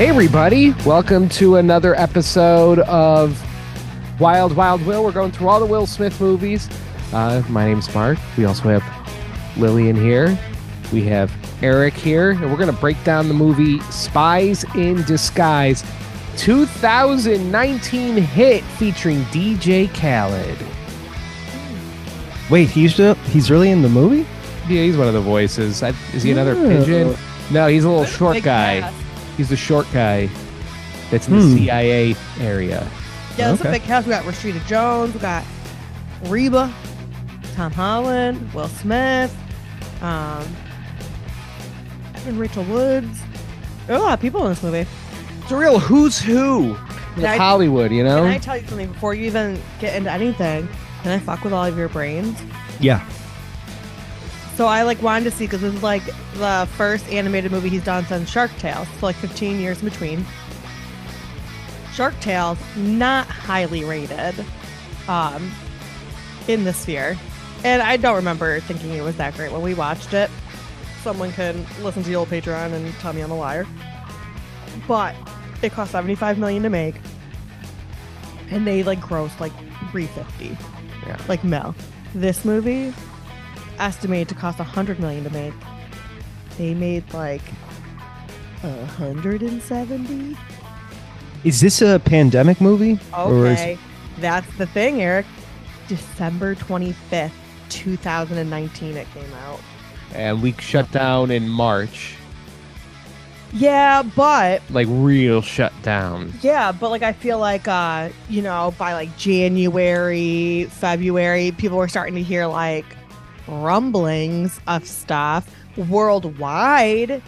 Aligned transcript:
Hey, 0.00 0.08
everybody. 0.08 0.70
Welcome 0.86 1.28
to 1.28 1.56
another 1.56 1.94
episode 1.94 2.78
of 2.78 3.38
Wild 4.18 4.56
Wild 4.56 4.80
Will. 4.86 5.04
We're 5.04 5.12
going 5.12 5.30
through 5.30 5.50
all 5.50 5.60
the 5.60 5.66
Will 5.66 5.84
Smith 5.84 6.18
movies. 6.22 6.70
Uh, 7.12 7.42
my 7.50 7.66
name's 7.66 7.94
Mark. 7.94 8.18
We 8.38 8.46
also 8.46 8.62
have 8.70 9.58
Lillian 9.58 9.94
here. 9.94 10.38
We 10.90 11.02
have 11.02 11.30
Eric 11.62 11.92
here. 11.92 12.30
And 12.30 12.50
we're 12.50 12.56
going 12.56 12.74
to 12.74 12.80
break 12.80 12.96
down 13.04 13.28
the 13.28 13.34
movie 13.34 13.78
Spies 13.90 14.64
in 14.74 15.02
Disguise, 15.02 15.84
2019 16.38 18.16
hit 18.16 18.64
featuring 18.64 19.20
DJ 19.24 19.92
Khaled. 19.92 20.66
Wait, 22.48 22.70
he's 22.70 22.98
re- 22.98 23.12
he's 23.26 23.50
really 23.50 23.68
in 23.70 23.82
the 23.82 23.90
movie? 23.90 24.26
Yeah, 24.66 24.82
he's 24.82 24.96
one 24.96 25.08
of 25.08 25.12
the 25.12 25.20
voices. 25.20 25.82
I, 25.82 25.92
is 26.14 26.22
he 26.22 26.30
another 26.30 26.54
Yeah. 26.54 26.78
pigeon? 26.78 27.16
No, 27.50 27.66
he's 27.66 27.84
a 27.84 27.88
little 27.90 28.06
short 28.06 28.42
guy. 28.42 28.80
cast. 28.80 28.99
He's 29.40 29.48
the 29.48 29.56
short 29.56 29.86
guy 29.90 30.28
that's 31.10 31.26
in 31.26 31.34
the 31.38 31.40
Hmm. 31.40 31.56
CIA 31.56 32.14
area. 32.40 32.86
Yeah, 33.38 33.48
that's 33.48 33.60
Okay. 33.62 33.70
a 33.70 33.72
big 33.72 33.84
cast. 33.84 34.06
We 34.06 34.10
got 34.10 34.24
Rashida 34.24 34.60
Jones. 34.66 35.14
We 35.14 35.20
got 35.20 35.44
Reba, 36.26 36.70
Tom 37.56 37.72
Holland, 37.72 38.52
Will 38.52 38.68
Smith, 38.68 39.34
um, 40.02 40.44
Evan 42.16 42.38
Rachel 42.38 42.64
Woods. 42.64 43.18
There 43.86 43.96
are 43.96 43.98
a 43.98 44.02
lot 44.02 44.12
of 44.12 44.20
people 44.20 44.42
in 44.44 44.50
this 44.52 44.62
movie. 44.62 44.84
It's 45.42 45.50
a 45.50 45.56
real 45.56 45.78
who's 45.78 46.18
who 46.20 46.76
Can 47.14 47.24
of 47.24 47.30
I- 47.30 47.36
Hollywood, 47.38 47.92
you 47.92 48.04
know? 48.04 48.24
Can 48.24 48.32
I 48.32 48.36
tell 48.36 48.58
you 48.58 48.66
something 48.68 48.88
before 48.92 49.14
you 49.14 49.24
even 49.24 49.58
get 49.80 49.94
into 49.96 50.12
anything? 50.12 50.68
Can 51.02 51.12
I 51.12 51.18
fuck 51.18 51.44
with 51.44 51.54
all 51.54 51.64
of 51.64 51.78
your 51.78 51.88
brains? 51.88 52.38
Yeah. 52.78 53.00
So 54.56 54.66
I 54.66 54.82
like 54.82 55.00
wanted 55.02 55.24
to 55.24 55.30
see 55.30 55.44
because 55.44 55.62
this 55.62 55.74
is 55.74 55.82
like 55.82 56.04
the 56.34 56.68
first 56.76 57.08
animated 57.08 57.50
movie 57.50 57.70
he's 57.70 57.84
done 57.84 58.04
since 58.06 58.28
Shark 58.28 58.50
Tales. 58.58 58.88
So 58.98 59.06
like 59.06 59.16
15 59.16 59.58
years 59.58 59.82
in 59.82 59.88
between. 59.88 60.24
Shark 61.92 62.18
Tales 62.20 62.58
not 62.76 63.26
highly 63.26 63.84
rated, 63.84 64.34
um, 65.08 65.50
in 66.48 66.64
the 66.64 66.72
sphere, 66.72 67.18
and 67.64 67.82
I 67.82 67.96
don't 67.96 68.16
remember 68.16 68.60
thinking 68.60 68.90
it 68.92 69.02
was 69.02 69.16
that 69.16 69.34
great 69.34 69.52
when 69.52 69.62
we 69.62 69.74
watched 69.74 70.14
it. 70.14 70.30
Someone 71.02 71.32
can 71.32 71.66
listen 71.82 72.02
to 72.02 72.08
the 72.08 72.16
old 72.16 72.28
Patreon 72.28 72.72
and 72.72 72.92
tell 72.94 73.12
me 73.12 73.20
I'm 73.20 73.30
a 73.30 73.36
liar. 73.36 73.66
But 74.86 75.14
it 75.62 75.72
cost 75.72 75.92
75 75.92 76.38
million 76.38 76.62
to 76.62 76.70
make, 76.70 76.94
and 78.50 78.66
they 78.66 78.82
like 78.82 79.00
grossed 79.00 79.40
like 79.40 79.52
350. 79.90 80.56
Yeah. 81.06 81.20
Like 81.28 81.42
Mel. 81.44 81.74
This 82.14 82.44
movie 82.44 82.92
estimated 83.80 84.28
to 84.28 84.34
cost 84.34 84.58
100 84.58 85.00
million 85.00 85.24
to 85.24 85.30
make. 85.30 85.54
They 86.58 86.74
made 86.74 87.12
like 87.14 87.42
170. 88.62 90.36
Is 91.44 91.60
this 91.60 91.80
a 91.80 91.98
pandemic 91.98 92.60
movie? 92.60 92.98
Or 93.16 93.46
is- 93.46 93.58
Okay, 93.58 93.78
that's 94.18 94.46
the 94.58 94.66
thing, 94.66 95.00
Eric. 95.02 95.26
December 95.88 96.54
25th, 96.54 97.32
2019, 97.70 98.96
it 98.96 99.06
came 99.12 99.32
out. 99.44 99.58
and 100.14 100.42
we 100.42 100.52
shut 100.58 100.90
down 100.92 101.30
in 101.30 101.48
March, 101.48 102.14
Yeah, 103.52 104.02
but 104.02 104.62
like 104.70 104.86
real 104.90 105.40
shut 105.42 105.72
down. 105.82 106.32
yeah, 106.42 106.70
but 106.72 106.90
like 106.90 107.02
I 107.02 107.12
feel 107.12 107.38
like 107.40 107.66
uh, 107.66 108.10
you 108.28 108.42
know, 108.42 108.72
by 108.78 108.92
like 108.92 109.16
January, 109.16 110.64
February, 110.70 111.50
people 111.52 111.78
were 111.78 111.88
starting 111.88 112.14
to 112.14 112.22
hear 112.22 112.46
like 112.46 112.84
rumblings 113.50 114.60
of 114.66 114.86
stuff 114.86 115.48
worldwide. 115.76 117.22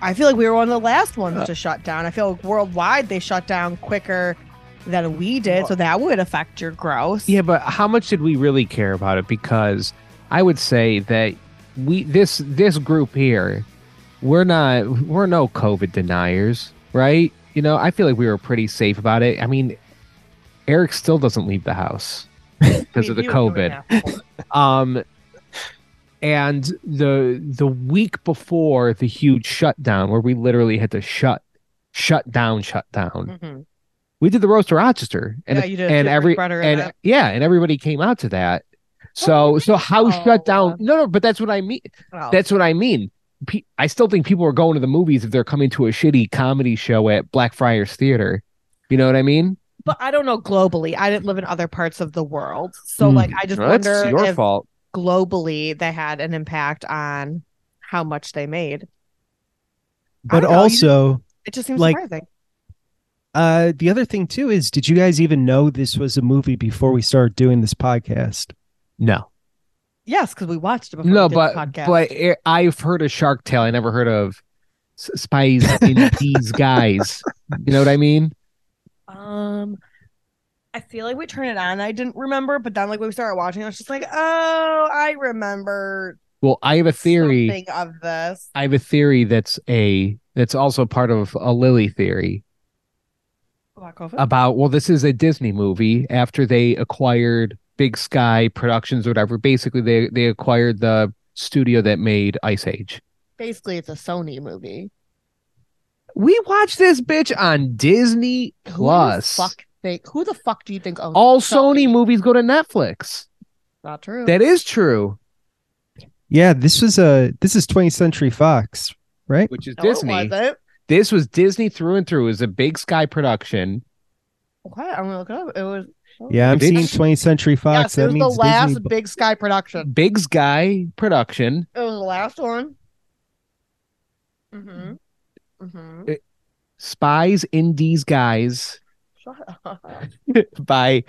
I 0.00 0.14
feel 0.14 0.26
like 0.26 0.36
we 0.36 0.46
were 0.46 0.54
one 0.54 0.64
of 0.64 0.68
the 0.68 0.80
last 0.80 1.16
ones 1.16 1.38
Uh, 1.38 1.46
to 1.46 1.54
shut 1.54 1.84
down. 1.84 2.06
I 2.06 2.10
feel 2.10 2.32
like 2.32 2.44
worldwide 2.44 3.08
they 3.08 3.18
shut 3.18 3.46
down 3.46 3.76
quicker 3.78 4.36
than 4.86 5.16
we 5.16 5.38
did, 5.38 5.66
so 5.66 5.74
that 5.76 6.00
would 6.00 6.18
affect 6.18 6.60
your 6.60 6.72
growth. 6.72 7.28
Yeah, 7.28 7.42
but 7.42 7.62
how 7.62 7.86
much 7.86 8.08
did 8.08 8.20
we 8.20 8.34
really 8.36 8.64
care 8.64 8.92
about 8.92 9.18
it? 9.18 9.28
Because 9.28 9.92
I 10.30 10.42
would 10.42 10.58
say 10.58 10.98
that 11.00 11.34
we 11.76 12.02
this 12.02 12.42
this 12.44 12.78
group 12.78 13.14
here, 13.14 13.64
we're 14.22 14.44
not 14.44 14.88
we're 15.02 15.26
no 15.26 15.48
COVID 15.48 15.92
deniers, 15.92 16.72
right? 16.92 17.32
You 17.54 17.62
know, 17.62 17.76
I 17.76 17.92
feel 17.92 18.06
like 18.06 18.16
we 18.16 18.26
were 18.26 18.38
pretty 18.38 18.66
safe 18.66 18.98
about 18.98 19.22
it. 19.22 19.40
I 19.40 19.46
mean, 19.46 19.76
Eric 20.66 20.92
still 20.92 21.18
doesn't 21.18 21.46
leave 21.46 21.62
the 21.64 21.74
house 21.74 22.26
because 22.60 23.08
of 23.08 23.14
the 23.16 23.22
He 23.22 23.28
was 23.28 23.52
doing 23.54 23.54
COVID. 23.54 24.20
Um, 24.50 25.04
and 26.22 26.64
the 26.84 27.42
the 27.44 27.66
week 27.66 28.22
before 28.24 28.94
the 28.94 29.06
huge 29.06 29.46
shutdown, 29.46 30.10
where 30.10 30.20
we 30.20 30.34
literally 30.34 30.78
had 30.78 30.90
to 30.92 31.00
shut 31.00 31.42
shut 31.92 32.30
down, 32.30 32.62
shut 32.62 32.86
down. 32.92 33.38
Mhm. 33.42 33.66
We 34.20 34.30
did 34.30 34.40
the 34.40 34.48
roast 34.48 34.68
to 34.68 34.76
Rochester, 34.76 35.36
and 35.46 35.58
Yeah, 35.58 35.64
you 35.64 35.76
did 35.76 35.90
and 35.90 36.06
every 36.08 36.36
and 36.38 36.80
that. 36.80 36.94
yeah, 37.02 37.28
and 37.28 37.42
everybody 37.42 37.76
came 37.76 38.00
out 38.00 38.18
to 38.20 38.28
that. 38.30 38.64
So 39.14 39.56
Oh, 39.56 39.58
so 39.58 39.76
how 39.76 40.04
wow. 40.04 40.10
shut 40.24 40.44
down? 40.46 40.76
No, 40.78 40.96
no, 40.96 41.06
but 41.06 41.22
that's 41.22 41.40
what 41.40 41.50
I 41.50 41.60
mean. 41.60 41.80
Oh. 42.12 42.28
That's 42.32 42.50
what 42.52 42.62
I 42.62 42.72
mean. 42.72 43.10
Pe- 43.46 43.64
I 43.76 43.88
still 43.88 44.08
think 44.08 44.24
people 44.24 44.44
are 44.46 44.52
going 44.52 44.74
to 44.74 44.80
the 44.80 44.86
movies 44.86 45.24
if 45.24 45.32
they're 45.32 45.42
coming 45.44 45.68
to 45.70 45.86
a 45.86 45.90
shitty 45.90 46.30
comedy 46.30 46.76
show 46.76 47.08
at 47.08 47.30
Blackfriars 47.32 47.94
Theater. 47.96 48.42
You 48.88 48.96
know 48.96 49.06
what 49.06 49.16
I 49.16 49.22
mean? 49.22 49.56
but 49.84 49.96
I 49.98 50.12
don't 50.12 50.24
know 50.24 50.38
globally. 50.38 50.94
I 50.96 51.10
didn't 51.10 51.24
live 51.24 51.38
in 51.38 51.44
other 51.44 51.66
parts 51.66 52.00
of 52.00 52.12
the 52.12 52.22
world, 52.22 52.72
so 52.86 53.10
Hmm. 53.10 53.16
like 53.16 53.32
I 53.36 53.46
just 53.46 53.58
Well, 53.58 53.68
that's 53.70 53.84
wonder 53.88 54.10
your 54.10 54.24
if 54.26 54.36
fault. 54.36 54.68
Globally 54.94 55.78
they 55.78 55.92
had 55.92 56.20
an 56.20 56.34
impact 56.34 56.84
on 56.84 57.42
how 57.80 58.04
much 58.04 58.32
they 58.32 58.46
made. 58.46 58.86
But 60.24 60.40
don't 60.40 60.50
know, 60.50 60.56
you- 60.56 60.62
also, 60.62 61.22
It 61.44 61.54
just 61.54 61.66
seems 61.66 61.80
Like- 61.80 61.96
surprising. 61.98 62.26
uh, 63.34 63.72
the 63.76 63.90
other 63.90 64.04
thing 64.04 64.26
too 64.26 64.50
is, 64.50 64.70
did 64.70 64.88
you 64.88 64.94
guys 64.96 65.20
even 65.20 65.44
know 65.44 65.70
this 65.70 65.96
was 65.96 66.16
a 66.16 66.22
movie 66.22 66.56
before 66.56 66.92
we 66.92 67.02
started 67.02 67.34
doing 67.34 67.60
this 67.60 67.74
podcast? 67.74 68.52
No, 68.98 69.28
Yes, 70.04 70.34
because 70.34 70.48
we 70.48 70.56
watched 70.56 70.92
it 70.92 70.96
before. 70.96 71.10
no, 71.12 71.24
we 71.24 71.28
did 71.30 71.34
but 71.36 71.52
the 71.54 71.60
podcast. 71.80 71.86
but 71.86 72.10
it, 72.10 72.38
I've 72.44 72.78
heard 72.80 73.02
of 73.02 73.10
Shark 73.12 73.44
Tale. 73.44 73.62
I 73.62 73.70
never 73.70 73.92
heard 73.92 74.08
of 74.08 74.42
Spies 74.96 75.64
in 75.82 76.10
These 76.18 76.50
Guys. 76.52 77.22
You 77.64 77.72
know 77.72 77.78
what 77.78 77.88
I 77.88 77.96
mean? 77.96 78.32
um, 79.08 79.78
I 80.74 80.80
feel 80.80 81.04
like 81.06 81.16
we 81.16 81.26
turned 81.26 81.50
it 81.50 81.56
on. 81.58 81.80
I 81.80 81.92
didn't 81.92 82.16
remember, 82.16 82.58
but 82.58 82.74
then 82.74 82.88
like 82.88 82.98
when 83.00 83.08
we 83.08 83.12
started 83.12 83.36
watching, 83.36 83.62
I 83.62 83.66
was 83.66 83.76
just 83.76 83.90
like, 83.90 84.04
oh, 84.10 84.88
I 84.92 85.14
remember 85.18 86.18
Well, 86.40 86.58
I 86.62 86.76
have 86.76 86.86
a 86.86 86.92
theory. 86.92 87.66
of 87.72 87.92
this. 88.00 88.48
I 88.54 88.62
have 88.62 88.72
a 88.72 88.78
theory 88.78 89.24
that's 89.24 89.58
a 89.68 90.16
that's 90.34 90.54
also 90.54 90.86
part 90.86 91.10
of 91.10 91.36
a 91.38 91.52
Lily 91.52 91.88
theory 91.88 92.42
About 94.22 94.56
well, 94.56 94.68
this 94.70 94.88
is 94.88 95.04
a 95.04 95.12
Disney 95.12 95.52
movie 95.52 96.06
after 96.08 96.46
they 96.46 96.74
acquired 96.76 97.58
Big 97.76 97.96
Sky 97.98 98.48
Productions 98.54 99.06
or 99.06 99.10
whatever. 99.10 99.36
Basically, 99.38 99.80
they 99.82 100.08
they 100.08 100.26
acquired 100.26 100.80
the 100.80 101.12
studio 101.34 101.82
that 101.82 101.98
made 101.98 102.38
Ice 102.42 102.66
Age. 102.66 103.02
Basically, 103.36 103.76
it's 103.76 103.88
a 103.88 103.92
Sony 103.92 104.40
movie. 104.40 104.90
We 106.14 106.38
watched 106.46 106.78
this 106.78 107.00
bitch 107.00 107.32
on 107.36 107.74
Disney 107.76 108.54
Who 108.66 108.70
the 108.72 108.76
Plus. 108.76 109.36
fuck 109.36 109.64
think? 109.82 110.02
Who 110.12 110.24
the 110.24 110.34
fuck 110.34 110.64
do 110.64 110.72
you 110.72 110.80
think 110.80 110.98
owns 111.00 111.14
All 111.16 111.40
Sony 111.40 111.90
movies 111.90 112.20
go 112.20 112.32
to 112.32 112.40
Netflix. 112.40 113.26
Not 113.84 114.02
true. 114.02 114.24
That 114.26 114.40
is 114.42 114.62
true, 114.62 115.18
Yeah, 116.28 116.52
this 116.52 116.80
was 116.80 116.98
a 116.98 117.32
this 117.40 117.56
is 117.56 117.66
20th 117.66 117.92
Century 117.92 118.30
Fox, 118.30 118.94
right? 119.26 119.50
which 119.50 119.66
is 119.66 119.74
No, 119.76 119.82
it 119.84 119.86
Disney. 119.94 120.28
wasn't. 120.30 120.58
This 120.88 121.10
was 121.12 121.26
Disney 121.26 121.68
through 121.68 121.96
and 121.96 122.06
through. 122.06 122.24
It 122.24 122.26
was 122.26 122.42
a 122.42 122.46
Big 122.48 122.78
Sky 122.78 123.06
production. 123.06 123.82
Okay, 124.66 124.82
I'm 124.82 125.04
gonna 125.04 125.18
look 125.18 125.30
it 125.30 125.36
up. 125.36 125.56
It 125.56 125.62
was. 125.62 125.86
Yeah, 126.30 126.52
I'm 126.52 126.60
seeing 126.60 126.76
20th 126.76 127.18
Century 127.18 127.56
Fox. 127.56 127.96
Yes, 127.96 127.98
it 127.98 128.12
that 128.12 128.18
was 128.18 128.36
the 128.36 128.40
last 128.42 128.68
Disney. 128.74 128.88
Big 128.88 129.08
Sky 129.08 129.34
production. 129.34 129.90
Big 129.90 130.18
Sky 130.18 130.86
production. 130.96 131.66
It 131.74 131.80
was 131.80 131.92
the 131.92 131.98
last 131.98 132.38
one. 132.38 132.76
Mm-hmm. 134.54 134.92
Mm-hmm. 135.64 136.12
Spies 136.78 137.44
in 137.44 137.74
These 137.74 138.04
Guys 138.04 138.60
Shut 138.62 138.76
up. 138.76 138.81
by 140.60 141.04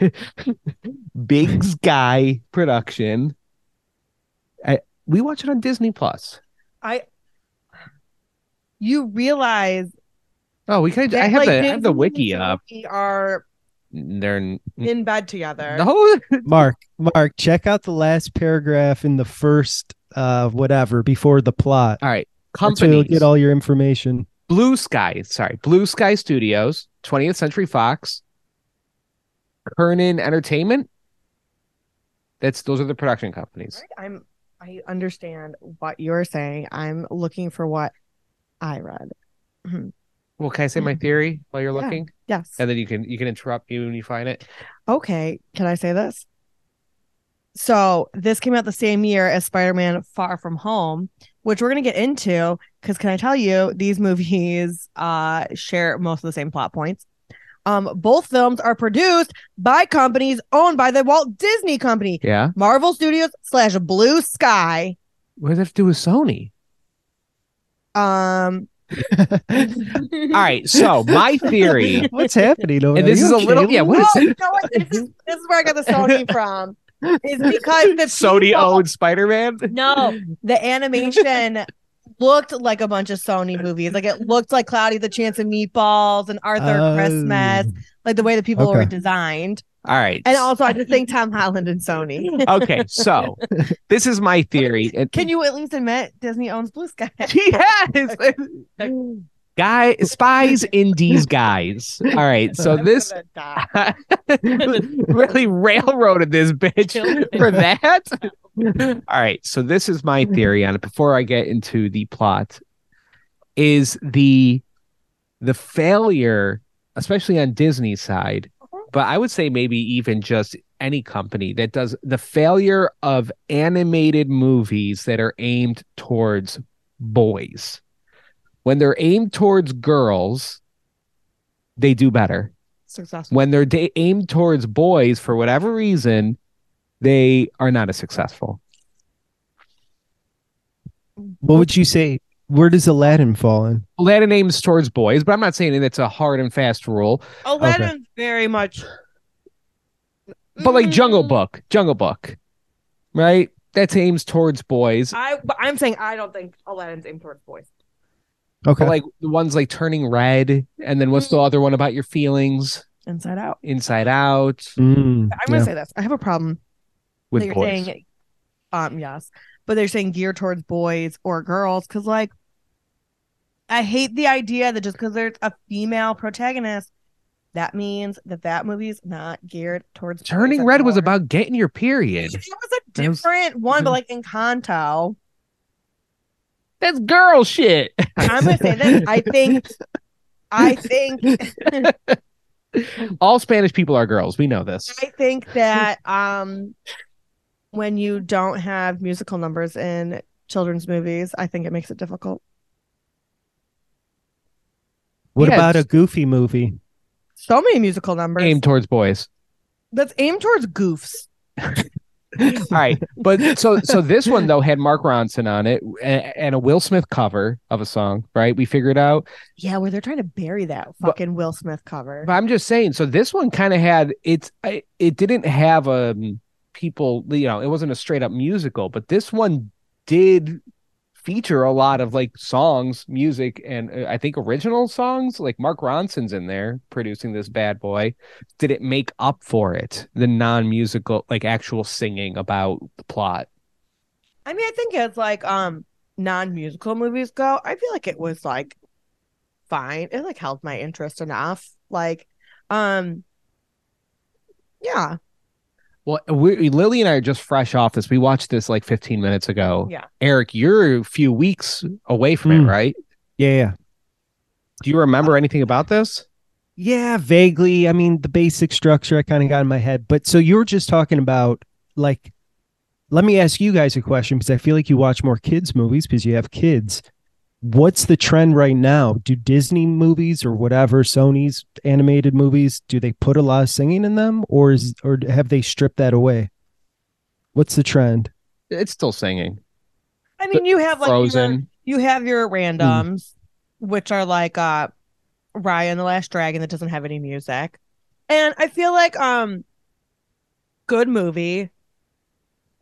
Big 1.26 1.64
Sky 1.64 2.42
production. 2.52 3.36
I, 4.66 4.80
we 5.06 5.22
watch 5.22 5.44
it 5.44 5.50
on 5.50 5.60
Disney 5.60 5.92
Plus. 5.92 6.40
I. 6.82 7.04
You 8.80 9.06
realize 9.08 9.92
Oh, 10.68 10.82
we 10.82 10.92
kind 10.92 11.14
of, 11.14 11.20
I 11.20 11.26
have 11.26 11.40
like, 11.42 11.48
the 11.48 11.60
I 11.60 11.66
have 11.66 11.82
the 11.84 11.92
wiki 11.92 12.34
up. 12.34 12.62
We 12.72 12.86
Are 12.86 13.46
They're 13.92 14.38
n- 14.38 14.60
in 14.78 15.04
bed 15.04 15.28
together. 15.28 15.76
no 15.80 16.20
Mark, 16.44 16.76
Mark, 16.98 17.34
check 17.38 17.68
out 17.68 17.84
the 17.84 17.92
last 17.92 18.34
paragraph 18.34 19.04
in 19.06 19.18
the 19.18 19.26
first 19.26 19.94
uh 20.16 20.50
whatever 20.50 21.04
before 21.04 21.42
the 21.42 21.52
plot. 21.52 22.00
All 22.02 22.10
right. 22.10 22.28
That's 22.60 22.80
where 22.82 22.90
you'll 22.92 23.00
Companies. 23.02 23.20
get 23.20 23.26
all 23.26 23.38
your 23.38 23.52
information. 23.52 24.28
Blue 24.54 24.78
Sky, 24.78 25.24
sorry, 25.24 25.58
Blue 25.64 25.88
Sky 25.88 26.14
Studios, 26.14 26.88
20th 27.06 27.38
Century 27.38 27.66
Fox, 27.66 28.22
Chernin 29.80 30.20
Entertainment. 30.20 30.92
That's 32.40 32.62
those 32.62 32.80
are 32.80 32.84
the 32.86 32.94
production 32.94 33.32
companies. 33.32 33.82
I'm. 33.98 34.28
I 34.62 34.82
understand 34.88 35.56
what 35.80 36.00
you're 36.00 36.24
saying. 36.24 36.68
I'm 36.72 37.08
looking 37.10 37.50
for 37.50 37.66
what 37.66 37.94
I 38.62 38.80
read. 38.82 39.10
Well, 39.66 39.92
Well, 40.38 40.50
can 40.52 40.66
I 40.66 40.68
say 40.68 40.82
my 40.82 40.92
mm-hmm. 40.92 41.00
theory 41.00 41.40
while 41.50 41.64
you're 41.64 41.74
Yeah. 41.76 41.82
looking, 41.86 42.10
Yes. 42.28 42.52
and 42.60 42.70
then 42.70 42.78
you 42.78 42.86
can 42.86 43.04
you 43.06 43.18
can 43.18 43.28
interrupt 43.28 43.72
me 43.72 43.80
when 43.80 43.96
you 43.96 44.04
find 44.04 44.30
it. 44.30 44.48
Okay, 44.88 45.40
can 45.56 45.66
I 45.66 45.74
say 45.74 45.94
this? 45.94 46.28
So 47.56 48.10
this 48.14 48.40
came 48.40 48.56
out 48.56 48.66
the 48.66 48.72
same 48.72 49.04
year 49.04 49.28
as 49.28 49.46
Spider-Man 49.46 50.02
Far 50.04 50.38
From 50.38 50.56
Home, 50.58 51.10
which 51.44 51.62
we're 51.62 51.70
gonna 51.70 51.82
get 51.82 51.96
into 51.96 52.58
because 52.82 52.98
can 52.98 53.10
I 53.12 53.18
tell 53.18 53.36
you 53.36 53.74
these 53.76 54.00
movies 54.00 54.90
uh 54.96 55.46
share 55.54 55.98
most 56.00 56.20
of 56.24 56.28
the 56.28 56.34
same 56.34 56.52
plot 56.52 56.74
points. 56.74 57.06
Um, 57.66 57.90
both 57.96 58.26
films 58.26 58.60
are 58.60 58.76
produced 58.76 59.32
by 59.58 59.86
companies 59.86 60.42
owned 60.52 60.76
by 60.78 60.92
the 60.92 61.02
Walt 61.04 61.38
Disney 61.38 61.78
Company, 61.78 62.20
Yeah. 62.22 62.50
Marvel 62.58 62.94
Studios 62.94 63.30
slash 63.44 63.76
Blue 63.78 64.20
Sky. 64.22 64.98
What 65.38 65.50
does 65.50 65.58
that 65.60 65.62
have 65.68 65.68
to 65.70 65.74
do 65.74 65.86
with 65.86 65.96
Sony? 65.96 66.52
Um, 67.96 68.68
All 69.18 70.30
right. 70.34 70.68
So 70.68 71.04
my 71.06 71.38
theory, 71.38 72.08
What's 72.12 72.34
happening? 72.34 72.84
over 72.84 72.98
and 73.00 73.08
this 73.08 73.22
is 73.22 73.32
a 73.32 73.38
little 73.38 73.70
yeah. 73.72 73.82
What 73.82 74.00
is 74.00 74.08
you 74.16 74.32
it? 74.32 74.40
know 74.40 74.50
what? 74.52 74.70
This 74.74 74.88
is, 75.02 75.10
this 75.26 75.36
is 75.38 75.48
where 75.48 75.60
I 75.60 75.64
got 75.64 75.76
the 75.76 75.82
Sony 75.84 76.30
from. 76.32 76.76
Is 77.24 77.40
because 77.40 77.96
the 77.96 78.06
Sony 78.08 78.54
owned 78.54 78.90
Spider 78.90 79.28
Man. 79.28 79.58
No, 79.72 80.20
the 80.44 80.64
animation 80.66 81.66
looked 82.20 82.52
like 82.52 82.82
a 82.82 82.88
bunch 82.88 83.10
of 83.10 83.20
Sony 83.20 83.62
movies. 83.62 83.92
Like 83.94 84.06
it 84.06 84.22
looked 84.22 84.52
like 84.52 84.68
Cloudy 84.68 84.98
the 84.98 85.10
Chance 85.10 85.40
of 85.40 85.48
Meatballs 85.48 86.30
and 86.30 86.40
Arthur 86.44 86.80
Oh. 86.80 86.96
Christmas, 86.96 87.68
like 88.06 88.16
the 88.16 88.24
way 88.24 88.36
the 88.36 88.44
people 88.44 88.72
were 88.72 88.86
designed. 88.86 89.64
All 89.86 89.96
right. 89.98 90.22
And 90.26 90.38
also, 90.38 90.64
I 90.64 90.72
just 90.72 90.88
think 90.88 91.10
Tom 91.10 91.32
Holland 91.34 91.68
and 91.68 91.82
Sony. 91.82 92.48
okay. 92.64 92.86
So 92.88 93.36
this 93.90 94.08
is 94.08 94.22
my 94.22 94.44
theory. 94.44 94.90
Can 95.12 95.28
you 95.28 95.44
at 95.44 95.54
least 95.54 95.74
admit 95.74 96.14
Disney 96.22 96.50
owns 96.50 96.72
Blue 96.72 96.88
Sky? 96.88 97.12
yes. 97.20 98.16
Guy 99.56 99.96
spies 100.02 100.64
in 100.66 100.92
disguise. 100.94 102.02
All 102.04 102.16
right. 102.16 102.56
So 102.56 102.78
I'm 102.78 102.86
this 102.86 103.14
really 104.44 105.48
railroaded 105.48 106.32
this 106.32 106.52
bitch 106.52 107.38
for 107.38 107.52
that. 107.52 108.02
All 109.08 109.22
right. 109.22 109.46
So 109.46 109.62
this 109.62 109.90
is 109.90 110.04
my 110.04 110.26
theory 110.26 110.66
on 110.66 110.76
it 110.76 110.82
before 110.82 111.16
I 111.16 111.24
get 111.24 111.48
into 111.48 111.90
the 111.90 112.06
plot 112.06 112.60
is 113.56 113.98
the 114.02 114.62
the 115.42 115.54
failure, 115.54 116.62
especially 116.96 117.38
on 117.40 117.54
Disney's 117.54 118.02
side, 118.02 118.50
but 118.92 119.08
I 119.08 119.18
would 119.18 119.30
say 119.30 119.50
maybe 119.50 119.78
even 119.78 120.22
just 120.22 120.56
any 120.80 121.02
company 121.02 121.54
that 121.54 121.72
does 121.72 121.96
the 122.04 122.18
failure 122.18 122.92
of 123.04 123.32
animated 123.50 124.30
movies 124.30 125.04
that 125.06 125.20
are 125.20 125.34
aimed 125.38 125.84
towards 125.98 126.60
boys. 127.00 127.82
When 128.64 128.78
they're 128.80 128.96
aimed 128.98 129.34
towards 129.34 129.74
girls, 129.74 130.62
they 131.78 131.94
do 131.94 132.10
better 132.12 132.52
Successful. 132.86 133.36
when 133.36 133.52
they're 133.52 133.66
da- 133.66 133.92
aimed 133.96 134.30
towards 134.30 134.66
boys 134.66 135.20
for 135.20 135.36
whatever 135.36 135.74
reason 135.74 136.38
they 137.02 137.50
are 137.60 137.72
not 137.72 137.90
as 137.90 137.98
successful 137.98 138.62
What 141.42 141.60
would 141.60 141.76
you 141.76 141.86
say? 141.86 142.20
Where 142.48 142.70
does 142.70 142.88
Aladdin 142.88 143.36
fall 143.36 143.66
in? 143.66 143.86
aladdin 144.00 144.32
aims 144.32 144.62
towards 144.62 144.90
boys 144.90 145.24
but 145.24 145.32
i'm 145.32 145.40
not 145.40 145.56
saying 145.56 145.82
it's 145.84 145.98
a 146.00 146.08
hard 146.10 146.40
and 146.40 146.54
fast 146.54 146.88
rule 146.88 147.22
Aladdin's 147.46 148.06
very 148.16 148.48
much. 148.48 148.84
but 150.58 150.74
like 150.74 150.90
jungle 150.90 151.24
book 151.24 151.62
jungle 151.70 151.96
book 151.96 152.38
right 153.14 153.50
that's 153.74 153.96
aims 153.96 154.24
towards 154.24 154.62
boys 154.62 155.14
I, 155.16 155.38
I'm 155.60 155.78
saying 155.78 155.96
I 156.00 156.16
don't 156.16 156.32
think 156.34 156.54
Aladdin's 156.68 157.06
aimed 157.08 157.22
towards 157.22 157.42
boys. 157.44 157.66
Okay. 158.66 158.84
but 158.84 158.90
like 158.90 159.04
the 159.22 159.30
ones 159.30 159.56
like 159.56 159.70
turning 159.70 160.08
red 160.08 160.66
and 160.84 161.02
then 161.02 161.12
what's 161.12 161.28
the 161.28 161.38
Mm. 161.38 161.46
other 161.46 161.60
one 161.62 161.74
about 161.74 161.94
your 161.94 162.04
feelings 162.04 162.86
Inside 163.06 163.38
Out. 163.38 163.60
inside 163.64 164.08
out 164.08 164.60
Mm, 164.80 165.30
I'm 165.32 165.40
gonna 165.48 165.58
yeah. 165.60 165.64
say 165.64 165.74
this. 165.74 165.92
I 165.98 166.02
have 166.02 166.12
a 166.14 166.18
problem 166.18 166.60
with 167.32 167.44
you're 167.44 167.54
boys 167.56 167.86
saying 167.86 168.06
um 168.72 168.98
yes 169.00 169.30
but 169.66 169.76
they're 169.76 169.88
saying 169.88 170.12
geared 170.12 170.36
towards 170.38 170.64
boys 170.64 171.18
or 171.24 171.42
girls 171.44 171.86
because 171.88 172.06
like 172.06 172.32
i 173.70 173.82
hate 173.84 174.16
the 174.16 174.28
idea 174.28 174.72
that 174.72 174.82
just 174.82 174.96
because 174.96 175.14
there's 175.14 175.36
a 175.42 175.52
female 175.70 176.16
protagonist 176.16 176.92
that 177.54 177.76
means 177.76 178.18
that 178.26 178.42
that 178.44 178.66
movie's 178.66 179.00
not 179.04 179.40
geared 179.46 179.84
towards 179.94 180.22
boys 180.22 180.28
turning 180.30 180.64
red 180.64 180.82
was 180.84 180.98
about 180.98 181.28
getting 181.28 181.56
your 181.56 181.70
period 181.70 182.34
it 182.34 182.38
was 182.38 182.46
a 182.46 182.92
That 183.02 183.10
was- 183.10 183.18
different 183.22 183.56
one 183.58 183.84
but 183.84 183.90
Mhm. 183.90 183.94
like 183.94 184.08
Encanto, 184.08 185.16
that's 186.84 187.00
girl 187.00 187.44
shit. 187.44 187.94
I'm 188.18 188.44
gonna 188.46 188.58
say 188.58 188.76
this 188.76 189.04
i 189.08 189.22
think 189.22 189.66
i 190.52 190.76
think 190.76 191.22
all 193.22 193.40
spanish 193.40 193.74
people 193.74 193.96
are 193.96 194.06
girls. 194.06 194.38
We 194.38 194.48
know 194.48 194.64
this. 194.64 194.94
I 195.02 195.08
think 195.18 195.52
that 195.54 196.00
um 196.06 196.76
when 197.72 197.98
you 197.98 198.20
don't 198.20 198.60
have 198.60 199.02
musical 199.02 199.38
numbers 199.40 199.76
in 199.76 200.22
children's 200.48 200.88
movies 200.88 201.34
i 201.38 201.48
think 201.48 201.66
it 201.66 201.74
makes 201.74 201.90
it 201.90 201.98
difficult. 201.98 202.42
What 205.34 205.50
Yeah, 205.50 205.56
about 205.56 205.76
a 205.76 205.84
goofy 205.84 206.26
movie? 206.26 206.80
so 207.36 207.62
many 207.62 207.80
musical 207.80 208.16
numbers. 208.16 208.44
Aimed 208.44 208.64
towards 208.64 208.86
boys. 208.88 209.28
That's 209.92 210.14
aimed 210.18 210.42
towards 210.42 210.68
goofs 210.68 211.28
All 212.40 212.54
right, 212.72 213.02
but 213.18 213.58
so 213.60 213.80
so 213.82 214.02
this 214.02 214.28
one 214.28 214.48
though 214.48 214.62
had 214.62 214.80
Mark 214.80 215.04
Ronson 215.04 215.48
on 215.52 215.68
it 215.68 215.84
a- 216.02 216.38
and 216.40 216.56
a 216.56 216.60
Will 216.60 216.80
Smith 216.80 217.10
cover 217.10 217.60
of 217.70 217.82
a 217.82 217.86
song, 217.86 218.26
right? 218.34 218.56
We 218.56 218.66
figured 218.66 218.98
out. 218.98 219.28
Yeah, 219.58 219.78
where 219.78 219.92
they're 219.92 220.02
trying 220.02 220.18
to 220.18 220.24
bury 220.24 220.66
that 220.66 220.88
But- 221.00 221.10
fucking 221.10 221.36
Will 221.36 221.54
Smith 221.54 221.84
cover. 221.86 222.24
But 222.26 222.34
I'm 222.34 222.48
just 222.48 222.68
saying. 222.68 222.94
So 222.94 223.06
this 223.06 223.34
one 223.34 223.52
kind 223.52 223.74
of 223.74 223.80
had 223.80 224.14
it's 224.24 224.52
I- 224.64 224.84
it 225.00 225.16
didn't 225.18 225.46
have 225.46 225.88
um 225.88 226.40
people 226.74 227.24
you 227.30 227.48
know 227.48 227.60
it 227.62 227.68
wasn't 227.68 227.92
a 227.92 227.96
straight 227.96 228.24
up 228.24 228.32
musical, 228.32 228.90
but 228.90 229.08
this 229.08 229.32
one 229.32 229.70
did 230.06 230.60
feature 231.24 231.64
a 231.64 231.72
lot 231.72 232.02
of 232.02 232.14
like 232.14 232.38
songs, 232.38 233.06
music, 233.08 233.62
and 233.66 233.90
uh, 233.92 234.08
I 234.10 234.18
think 234.18 234.38
original 234.38 234.88
songs. 234.88 235.40
Like 235.40 235.60
Mark 235.60 235.80
Ronson's 235.80 236.34
in 236.34 236.48
there 236.48 236.80
producing 236.90 237.34
this 237.34 237.50
bad 237.50 237.80
boy. 237.80 238.16
Did 238.58 238.72
it 238.72 238.82
make 238.82 239.12
up 239.20 239.44
for 239.44 239.74
it? 239.74 240.08
The 240.16 240.28
non 240.28 240.70
musical 240.70 241.26
like 241.30 241.46
actual 241.46 241.84
singing 241.84 242.38
about 242.38 242.80
the 242.98 243.04
plot. 243.06 243.48
I 244.46 244.54
mean, 244.54 244.66
I 244.66 244.72
think 244.76 244.94
as 244.96 245.18
like 245.18 245.44
um 245.46 245.86
non-musical 246.18 246.96
movies 246.96 247.32
go, 247.32 247.60
I 247.64 247.76
feel 247.76 247.92
like 247.92 248.08
it 248.08 248.20
was 248.20 248.46
like 248.46 248.78
fine. 249.70 250.10
It 250.12 250.22
like 250.24 250.38
held 250.38 250.64
my 250.64 250.80
interest 250.80 251.22
enough. 251.22 251.70
Like, 251.90 252.28
um, 252.70 253.24
yeah, 254.82 255.18
Well, 256.06 256.20
we, 256.28 256.70
Lily 256.70 257.00
and 257.02 257.08
I 257.08 257.14
are 257.14 257.22
just 257.22 257.42
fresh 257.42 257.76
off 257.76 257.94
this. 257.94 258.10
We 258.10 258.18
watched 258.18 258.50
this 258.50 258.68
like 258.68 258.84
15 258.84 259.22
minutes 259.22 259.48
ago. 259.48 259.88
Yeah. 259.90 260.06
Eric, 260.20 260.54
you're 260.54 260.98
a 260.98 261.04
few 261.04 261.32
weeks 261.32 261.84
away 262.08 262.36
from 262.36 262.52
it, 262.52 262.60
Mm. 262.60 262.70
right? 262.70 262.96
Yeah, 263.38 263.56
yeah. 263.56 263.72
Do 264.84 264.90
you 264.90 264.98
remember 265.00 265.38
anything 265.38 265.62
about 265.62 265.88
this? 265.88 266.26
Yeah, 266.76 267.18
vaguely. 267.18 267.88
I 267.88 267.94
mean, 267.94 268.20
the 268.22 268.28
basic 268.30 268.74
structure 268.74 269.18
I 269.18 269.22
kind 269.24 269.44
of 269.44 269.50
got 269.50 269.62
in 269.62 269.68
my 269.68 269.78
head. 269.78 270.08
But 270.08 270.28
so 270.28 270.40
you 270.40 270.56
were 270.56 270.66
just 270.66 270.90
talking 270.90 271.20
about 271.20 271.64
like 271.96 272.34
let 273.10 273.24
me 273.24 273.40
ask 273.40 273.62
you 273.62 273.72
guys 273.72 273.96
a 273.96 274.02
question 274.02 274.40
because 274.40 274.50
I 274.50 274.58
feel 274.58 274.76
like 274.76 274.90
you 274.90 274.98
watch 274.98 275.24
more 275.24 275.38
kids 275.38 275.76
movies 275.76 276.08
because 276.08 276.26
you 276.26 276.34
have 276.36 276.50
kids. 276.52 277.04
What's 277.64 278.04
the 278.06 278.18
trend 278.18 278.58
right 278.58 278.76
now? 278.76 279.14
Do 279.24 279.38
Disney 279.38 279.86
movies 279.86 280.44
or 280.44 280.52
whatever 280.52 281.02
Sony's 281.04 281.64
animated 281.86 282.34
movies 282.34 282.82
do 282.90 283.00
they 283.00 283.14
put 283.14 283.38
a 283.38 283.42
lot 283.42 283.64
of 283.64 283.70
singing 283.70 284.04
in 284.04 284.16
them 284.16 284.44
or 284.50 284.74
is 284.74 284.94
or 285.02 285.18
have 285.30 285.48
they 285.48 285.62
stripped 285.62 285.96
that 285.96 286.14
away? 286.14 286.52
What's 287.54 287.78
the 287.78 287.84
trend? 287.84 288.32
It's 288.70 288.92
still 288.92 289.14
singing. 289.14 289.60
I 290.42 290.48
mean, 290.48 290.66
you 290.66 290.78
have 290.78 291.00
like 291.00 291.08
your, 291.08 291.18
Frozen. 291.20 291.70
you 291.86 292.00
have 292.00 292.26
your 292.26 292.50
randoms, 292.50 293.34
which 293.80 294.12
are 294.12 294.26
like 294.26 294.58
uh 294.58 294.90
Raya 295.56 295.86
and 295.86 296.00
the 296.00 296.04
Last 296.04 296.32
Dragon 296.32 296.60
that 296.60 296.70
doesn't 296.70 296.90
have 296.90 297.06
any 297.06 297.20
music, 297.20 297.80
and 298.28 298.54
I 298.58 298.68
feel 298.68 298.92
like 298.92 299.18
um, 299.18 299.64
good 300.88 301.08
movie 301.08 301.70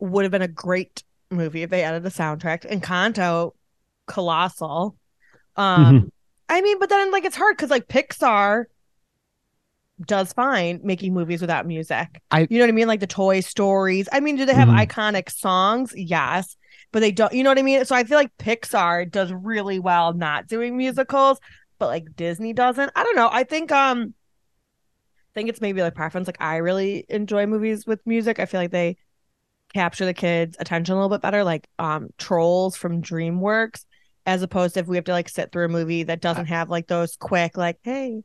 would 0.00 0.24
have 0.24 0.32
been 0.32 0.42
a 0.42 0.48
great 0.48 1.04
movie 1.30 1.62
if 1.62 1.70
they 1.70 1.84
added 1.84 2.04
a 2.04 2.10
soundtrack. 2.10 2.64
And 2.64 2.82
Encanto, 2.82 3.52
colossal. 4.12 4.96
Um, 5.56 6.12
I 6.48 6.60
mean, 6.60 6.78
but 6.78 6.88
then 6.88 7.10
like 7.10 7.24
it's 7.24 7.36
hard 7.36 7.56
because 7.56 7.70
like 7.70 7.88
Pixar 7.88 8.64
does 10.04 10.32
fine 10.32 10.80
making 10.82 11.14
movies 11.14 11.40
without 11.40 11.66
music. 11.66 12.20
I- 12.30 12.46
you 12.50 12.58
know 12.58 12.64
what 12.64 12.68
I 12.70 12.72
mean? 12.72 12.88
Like 12.88 13.00
the 13.00 13.06
Toy 13.06 13.40
Stories. 13.40 14.08
I 14.12 14.20
mean, 14.20 14.36
do 14.36 14.44
they 14.44 14.54
have 14.54 14.68
Mhm. 14.68 14.86
iconic 14.86 15.30
songs? 15.30 15.92
Yes, 15.96 16.56
but 16.90 17.00
they 17.00 17.12
don't. 17.12 17.32
You 17.32 17.42
know 17.42 17.50
what 17.50 17.58
I 17.58 17.62
mean? 17.62 17.84
So 17.84 17.94
I 17.94 18.04
feel 18.04 18.18
like 18.18 18.36
Pixar 18.38 19.10
does 19.10 19.32
really 19.32 19.78
well 19.78 20.12
not 20.12 20.46
doing 20.46 20.76
musicals, 20.76 21.38
but 21.78 21.86
like 21.86 22.04
Disney 22.16 22.52
doesn't. 22.52 22.90
I 22.96 23.04
don't 23.04 23.16
know. 23.16 23.28
I 23.32 23.44
think 23.44 23.70
um, 23.72 24.14
I 24.60 25.32
think 25.34 25.48
it's 25.48 25.60
maybe 25.60 25.82
like 25.82 25.94
preference. 25.94 26.26
Like 26.26 26.40
I 26.40 26.56
really 26.56 27.04
enjoy 27.08 27.46
movies 27.46 27.86
with 27.86 28.00
music. 28.06 28.38
I 28.40 28.46
feel 28.46 28.60
like 28.60 28.72
they 28.72 28.96
capture 29.72 30.04
the 30.04 30.14
kids' 30.14 30.56
attention 30.58 30.94
a 30.94 30.96
little 30.96 31.08
bit 31.16 31.22
better. 31.22 31.44
Like 31.44 31.66
um, 31.78 32.08
Trolls 32.18 32.76
from 32.76 33.02
DreamWorks 33.02 33.84
as 34.26 34.42
opposed 34.42 34.74
to 34.74 34.80
if 34.80 34.86
we 34.86 34.96
have 34.96 35.04
to 35.04 35.12
like 35.12 35.28
sit 35.28 35.50
through 35.52 35.64
a 35.64 35.68
movie 35.68 36.04
that 36.04 36.20
doesn't 36.20 36.46
have 36.46 36.70
like 36.70 36.86
those 36.86 37.16
quick 37.16 37.56
like 37.56 37.78
hey 37.82 38.22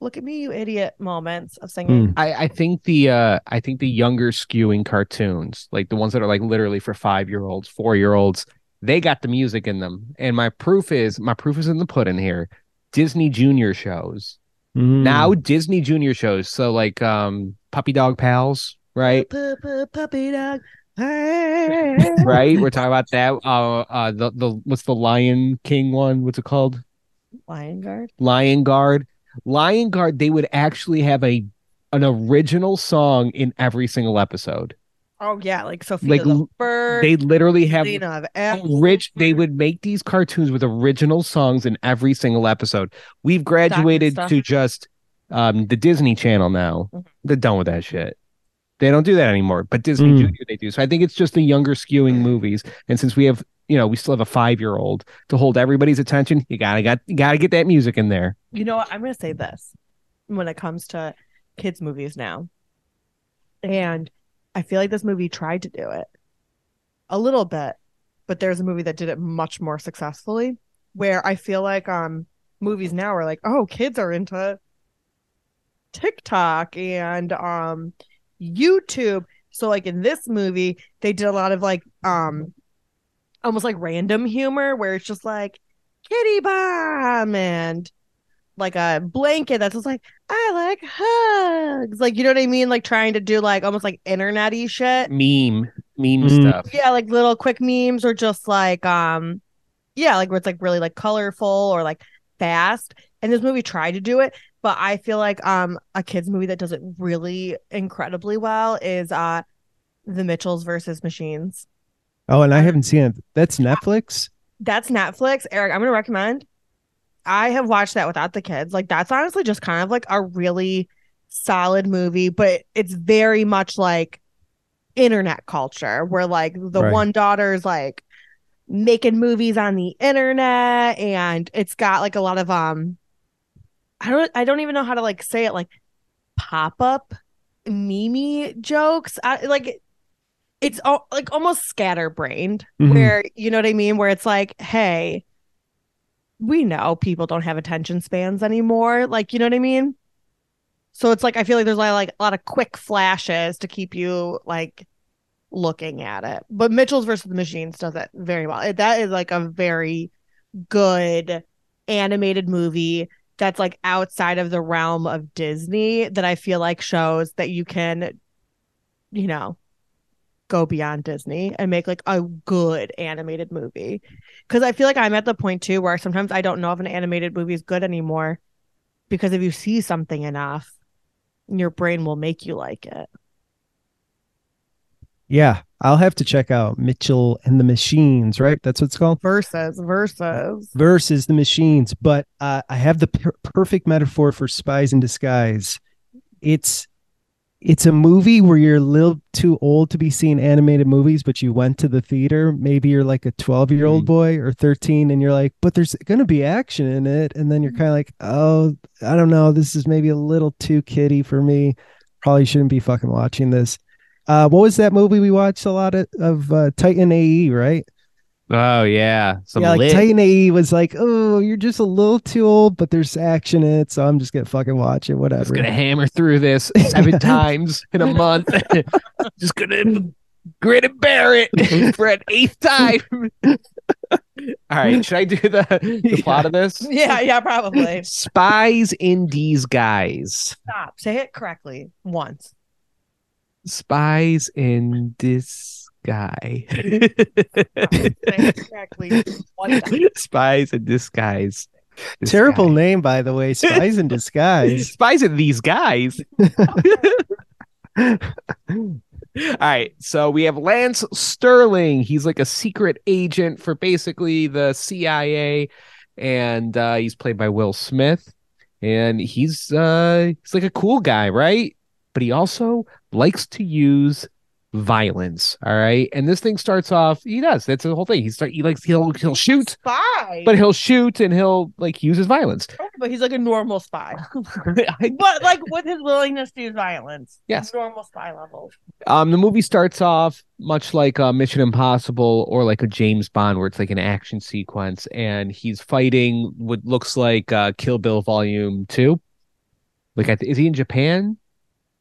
look 0.00 0.16
at 0.16 0.24
me 0.24 0.40
you 0.42 0.52
idiot 0.52 0.94
moments 0.98 1.56
of 1.58 1.70
singing 1.70 2.08
Mm. 2.08 2.14
I, 2.16 2.34
I 2.34 2.48
think 2.48 2.84
the 2.84 3.10
uh 3.10 3.38
I 3.46 3.60
think 3.60 3.80
the 3.80 3.88
younger 3.88 4.30
skewing 4.32 4.84
cartoons, 4.84 5.68
like 5.72 5.88
the 5.88 5.96
ones 5.96 6.12
that 6.12 6.22
are 6.22 6.26
like 6.26 6.42
literally 6.42 6.78
for 6.80 6.94
five 6.94 7.28
year 7.28 7.44
olds, 7.44 7.68
four 7.68 7.96
year 7.96 8.14
olds, 8.14 8.44
they 8.82 9.00
got 9.00 9.22
the 9.22 9.28
music 9.28 9.66
in 9.66 9.80
them. 9.80 10.14
And 10.18 10.36
my 10.36 10.50
proof 10.50 10.92
is 10.92 11.18
my 11.18 11.34
proof 11.34 11.56
is 11.58 11.68
in 11.68 11.78
the 11.78 11.86
pudding 11.86 12.18
here. 12.18 12.48
Disney 12.92 13.30
Junior 13.30 13.72
shows. 13.72 14.38
Mm. 14.76 15.02
Now 15.02 15.32
Disney 15.34 15.80
Junior 15.80 16.12
shows. 16.14 16.48
So 16.48 16.70
like 16.72 17.00
um 17.00 17.56
Puppy 17.70 17.92
Dog 17.92 18.18
Pals, 18.18 18.76
right? 18.94 19.28
Pu- 19.28 19.56
pu- 19.56 19.86
puppy 19.86 20.32
dog 20.32 20.60
right? 20.98 22.58
We're 22.60 22.70
talking 22.70 22.86
about 22.88 23.10
that. 23.10 23.32
Uh 23.44 23.80
uh 23.80 24.10
the, 24.12 24.30
the 24.34 24.50
what's 24.64 24.82
the 24.82 24.94
Lion 24.94 25.58
King 25.64 25.92
one? 25.92 26.22
What's 26.22 26.38
it 26.38 26.44
called? 26.44 26.82
lion 27.48 27.80
guard 27.80 28.12
Lion 28.20 28.62
Guard. 28.62 29.06
Lion 29.44 29.90
Guard, 29.90 30.20
they 30.20 30.30
would 30.30 30.46
actually 30.52 31.02
have 31.02 31.24
a 31.24 31.44
an 31.92 32.04
original 32.04 32.76
song 32.76 33.30
in 33.30 33.52
every 33.58 33.86
single 33.88 34.18
episode. 34.20 34.74
oh 35.20 35.40
yeah 35.42 35.64
like 35.64 35.82
Sofia 35.84 36.10
Like, 36.10 36.22
the 36.22 36.46
bird 36.58 37.02
They 37.04 37.16
literally 37.16 37.66
have 37.66 37.86
Elena 37.86 38.10
of 38.10 38.26
Avalor. 38.36 38.80
rich 38.82 39.12
they 39.16 39.32
would 39.34 39.56
make 39.56 39.82
these 39.82 40.02
cartoons 40.02 40.50
with 40.52 40.62
original 40.62 41.22
songs 41.24 41.66
in 41.66 41.76
every 41.82 42.14
single 42.14 42.46
episode. 42.46 42.92
We've 43.24 43.44
graduated 43.44 44.16
to 44.28 44.40
just 44.40 44.88
um 45.30 45.66
the 45.66 45.76
Disney 45.76 46.14
Channel 46.14 46.50
now. 46.50 46.88
Mhm. 46.94 47.06
They're 47.24 47.36
done 47.36 47.58
with 47.58 47.66
that 47.66 47.82
shit. 47.84 48.16
They 48.80 48.90
don't 48.90 49.04
do 49.04 49.14
that 49.14 49.28
anymore. 49.28 49.64
But 49.64 49.82
Disney 49.82 50.12
Mm. 50.12 50.18
Junior 50.18 50.44
they 50.48 50.56
do. 50.56 50.70
So 50.70 50.82
I 50.82 50.86
think 50.86 51.02
it's 51.02 51.14
just 51.14 51.34
the 51.34 51.42
younger 51.42 51.74
skewing 51.74 52.16
movies. 52.16 52.62
And 52.88 52.98
since 52.98 53.16
we 53.16 53.24
have 53.26 53.42
you 53.68 53.78
know, 53.78 53.86
we 53.86 53.96
still 53.96 54.12
have 54.12 54.20
a 54.20 54.26
five 54.26 54.60
year 54.60 54.76
old 54.76 55.04
to 55.28 55.36
hold 55.36 55.56
everybody's 55.56 55.98
attention. 55.98 56.44
You 56.48 56.58
gotta 56.58 56.82
got 56.82 57.00
you 57.06 57.16
gotta 57.16 57.38
get 57.38 57.50
that 57.52 57.66
music 57.66 57.96
in 57.96 58.08
there. 58.08 58.36
You 58.52 58.64
know 58.64 58.76
what? 58.76 58.92
I'm 58.92 59.00
going 59.00 59.14
to 59.14 59.18
say 59.18 59.32
this 59.32 59.72
when 60.26 60.48
it 60.48 60.56
comes 60.56 60.86
to 60.88 61.14
kids' 61.56 61.80
movies 61.80 62.16
now. 62.16 62.48
And 63.62 64.10
I 64.54 64.62
feel 64.62 64.80
like 64.80 64.90
this 64.90 65.04
movie 65.04 65.28
tried 65.28 65.62
to 65.62 65.70
do 65.70 65.90
it 65.90 66.06
a 67.08 67.18
little 67.18 67.44
bit, 67.44 67.76
but 68.26 68.38
there's 68.38 68.60
a 68.60 68.64
movie 68.64 68.82
that 68.82 68.96
did 68.96 69.08
it 69.08 69.18
much 69.18 69.60
more 69.60 69.78
successfully 69.78 70.58
where 70.92 71.26
I 71.26 71.34
feel 71.34 71.62
like 71.62 71.88
um 71.88 72.26
movies 72.60 72.92
now 72.92 73.14
are 73.14 73.24
like, 73.24 73.40
oh, 73.44 73.66
kids 73.66 73.98
are 73.98 74.12
into 74.12 74.58
TikTok 75.92 76.76
and 76.76 77.32
um 77.32 77.92
YouTube. 78.40 79.24
So 79.50 79.68
like 79.68 79.86
in 79.86 80.02
this 80.02 80.28
movie, 80.28 80.78
they 81.00 81.12
did 81.12 81.26
a 81.26 81.32
lot 81.32 81.52
of 81.52 81.62
like 81.62 81.82
um 82.02 82.52
almost 83.42 83.64
like 83.64 83.76
random 83.78 84.24
humor 84.26 84.74
where 84.74 84.94
it's 84.94 85.04
just 85.04 85.24
like 85.24 85.60
kitty 86.08 86.40
bomb 86.40 87.34
and 87.34 87.90
like 88.56 88.76
a 88.76 89.00
blanket 89.04 89.58
that's 89.58 89.74
just 89.74 89.86
like 89.86 90.00
I 90.28 90.50
like 90.54 90.80
hugs. 90.82 92.00
Like 92.00 92.16
you 92.16 92.22
know 92.24 92.30
what 92.30 92.38
I 92.38 92.46
mean? 92.46 92.68
Like 92.68 92.84
trying 92.84 93.14
to 93.14 93.20
do 93.20 93.40
like 93.40 93.64
almost 93.64 93.84
like 93.84 94.00
internety 94.06 94.68
shit. 94.70 95.10
Meme, 95.10 95.70
meme 95.98 96.28
Mm. 96.28 96.40
stuff. 96.50 96.66
Yeah, 96.72 96.90
like 96.90 97.10
little 97.10 97.36
quick 97.36 97.60
memes 97.60 98.04
or 98.04 98.14
just 98.14 98.48
like 98.48 98.84
um 98.86 99.40
yeah, 99.96 100.16
like 100.16 100.28
where 100.30 100.38
it's 100.38 100.46
like 100.46 100.60
really 100.60 100.80
like 100.80 100.94
colorful 100.94 101.70
or 101.72 101.82
like 101.82 102.02
fast. 102.38 102.94
And 103.22 103.32
this 103.32 103.42
movie 103.42 103.62
tried 103.62 103.92
to 103.92 104.00
do 104.00 104.20
it, 104.20 104.34
but 104.64 104.78
I 104.80 104.96
feel 104.96 105.18
like 105.18 105.44
um 105.46 105.78
a 105.94 106.02
kids 106.02 106.28
movie 106.30 106.46
that 106.46 106.58
does 106.58 106.72
it 106.72 106.80
really 106.98 107.56
incredibly 107.70 108.38
well 108.38 108.78
is 108.80 109.12
uh 109.12 109.42
The 110.06 110.24
Mitchells 110.24 110.64
versus 110.64 111.04
Machines. 111.04 111.68
Oh, 112.28 112.40
and 112.42 112.54
I 112.54 112.60
haven't 112.60 112.84
seen 112.84 113.02
it. 113.02 113.16
That's 113.34 113.58
Netflix. 113.58 114.30
That's 114.58 114.88
Netflix. 114.90 115.44
Eric, 115.52 115.72
I'm 115.72 115.80
gonna 115.80 115.92
recommend. 115.92 116.46
I 117.26 117.50
have 117.50 117.68
watched 117.68 117.94
that 117.94 118.06
without 118.06 118.32
the 118.32 118.42
kids. 118.42 118.72
Like 118.72 118.88
that's 118.88 119.12
honestly 119.12 119.44
just 119.44 119.60
kind 119.62 119.82
of 119.84 119.90
like 119.90 120.06
a 120.08 120.22
really 120.22 120.88
solid 121.28 121.86
movie, 121.86 122.30
but 122.30 122.62
it's 122.74 122.94
very 122.94 123.44
much 123.44 123.76
like 123.76 124.20
internet 124.96 125.44
culture 125.46 126.04
where 126.06 126.26
like 126.26 126.54
the 126.54 126.80
Right. 126.80 126.92
one 126.92 127.12
daughter's 127.12 127.64
like 127.64 128.02
making 128.68 129.18
movies 129.18 129.58
on 129.58 129.74
the 129.74 129.96
internet 130.00 130.98
and 130.98 131.50
it's 131.52 131.74
got 131.74 132.00
like 132.00 132.16
a 132.16 132.20
lot 132.20 132.38
of 132.38 132.50
um 132.50 132.96
I 134.00 134.10
don't 134.10 134.30
I 134.34 134.44
don't 134.44 134.60
even 134.60 134.74
know 134.74 134.84
how 134.84 134.94
to 134.94 135.02
like 135.02 135.22
say 135.22 135.46
it 135.46 135.54
like 135.54 135.68
pop-up 136.36 137.14
Mimi 137.66 138.54
jokes. 138.60 139.18
I, 139.24 139.46
like 139.46 139.80
it's 140.60 140.80
all, 140.84 141.06
like 141.12 141.32
almost 141.32 141.64
scatterbrained 141.64 142.66
Mhm. 142.80 142.92
where 142.94 143.24
you 143.34 143.50
know 143.50 143.58
what 143.58 143.66
I 143.66 143.72
mean? 143.72 143.96
Where 143.96 144.08
it's 144.08 144.26
like 144.26 144.60
hey 144.60 145.24
we 146.40 146.64
know 146.64 146.96
people 146.96 147.26
don't 147.26 147.42
have 147.42 147.56
attention 147.56 148.00
spans 148.00 148.42
anymore. 148.42 149.06
Like 149.06 149.32
you 149.32 149.38
know 149.38 149.46
what 149.46 149.54
I 149.54 149.58
mean? 149.60 149.94
So 150.92 151.10
it's 151.10 151.22
like 151.24 151.36
I 151.36 151.44
feel 151.44 151.56
like 151.56 151.64
there's 151.64 151.76
a 151.76 151.80
lot 151.80 151.88
of, 151.90 151.94
like 151.94 152.10
a 152.18 152.22
lot 152.22 152.34
of 152.34 152.44
quick 152.44 152.76
flashes 152.76 153.58
to 153.58 153.68
keep 153.68 153.94
you 153.94 154.38
like 154.44 154.86
looking 155.50 156.02
at 156.02 156.24
it. 156.24 156.42
But 156.50 156.72
Mitchell's 156.72 157.04
versus 157.04 157.28
the 157.28 157.34
Machines 157.34 157.78
does 157.78 157.94
it 157.94 158.10
very 158.14 158.46
well. 158.46 158.60
It- 158.60 158.76
that 158.76 159.00
is 159.00 159.10
like 159.10 159.30
a 159.30 159.40
very 159.40 160.10
good 160.68 161.44
animated 161.88 162.48
movie 162.48 163.08
that's 163.36 163.58
like 163.58 163.78
outside 163.84 164.38
of 164.38 164.50
the 164.50 164.60
realm 164.60 165.06
of 165.06 165.34
Disney 165.34 166.08
that 166.08 166.24
I 166.24 166.34
feel 166.34 166.60
like 166.60 166.80
shows 166.80 167.32
that 167.32 167.50
you 167.50 167.64
can 167.64 168.18
you 169.10 169.26
know 169.26 169.56
go 170.48 170.66
beyond 170.66 171.04
Disney 171.04 171.54
and 171.58 171.70
make 171.70 171.86
like 171.86 172.02
a 172.06 172.20
good 172.20 172.92
animated 172.98 173.50
movie. 173.50 174.02
Cause 174.48 174.62
I 174.62 174.72
feel 174.72 174.86
like 174.86 174.96
I'm 174.96 175.14
at 175.14 175.24
the 175.24 175.34
point 175.34 175.62
too 175.62 175.80
where 175.80 175.98
sometimes 175.98 176.30
I 176.30 176.42
don't 176.42 176.60
know 176.60 176.72
if 176.72 176.80
an 176.80 176.86
animated 176.86 177.34
movie 177.34 177.54
is 177.54 177.62
good 177.62 177.82
anymore. 177.82 178.38
Because 179.08 179.32
if 179.32 179.42
you 179.42 179.50
see 179.50 179.80
something 179.80 180.22
enough, 180.22 180.72
your 181.48 181.70
brain 181.70 182.04
will 182.04 182.16
make 182.16 182.46
you 182.46 182.54
like 182.54 182.86
it. 182.86 183.08
Yeah, 185.28 185.62
I'll 185.84 185.98
have 185.98 186.14
to 186.16 186.24
check 186.24 186.50
out 186.50 186.78
Mitchell 186.78 187.38
and 187.44 187.60
the 187.60 187.64
Machines. 187.64 188.40
Right, 188.40 188.58
that's 188.62 188.80
what 188.80 188.86
it's 188.86 188.96
called. 188.98 189.20
Versus, 189.22 189.78
versus. 189.78 190.70
versus 190.74 191.26
the 191.26 191.34
machines 191.34 191.94
but 191.94 192.26
uh, 192.40 192.62
i 192.68 192.74
have 192.76 192.98
the 192.98 193.06
per- 193.06 193.34
perfect 193.44 193.86
metaphor 193.86 194.32
for 194.32 194.48
spies 194.48 194.92
in 194.92 194.98
disguise 195.00 195.78
it's 196.40 196.86
it's 197.60 197.86
a 197.86 197.92
movie 197.92 198.40
where 198.42 198.58
you're 198.58 198.76
a 198.76 198.80
little 198.80 199.20
too 199.32 199.58
old 199.62 199.88
to 199.90 199.96
be 199.98 200.10
seeing 200.10 200.38
animated 200.40 200.86
movies 200.86 201.22
but 201.22 201.40
you 201.40 201.52
went 201.52 201.78
to 201.78 201.88
the 201.88 202.00
theater 202.00 202.52
maybe 202.52 202.88
you're 202.88 203.04
like 203.04 203.24
a 203.26 203.32
12 203.32 203.70
year 203.72 203.86
old 203.86 204.02
Mhm. 204.04 204.06
boy 204.06 204.38
or 204.38 204.52
13 204.52 205.10
and 205.10 205.22
you're 205.22 205.32
like 205.32 205.52
but 205.62 205.74
there's 205.74 205.94
going 206.04 206.18
to 206.18 206.24
be 206.26 206.44
action 206.44 206.86
in 206.86 207.06
it 207.06 207.34
and 207.36 207.50
then 207.50 207.62
you're 207.62 207.72
kind 207.72 207.88
of 207.88 207.94
like 207.94 208.12
oh 208.20 208.74
i 209.02 209.16
don't 209.16 209.30
know 209.30 209.52
this 209.52 209.74
is 209.74 209.86
maybe 209.86 210.08
a 210.08 210.16
little 210.16 210.54
too 210.58 210.82
kiddie 210.82 211.22
for 211.22 211.40
me 211.42 211.74
probably 212.22 212.44
shouldn't 212.44 212.70
be 212.70 212.80
fucking 212.80 213.10
watching 213.10 213.50
this 213.50 213.78
uh 214.26 214.48
what 214.48 214.60
was 214.60 214.76
that 214.76 214.92
movie 214.92 215.20
we 215.20 215.30
watched 215.30 215.64
a 215.66 215.70
lot 215.70 215.94
of, 215.94 216.06
of 216.18 216.52
uh, 216.52 216.70
titan 216.76 217.12
ae 217.12 217.50
right 217.50 217.84
Oh 218.50 218.82
yeah. 218.82 219.38
Some 219.46 219.62
yeah, 219.62 219.70
like 219.70 219.78
lit. 219.78 219.92
Titan 219.92 220.18
AE 220.18 220.50
was 220.50 220.70
like, 220.70 220.94
oh, 220.98 221.38
you're 221.38 221.56
just 221.56 221.78
a 221.78 221.84
little 221.84 222.20
too 222.20 222.44
old, 222.46 222.76
but 222.76 222.90
there's 222.90 223.16
action 223.16 223.62
in 223.62 223.80
it, 223.80 223.90
so 223.90 224.06
I'm 224.06 224.18
just 224.18 224.32
gonna 224.32 224.44
fucking 224.44 224.76
watch 224.76 225.08
it, 225.08 225.14
Whatever. 225.14 225.42
Just 225.44 225.50
whatever. 225.50 225.68
gonna 225.68 225.74
hammer 225.74 226.06
through 226.06 226.40
this 226.40 226.70
seven 226.88 227.18
times 227.18 227.84
in 227.92 228.02
a 228.02 228.06
month. 228.06 228.48
Just 229.38 229.54
gonna 229.54 230.10
grit 230.60 230.84
and 230.84 231.00
bear 231.00 231.34
it 231.34 231.94
for 231.96 232.06
an 232.06 232.20
eighth 232.28 232.60
time. 232.60 233.00
All 233.42 234.18
right, 234.70 235.02
should 235.02 235.16
I 235.16 235.24
do 235.24 235.36
the, 235.36 236.00
the 236.02 236.20
plot 236.22 236.44
of 236.44 236.52
this? 236.52 236.86
Yeah, 236.88 237.20
yeah, 237.20 237.40
probably. 237.40 238.02
Spies 238.04 238.92
in 238.92 239.26
disguise. 239.26 240.56
Stop. 240.68 241.00
Say 241.00 241.16
it 241.16 241.32
correctly 241.32 241.92
once. 242.02 242.52
Spies 243.66 244.50
in 244.54 245.14
disguise. 245.18 245.80
Say 246.42 246.66
it 247.52 248.68
correctly 248.70 249.22
one 249.56 249.80
time. 249.80 250.00
Spies 250.16 250.72
in 250.72 250.84
disguise. 250.84 251.68
Terrible 252.24 252.64
Disguise. 252.64 252.76
name, 252.76 253.00
by 253.00 253.22
the 253.22 253.32
way. 253.34 253.54
Spies 253.54 253.98
in 253.98 254.08
disguise. 254.08 254.90
Spies 254.92 255.22
in 255.22 255.36
these 255.36 255.60
guys. 255.60 256.20
All 257.98 258.18
right, 259.60 259.92
so 259.98 260.30
we 260.30 260.44
have 260.44 260.56
Lance 260.56 261.04
Sterling. 261.12 262.02
He's 262.02 262.24
like 262.26 262.38
a 262.38 262.44
secret 262.44 262.98
agent 263.06 263.60
for 263.60 263.74
basically 263.74 264.46
the 264.46 264.72
CIA, 264.72 265.68
and 266.16 266.76
uh, 266.76 266.96
he's 266.96 267.14
played 267.16 267.36
by 267.36 267.48
Will 267.48 267.72
Smith. 267.72 268.32
And 268.82 269.20
he's 269.20 269.72
uh, 269.72 270.32
he's 270.42 270.54
like 270.54 270.62
a 270.62 270.70
cool 270.70 271.00
guy, 271.00 271.30
right? 271.30 271.76
But 272.14 272.22
he 272.22 272.30
also 272.32 272.86
likes 273.12 273.46
to 273.48 273.62
use 273.64 274.26
violence. 274.72 275.56
All 275.64 275.72
right, 275.76 276.08
and 276.12 276.28
this 276.28 276.40
thing 276.40 276.56
starts 276.58 276.90
off. 276.90 277.22
He 277.22 277.40
does. 277.40 277.64
That's 277.66 277.84
the 277.84 277.94
whole 277.94 278.06
thing. 278.06 278.22
He 278.22 278.30
start. 278.30 278.50
He 278.52 278.62
likes. 278.62 278.82
He'll 278.82 279.12
he'll 279.12 279.34
shoot, 279.36 279.70
Spy. 279.70 280.42
but 280.44 280.56
he'll 280.56 280.72
shoot 280.72 281.20
and 281.20 281.32
he'll 281.32 281.72
like 281.78 282.02
use 282.02 282.16
his 282.16 282.26
violence. 282.26 282.66
but 282.98 283.10
he's 283.10 283.20
like 283.20 283.32
a 283.32 283.38
normal 283.38 283.78
spy. 283.80 284.14
I- 285.00 285.12
but 285.18 285.42
like 285.42 285.60
with 285.70 285.84
his 285.84 286.02
willingness 286.02 286.50
to 286.52 286.62
use 286.62 286.72
violence. 286.74 287.40
Yes. 287.46 287.72
Normal 287.72 288.02
spy 288.04 288.32
level. 288.32 288.70
Um, 289.06 289.30
the 289.30 289.36
movie 289.38 289.60
starts 289.62 290.00
off 290.00 290.42
much 290.58 290.92
like 290.94 291.20
uh, 291.20 291.32
Mission 291.32 291.60
Impossible 291.60 292.46
or 292.48 292.64
like 292.64 292.82
a 292.82 292.86
James 292.86 293.28
Bond, 293.28 293.58
where 293.58 293.66
it's 293.68 293.78
like 293.78 293.90
an 293.90 293.98
action 293.98 294.40
sequence, 294.40 295.06
and 295.08 295.52
he's 295.52 295.80
fighting 295.80 296.52
what 296.56 296.84
looks 296.84 297.16
like 297.16 297.52
uh, 297.52 297.72
Kill 297.78 297.98
Bill 297.98 298.22
Volume 298.22 298.86
Two. 298.86 299.20
Like, 300.16 300.26
th- 300.26 300.42
is 300.42 300.56
he 300.56 300.66
in 300.68 300.74
Japan? 300.74 301.36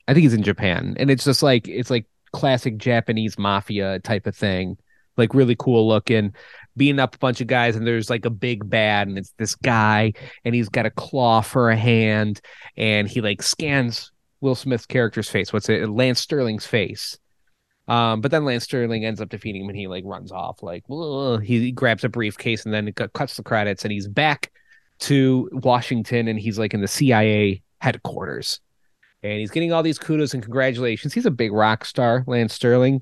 I 0.08 0.14
think 0.14 0.24
he's 0.24 0.34
in 0.34 0.44
Japan, 0.44 0.96
and 0.98 1.10
it's 1.10 1.24
just 1.24 1.44
like 1.44 1.68
it's 1.68 1.90
like 1.90 2.06
classic 2.32 2.78
Japanese 2.78 3.38
mafia 3.38 4.00
type 4.00 4.28
of 4.28 4.36
thing, 4.36 4.78
like 5.18 5.34
really 5.34 5.56
cool 5.58 5.88
looking, 5.88 6.34
beating 6.76 7.00
up 7.00 7.16
a 7.16 7.20
bunch 7.20 7.42
of 7.42 7.48
guys, 7.48 7.76
and 7.76 7.86
there's 7.86 8.10
like 8.10 8.26
a 8.26 8.30
big 8.30 8.70
bad, 8.70 9.08
and 9.08 9.18
it's 9.18 9.34
this 9.38 9.56
guy, 9.56 10.14
and 10.44 10.54
he's 10.56 10.70
got 10.70 10.86
a 10.86 10.92
claw 10.92 11.42
for 11.42 11.70
a 11.70 11.78
hand, 11.78 12.42
and 12.76 13.08
he 13.08 13.22
like 13.22 13.42
scans 13.42 14.12
Will 14.42 14.56
Smith's 14.56 14.86
character's 14.86 15.30
face. 15.30 15.54
What's 15.54 15.70
it? 15.70 15.90
Lance 15.90 16.20
Sterling's 16.20 16.66
face. 16.66 17.18
Um, 17.88 18.22
but 18.22 18.32
then 18.32 18.46
Lance 18.46 18.64
Sterling 18.64 19.06
ends 19.06 19.22
up 19.22 19.30
defeating 19.30 19.64
him, 19.64 19.70
and 19.70 19.78
he 19.78 19.88
like 19.88 20.04
runs 20.06 20.32
off. 20.32 20.64
Like 20.64 20.84
he 21.44 21.72
grabs 21.72 22.04
a 22.04 22.10
briefcase, 22.10 22.66
and 22.66 22.74
then 22.74 22.88
it 22.88 23.00
cuts 23.14 23.38
the 23.38 23.44
credits, 23.44 23.86
and 23.86 23.92
he's 23.92 24.08
back 24.08 24.52
to 25.00 25.50
Washington, 25.52 26.28
and 26.28 26.40
he's 26.40 26.60
like 26.60 26.74
in 26.74 26.82
the 26.82 26.88
CIA 26.88 27.62
headquarters, 27.80 28.60
and 29.24 29.40
he's 29.40 29.52
getting 29.52 29.72
all 29.72 29.84
these 29.84 29.98
kudos 29.98 30.34
and 30.34 30.44
congratulations. 30.44 31.14
He's 31.14 31.26
a 31.26 31.32
big 31.32 31.52
rock 31.54 31.86
star, 31.86 32.24
Lance 32.28 32.54
Sterling. 32.54 33.02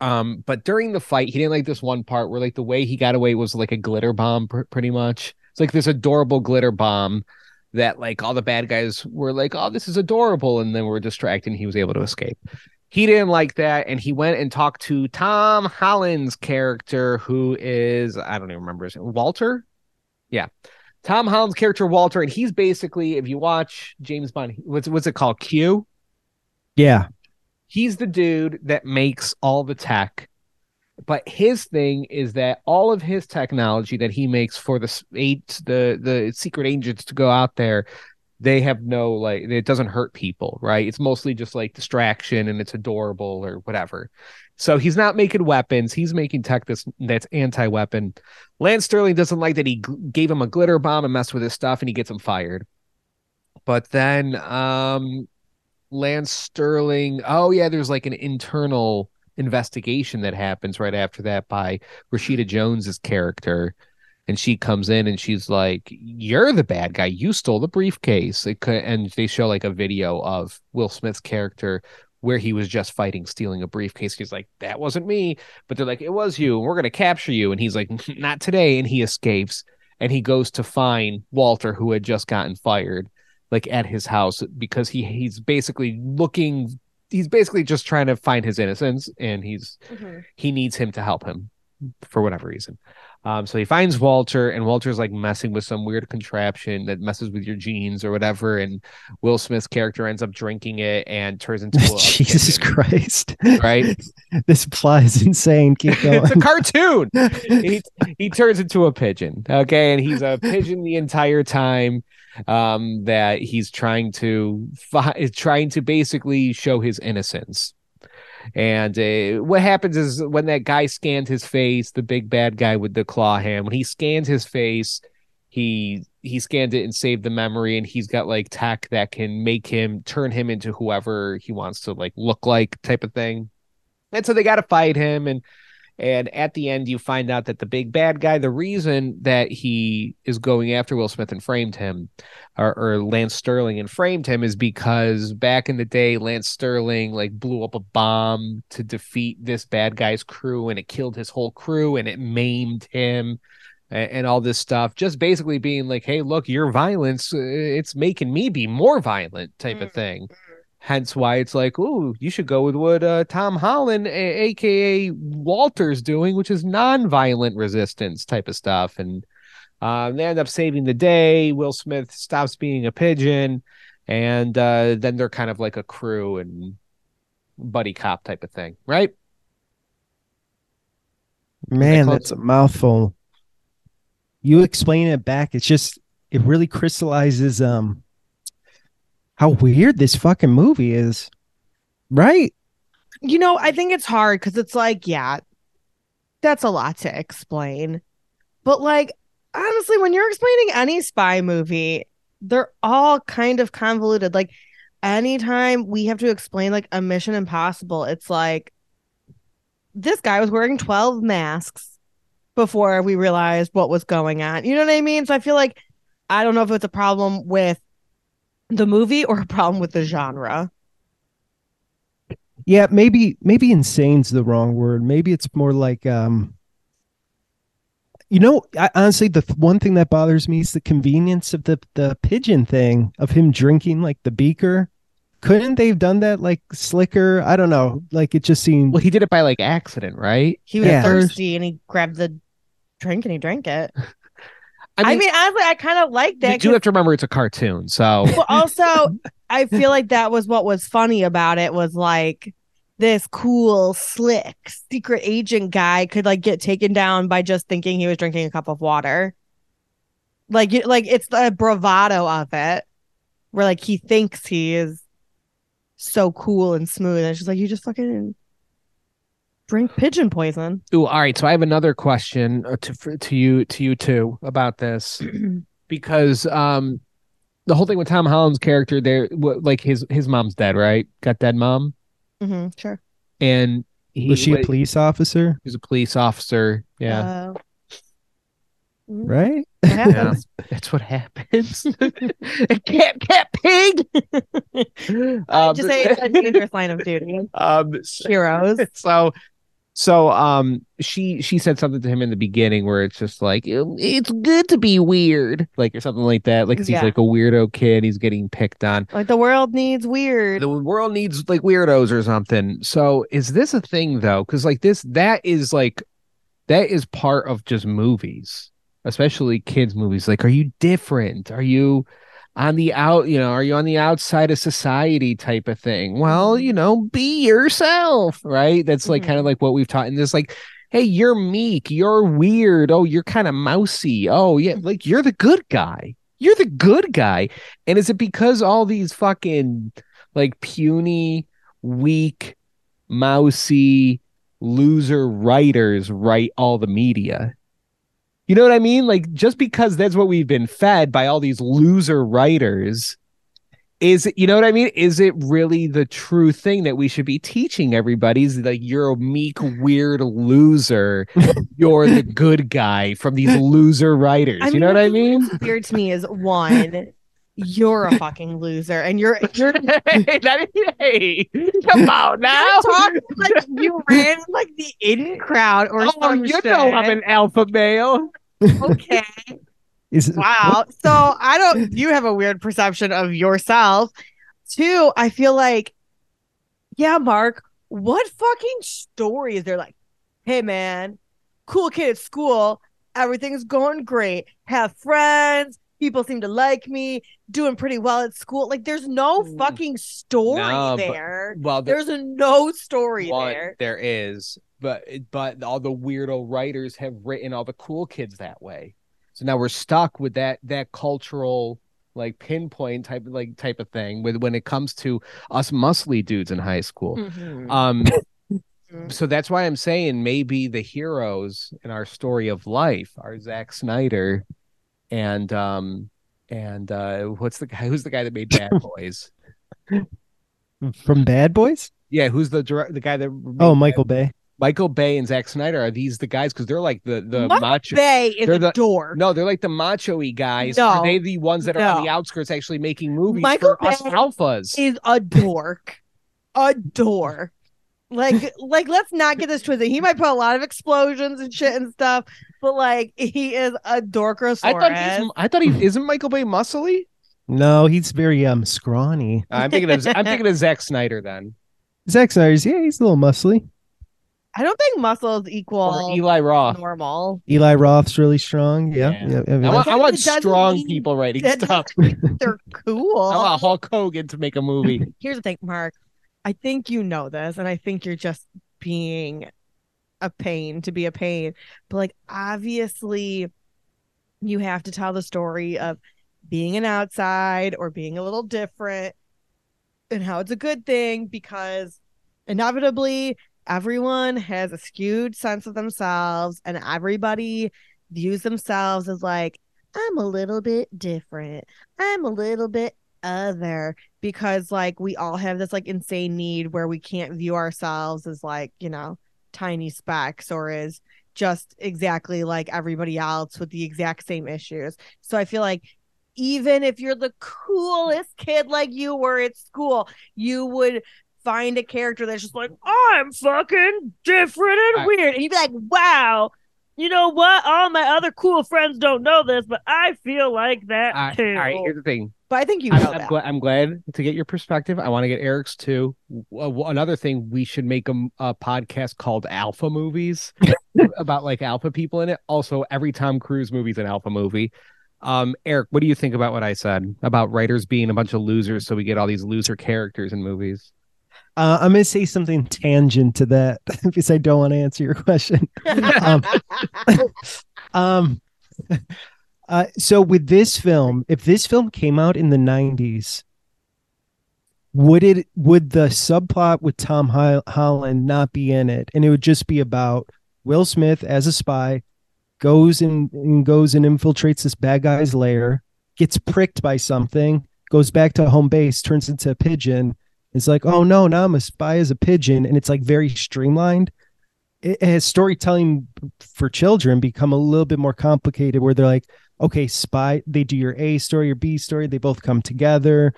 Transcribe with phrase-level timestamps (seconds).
[0.00, 2.84] Um, but during the fight, he didn't like this one part where like the way
[2.84, 5.34] he got away was like a glitter bomb, pr- pretty much.
[5.52, 7.24] It's like this adorable glitter bomb
[7.72, 11.00] that like all the bad guys were like, "Oh, this is adorable," and then were
[11.00, 11.50] distracted.
[11.50, 12.38] and He was able to escape.
[12.90, 18.18] He didn't like that, and he went and talked to Tom Holland's character, who is
[18.18, 19.64] I don't even remember his name, Walter.
[20.30, 20.48] Yeah,
[21.04, 25.14] Tom Holland's character Walter, and he's basically if you watch James Bond, what's what's it
[25.14, 25.38] called?
[25.38, 25.86] Q.
[26.76, 27.08] Yeah.
[27.66, 30.28] He's the dude that makes all the tech.
[31.06, 35.60] But his thing is that all of his technology that he makes for the eight
[35.66, 37.86] the the secret agents to go out there,
[38.40, 40.86] they have no like it doesn't hurt people, right?
[40.86, 44.08] It's mostly just like distraction and it's adorable or whatever.
[44.56, 45.92] So he's not making weapons.
[45.92, 48.14] He's making tech that's that's anti-weapon.
[48.60, 51.42] Lance Sterling doesn't like that he gl- gave him a glitter bomb and messed with
[51.42, 52.66] his stuff and he gets him fired.
[53.64, 55.28] But then um
[55.90, 57.20] Lance Sterling.
[57.24, 61.80] Oh yeah, there's like an internal investigation that happens right after that by
[62.12, 63.74] Rashida Jones's character,
[64.26, 67.06] and she comes in and she's like, "You're the bad guy.
[67.06, 71.82] You stole the briefcase." Could, and they show like a video of Will Smith's character
[72.24, 74.14] where he was just fighting stealing a briefcase.
[74.14, 75.36] He's like, "That wasn't me,"
[75.68, 76.56] but they're like, "It was you.
[76.56, 79.64] And we're gonna capture you." And he's like, "Not today," and he escapes
[80.00, 83.08] and he goes to find Walter, who had just gotten fired
[83.50, 86.78] like at his house because he he's basically looking
[87.10, 90.20] he's basically just trying to find his innocence and he's mm-hmm.
[90.36, 91.50] he needs him to help him
[92.02, 92.78] for whatever reason.
[93.24, 97.30] Um, so he finds Walter, and Walter's like messing with some weird contraption that messes
[97.30, 98.58] with your genes or whatever.
[98.58, 98.82] And
[99.22, 103.34] Will Smith's character ends up drinking it and turns into a Jesus Christ.
[103.62, 103.96] right?
[104.46, 105.74] this plot is insane.
[105.76, 106.14] Keep going.
[106.24, 107.10] it's a cartoon.
[107.48, 107.80] he
[108.18, 109.44] he turns into a pigeon.
[109.48, 112.04] Okay, and he's a pigeon the entire time.
[112.48, 117.74] Um, that he's trying to fi- trying to basically show his innocence.
[118.54, 122.76] And uh, what happens is when that guy scanned his face, the big bad guy
[122.76, 125.00] with the claw hand, when he scanned his face,
[125.48, 129.44] he he scanned it and saved the memory, and he's got like tech that can
[129.44, 133.50] make him turn him into whoever he wants to like look like, type of thing.
[134.10, 135.42] And so they got to fight him, and
[135.98, 139.52] and at the end, you find out that the big bad guy, the reason that
[139.52, 142.08] he is going after Will Smith and framed him,
[142.58, 147.12] or, or Lance Sterling and framed him, is because back in the day, Lance Sterling
[147.12, 151.30] like blew up a bomb to defeat this bad guy's crew, and it killed his
[151.30, 153.38] whole crew, and it maimed him,
[153.90, 154.94] and, and all this stuff.
[154.94, 159.56] Just basically being like, "Hey, look, your violence, uh, it's making me be more violent,"
[159.58, 159.94] type of Mm.
[159.94, 160.28] thing.
[160.84, 165.08] Hence why it's like, ooh, you should go with what uh, Tom Holland, a- aka
[165.12, 168.98] Walter's doing, which is non-violent resistance type of stuff.
[168.98, 169.24] And
[169.80, 171.52] um, they end up saving the day.
[171.52, 173.62] Will Smith stops being a pigeon,
[174.06, 176.76] and uh, then they're kind of like a crew and
[177.56, 179.14] buddy cop type of thing, right?
[181.66, 183.14] Man, that's a mouthful.
[184.42, 185.54] You explain it back.
[185.54, 185.98] It's just
[186.30, 188.03] it really crystallizes um
[189.36, 191.30] how weird this fucking movie is.
[192.10, 192.54] Right?
[193.20, 195.40] You know, I think it's hard because it's like, yeah,
[196.42, 198.02] that's a lot to explain.
[198.64, 199.12] But like,
[199.54, 202.04] honestly, when you're explaining any spy movie,
[202.40, 204.34] they're all kind of convoluted.
[204.34, 204.50] Like,
[205.02, 208.72] anytime we have to explain like a Mission Impossible, it's like
[209.94, 211.98] this guy was wearing 12 masks
[212.54, 214.64] before we realized what was going on.
[214.64, 215.26] You know what I mean?
[215.26, 215.78] So I feel like
[216.28, 217.80] I don't know if it's a problem with
[218.76, 220.70] the movie or a problem with the genre.
[222.66, 225.02] Yeah, maybe maybe insane's the wrong word.
[225.02, 226.54] Maybe it's more like um
[228.30, 231.78] you know, I, honestly, the one thing that bothers me is the convenience of the
[231.94, 234.88] the pigeon thing of him drinking like the beaker.
[235.40, 237.42] Couldn't they have done that like slicker?
[237.42, 238.02] I don't know.
[238.12, 240.58] Like it just seemed Well, he did it by like accident, right?
[240.64, 241.02] He was Yeah.
[241.02, 242.38] thirsty and he grabbed the
[242.98, 243.92] drink and he drank it.
[244.96, 246.52] I I mean, mean, honestly, I kind of like that.
[246.52, 249.18] you do have to remember it's a cartoon, so but also,
[249.50, 252.54] I feel like that was what was funny about it was like
[252.98, 254.56] this cool, slick,
[254.90, 258.50] secret agent guy could like get taken down by just thinking he was drinking a
[258.50, 259.34] cup of water.
[260.48, 262.84] Like, like it's the bravado of it,
[263.50, 265.02] where like he thinks he is
[265.96, 268.34] so cool and smooth, and she's like you just fucking
[269.68, 270.82] drink pigeon poison.
[270.94, 271.36] Ooh, all right.
[271.36, 275.22] So I have another question uh, to to you to you too about this
[275.88, 277.00] because um
[277.66, 281.06] the whole thing with Tom Holland's character there, like his his mom's dead, right?
[281.22, 281.94] Got dead mom,
[282.42, 283.00] hmm sure.
[283.40, 285.58] and he Was she a police officer?
[285.64, 286.84] He was a police officer.
[286.98, 287.54] Yeah, Uh,
[289.06, 289.66] Right?
[289.82, 290.46] it happens.
[290.70, 291.82] that's what happens.
[292.86, 294.06] cat, cat, pig.
[295.48, 297.40] um, Just say it's a dangerous line of duty.
[297.54, 297.92] um,
[298.26, 298.78] Heroes.
[298.94, 299.32] so
[299.96, 303.64] so um she she said something to him in the beginning where it's just like
[303.68, 306.68] "Um, it's good to be weird like or something like that.
[306.68, 308.02] Like 'cause he's like a weirdo kid.
[308.04, 309.06] He's getting picked on.
[309.12, 310.62] Like the world needs weird.
[310.62, 312.78] the world needs like weirdos or something.
[312.82, 314.44] So is this a thing though?
[314.44, 316.02] Because like this that is like
[316.66, 318.70] that is part of just movies
[319.06, 320.26] especially kids movies.
[320.26, 321.50] Like are you different?
[321.50, 322.04] Are you
[322.56, 326.18] on the out you know are you on the outside of society type of thing?
[326.18, 328.84] Well you know be yourself right?
[328.84, 329.28] That's like mm-hmm.
[329.28, 330.56] kind of like what we've taught in this like
[330.94, 334.86] hey you're meek you're weird oh you're kind of mousy oh yeah mm-hmm.
[334.86, 337.48] like you're the good guy you're the good guy
[337.88, 339.90] and is it because all these fucking
[340.36, 341.48] like puny
[341.82, 342.54] weak
[343.08, 344.20] mousy
[344.60, 347.52] loser writers write all the media
[348.46, 349.06] you know what I mean?
[349.06, 353.16] Like just because that's what we've been fed by all these loser writers
[354.04, 354.88] is it, you know what I mean?
[354.88, 358.44] Is it really the true thing that we should be teaching everybody?
[358.44, 361.26] Is like you're a meek, weird loser.
[361.76, 364.72] You're the good guy from these loser writers.
[364.72, 365.48] you know what I mean?
[365.60, 367.12] Weird to me is one,
[367.56, 371.44] you're a fucking loser, and you're you're hey, that- hey,
[371.88, 372.64] come on now.
[372.72, 376.64] you're talking like you ran like the in crowd or Oh, some you shit.
[376.64, 378.28] know I'm an alpha male.
[378.62, 379.22] okay.
[380.10, 380.84] Is it, Wow.
[381.02, 381.92] So I don't.
[381.92, 384.10] You have a weird perception of yourself.
[384.68, 385.92] too I feel like,
[386.96, 387.62] yeah, Mark.
[387.88, 389.76] What fucking story is there?
[389.76, 389.94] Like,
[390.44, 391.18] hey man,
[391.66, 392.80] cool kid at school.
[393.14, 394.46] Everything's going great.
[394.64, 395.78] Have friends.
[396.04, 397.22] People seem to like me.
[397.50, 398.68] Doing pretty well at school.
[398.68, 401.56] Like, there's no fucking story No, but- there.
[401.58, 403.74] Well, There's a no story there.
[403.78, 408.60] there is, but but all the weirdo writers have written all the cool kids that
[408.60, 408.94] way.
[409.32, 411.80] So now we're stuck with that that cultural
[412.14, 416.50] like pinpoint type like type of thing with when it comes to us muscly dudes
[416.50, 417.16] in high school.
[417.16, 417.70] Mhm.
[417.70, 418.04] Um
[419.08, 423.72] so that's why I'm saying maybe the heroes in our story of life are Zack
[423.72, 424.44] Snyder
[425.14, 426.10] and um
[426.48, 429.30] and uh what's the guy who's the guy that made Bad Boys?
[431.04, 431.90] from Bad Boys?
[432.10, 434.30] Yeah, who's the direct the guy that made Oh, Bad Michael Bay.
[434.60, 437.60] Michael Bay and Zack Snyder are these the guys because they're like the the Michael
[437.68, 437.96] macho.
[437.96, 439.16] Bay is they're a the- dork.
[439.18, 440.78] No, they're like the macho-y guys.
[440.78, 441.02] Are No.
[441.02, 444.10] they the ones that are on the outskirts actually making movies Michael for us Bay
[444.10, 444.78] alphas?
[444.78, 446.00] is a dork.
[446.54, 447.52] a dork.
[448.14, 449.88] Like, like, let's not get this twisted.
[449.88, 452.24] He might put a lot of explosions and shit and stuff,
[452.62, 454.60] but like, he is a dorkosaurus.
[454.64, 457.06] I thought he's, I thought he isn't Michael Bay muscly.
[457.48, 459.44] No, he's very um scrawny.
[459.50, 461.54] I'm thinking of I'm thinking of Zack Snyder then,
[462.08, 463.68] Zack Snyder's yeah, he's a little muscly.
[464.56, 466.78] I don't think muscles or equal Eli Roth.
[466.78, 467.42] normal.
[467.50, 468.92] Eli Roth's really strong.
[468.92, 469.42] Yeah, Yeah.
[469.48, 469.58] yeah.
[469.58, 471.86] yeah, I want, I want strong mean- people writing stuff.
[471.96, 473.18] They're cool.
[473.32, 475.04] I want Hulk Hogan to make a movie.
[475.18, 475.94] Here's the thing, Mark.
[476.44, 478.46] I think you know this, and I think you're just
[478.78, 479.50] being
[480.20, 481.54] a pain to be a pain.
[481.88, 483.50] But like, obviously,
[484.40, 485.98] you have to tell the story of
[486.48, 489.14] being an outside or being a little different
[490.10, 492.00] and how it's a good thing because
[492.46, 497.72] inevitably everyone has a skewed sense of themselves and everybody
[498.10, 499.58] views themselves as like
[499.96, 501.64] i'm a little bit different
[501.98, 506.86] i'm a little bit other because like we all have this like insane need where
[506.86, 509.18] we can't view ourselves as like you know
[509.52, 511.00] tiny specks or as
[511.34, 514.96] just exactly like everybody else with the exact same issues.
[515.22, 515.82] So i feel like
[516.36, 521.02] even if you're the coolest kid like you were at school you would
[521.44, 525.34] find a character that's just like i'm fucking different and weird.
[525.34, 526.50] And you'd be like wow
[526.96, 527.66] you know what?
[527.66, 531.48] All my other cool friends don't know this but i feel like that I- too
[531.48, 532.32] all right, here's the thing.
[532.48, 534.98] But i think you I'm, know I'm that glad, I'm glad to get your perspective.
[534.98, 536.14] I want to get Eric's too.
[536.50, 540.52] W- w- another thing, we should make a podcast called Alpha Movies,
[541.18, 542.40] about like alpha people in it.
[542.46, 544.72] Also, every Tom Cruise movie's an alpha movie.
[545.22, 548.34] Um, Eric, what do you think about what I said about writers being a bunch
[548.34, 550.92] of losers, so we get all these loser characters in movies?
[551.56, 555.14] Uh, I'm gonna say something tangent to that because I don't want to answer your
[555.14, 555.68] question.
[555.86, 556.42] um,
[557.94, 558.40] um,
[559.68, 563.42] uh, so with this film, if this film came out in the '90s,
[564.92, 569.30] would it would the subplot with Tom Ho- Holland not be in it, and it
[569.30, 570.28] would just be about
[570.64, 572.02] Will Smith as a spy
[572.64, 575.82] goes and, and goes and infiltrates this bad guy's lair,
[576.16, 580.16] gets pricked by something, goes back to home base, turns into a pigeon.
[580.54, 583.28] It's like, oh no, now I'm a spy as a pigeon, and it's like very
[583.28, 584.10] streamlined.
[584.82, 586.08] It has storytelling
[586.40, 589.26] for children become a little bit more complicated, where they're like,
[589.60, 590.42] okay, spy.
[590.46, 592.06] They do your A story, your B story.
[592.06, 593.34] They both come together.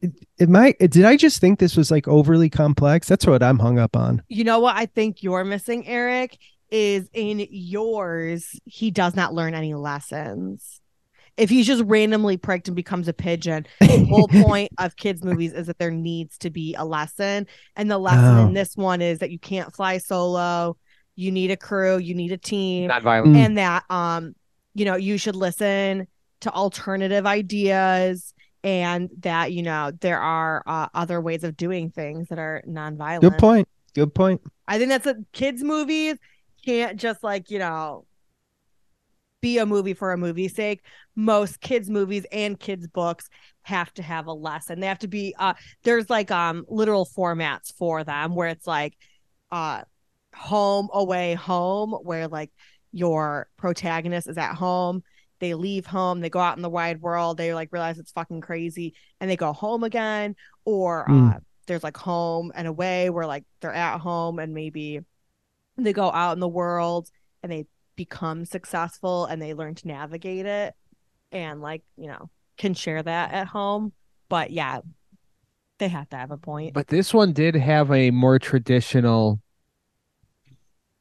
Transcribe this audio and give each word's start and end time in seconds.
It, 0.00 0.12
it 0.38 0.48
might. 0.48 0.78
Did 0.78 1.04
I 1.04 1.16
just 1.16 1.40
think 1.40 1.58
this 1.58 1.76
was 1.76 1.90
like 1.90 2.08
overly 2.08 2.50
complex? 2.50 3.06
That's 3.08 3.26
what 3.26 3.42
I'm 3.42 3.58
hung 3.58 3.78
up 3.78 3.96
on. 3.96 4.22
You 4.28 4.44
know 4.44 4.58
what 4.60 4.76
I 4.76 4.86
think 4.86 5.22
you're 5.22 5.44
missing, 5.44 5.86
Eric, 5.86 6.38
is 6.70 7.08
in 7.12 7.46
yours, 7.50 8.58
he 8.64 8.90
does 8.90 9.14
not 9.14 9.34
learn 9.34 9.54
any 9.54 9.74
lessons. 9.74 10.80
If 11.36 11.48
he's 11.48 11.66
just 11.66 11.82
randomly 11.84 12.36
pricked 12.36 12.68
and 12.68 12.74
becomes 12.76 13.08
a 13.08 13.12
pigeon, 13.12 13.66
the 13.80 14.04
whole 14.04 14.28
point 14.44 14.70
of 14.78 14.96
kids' 14.96 15.22
movies 15.24 15.52
is 15.54 15.66
that 15.68 15.78
there 15.78 15.90
needs 15.90 16.36
to 16.38 16.50
be 16.50 16.74
a 16.74 16.84
lesson. 16.84 17.46
And 17.76 17.90
the 17.90 17.98
lesson 17.98 18.24
Oh. 18.38 18.46
in 18.48 18.52
this 18.54 18.76
one 18.76 19.00
is 19.00 19.20
that 19.20 19.30
you 19.30 19.38
can't 19.38 19.74
fly 19.74 19.98
solo. 19.98 20.76
You 21.14 21.30
need 21.30 21.50
a 21.50 21.56
crew, 21.56 21.98
you 21.98 22.14
need 22.14 22.32
a 22.32 22.38
team, 22.38 22.88
Not 22.88 23.02
violent. 23.02 23.36
And 23.36 23.56
that 23.58 23.84
um, 23.90 24.34
you 24.74 24.84
know, 24.84 24.96
you 24.96 25.18
should 25.18 25.36
listen 25.36 26.06
to 26.40 26.50
alternative 26.52 27.26
ideas 27.26 28.34
and 28.64 29.10
that, 29.20 29.52
you 29.52 29.62
know, 29.62 29.92
there 30.00 30.20
are 30.20 30.62
uh, 30.66 30.88
other 30.94 31.20
ways 31.20 31.44
of 31.44 31.56
doing 31.56 31.90
things 31.90 32.28
that 32.28 32.38
are 32.38 32.62
nonviolent. 32.66 33.20
Good 33.20 33.38
point. 33.38 33.68
Good 33.94 34.14
point. 34.14 34.40
I 34.66 34.78
think 34.78 34.90
that's 34.90 35.06
a 35.06 35.16
kids 35.32 35.62
movies 35.62 36.16
can't 36.64 36.98
just 36.98 37.22
like, 37.22 37.50
you 37.50 37.58
know, 37.58 38.06
be 39.40 39.58
a 39.58 39.66
movie 39.66 39.94
for 39.94 40.12
a 40.12 40.16
movie's 40.18 40.54
sake. 40.54 40.80
Most 41.16 41.60
kids 41.60 41.90
movies 41.90 42.24
and 42.32 42.58
kids 42.58 42.86
books 42.86 43.28
have 43.62 43.92
to 43.94 44.02
have 44.02 44.26
a 44.26 44.32
lesson. 44.32 44.80
They 44.80 44.86
have 44.86 45.00
to 45.00 45.08
be 45.08 45.34
uh 45.38 45.54
there's 45.82 46.08
like 46.08 46.30
um 46.30 46.64
literal 46.68 47.06
formats 47.06 47.74
for 47.76 48.04
them 48.04 48.34
where 48.34 48.48
it's 48.48 48.66
like 48.66 48.96
uh 49.50 49.82
home 50.34 50.88
away 50.92 51.34
home 51.34 51.92
where 51.92 52.28
like 52.28 52.50
your 52.92 53.48
protagonist 53.56 54.28
is 54.28 54.38
at 54.38 54.54
home 54.54 55.02
they 55.40 55.54
leave 55.54 55.86
home 55.86 56.20
they 56.20 56.30
go 56.30 56.38
out 56.38 56.56
in 56.56 56.62
the 56.62 56.70
wide 56.70 57.00
world 57.00 57.36
they 57.36 57.52
like 57.54 57.68
realize 57.72 57.98
it's 57.98 58.12
fucking 58.12 58.40
crazy 58.40 58.94
and 59.20 59.28
they 59.30 59.36
go 59.36 59.52
home 59.52 59.82
again 59.82 60.36
or 60.64 61.06
Mm. 61.08 61.36
uh 61.36 61.38
there's 61.66 61.84
like 61.84 61.96
home 61.96 62.52
and 62.54 62.66
away 62.66 63.08
where 63.08 63.26
like 63.26 63.44
they're 63.60 63.72
at 63.72 63.98
home 64.00 64.38
and 64.38 64.52
maybe 64.52 65.00
they 65.76 65.92
go 65.92 66.10
out 66.10 66.32
in 66.32 66.40
the 66.40 66.48
world 66.48 67.08
and 67.42 67.50
they 67.50 67.66
become 67.96 68.44
successful 68.44 69.26
and 69.26 69.40
they 69.40 69.54
learn 69.54 69.74
to 69.76 69.86
navigate 69.88 70.44
it 70.44 70.74
and 71.30 71.62
like 71.62 71.82
you 71.96 72.08
know 72.08 72.28
can 72.58 72.74
share 72.74 73.02
that 73.02 73.32
at 73.32 73.46
home 73.46 73.92
but 74.28 74.50
yeah 74.50 74.80
they 75.78 75.88
have 75.88 76.08
to 76.10 76.16
have 76.16 76.30
a 76.30 76.36
point 76.36 76.74
But 76.74 76.88
this 76.88 77.14
one 77.14 77.32
did 77.32 77.54
have 77.56 77.90
a 77.90 78.10
more 78.12 78.38
traditional, 78.38 79.40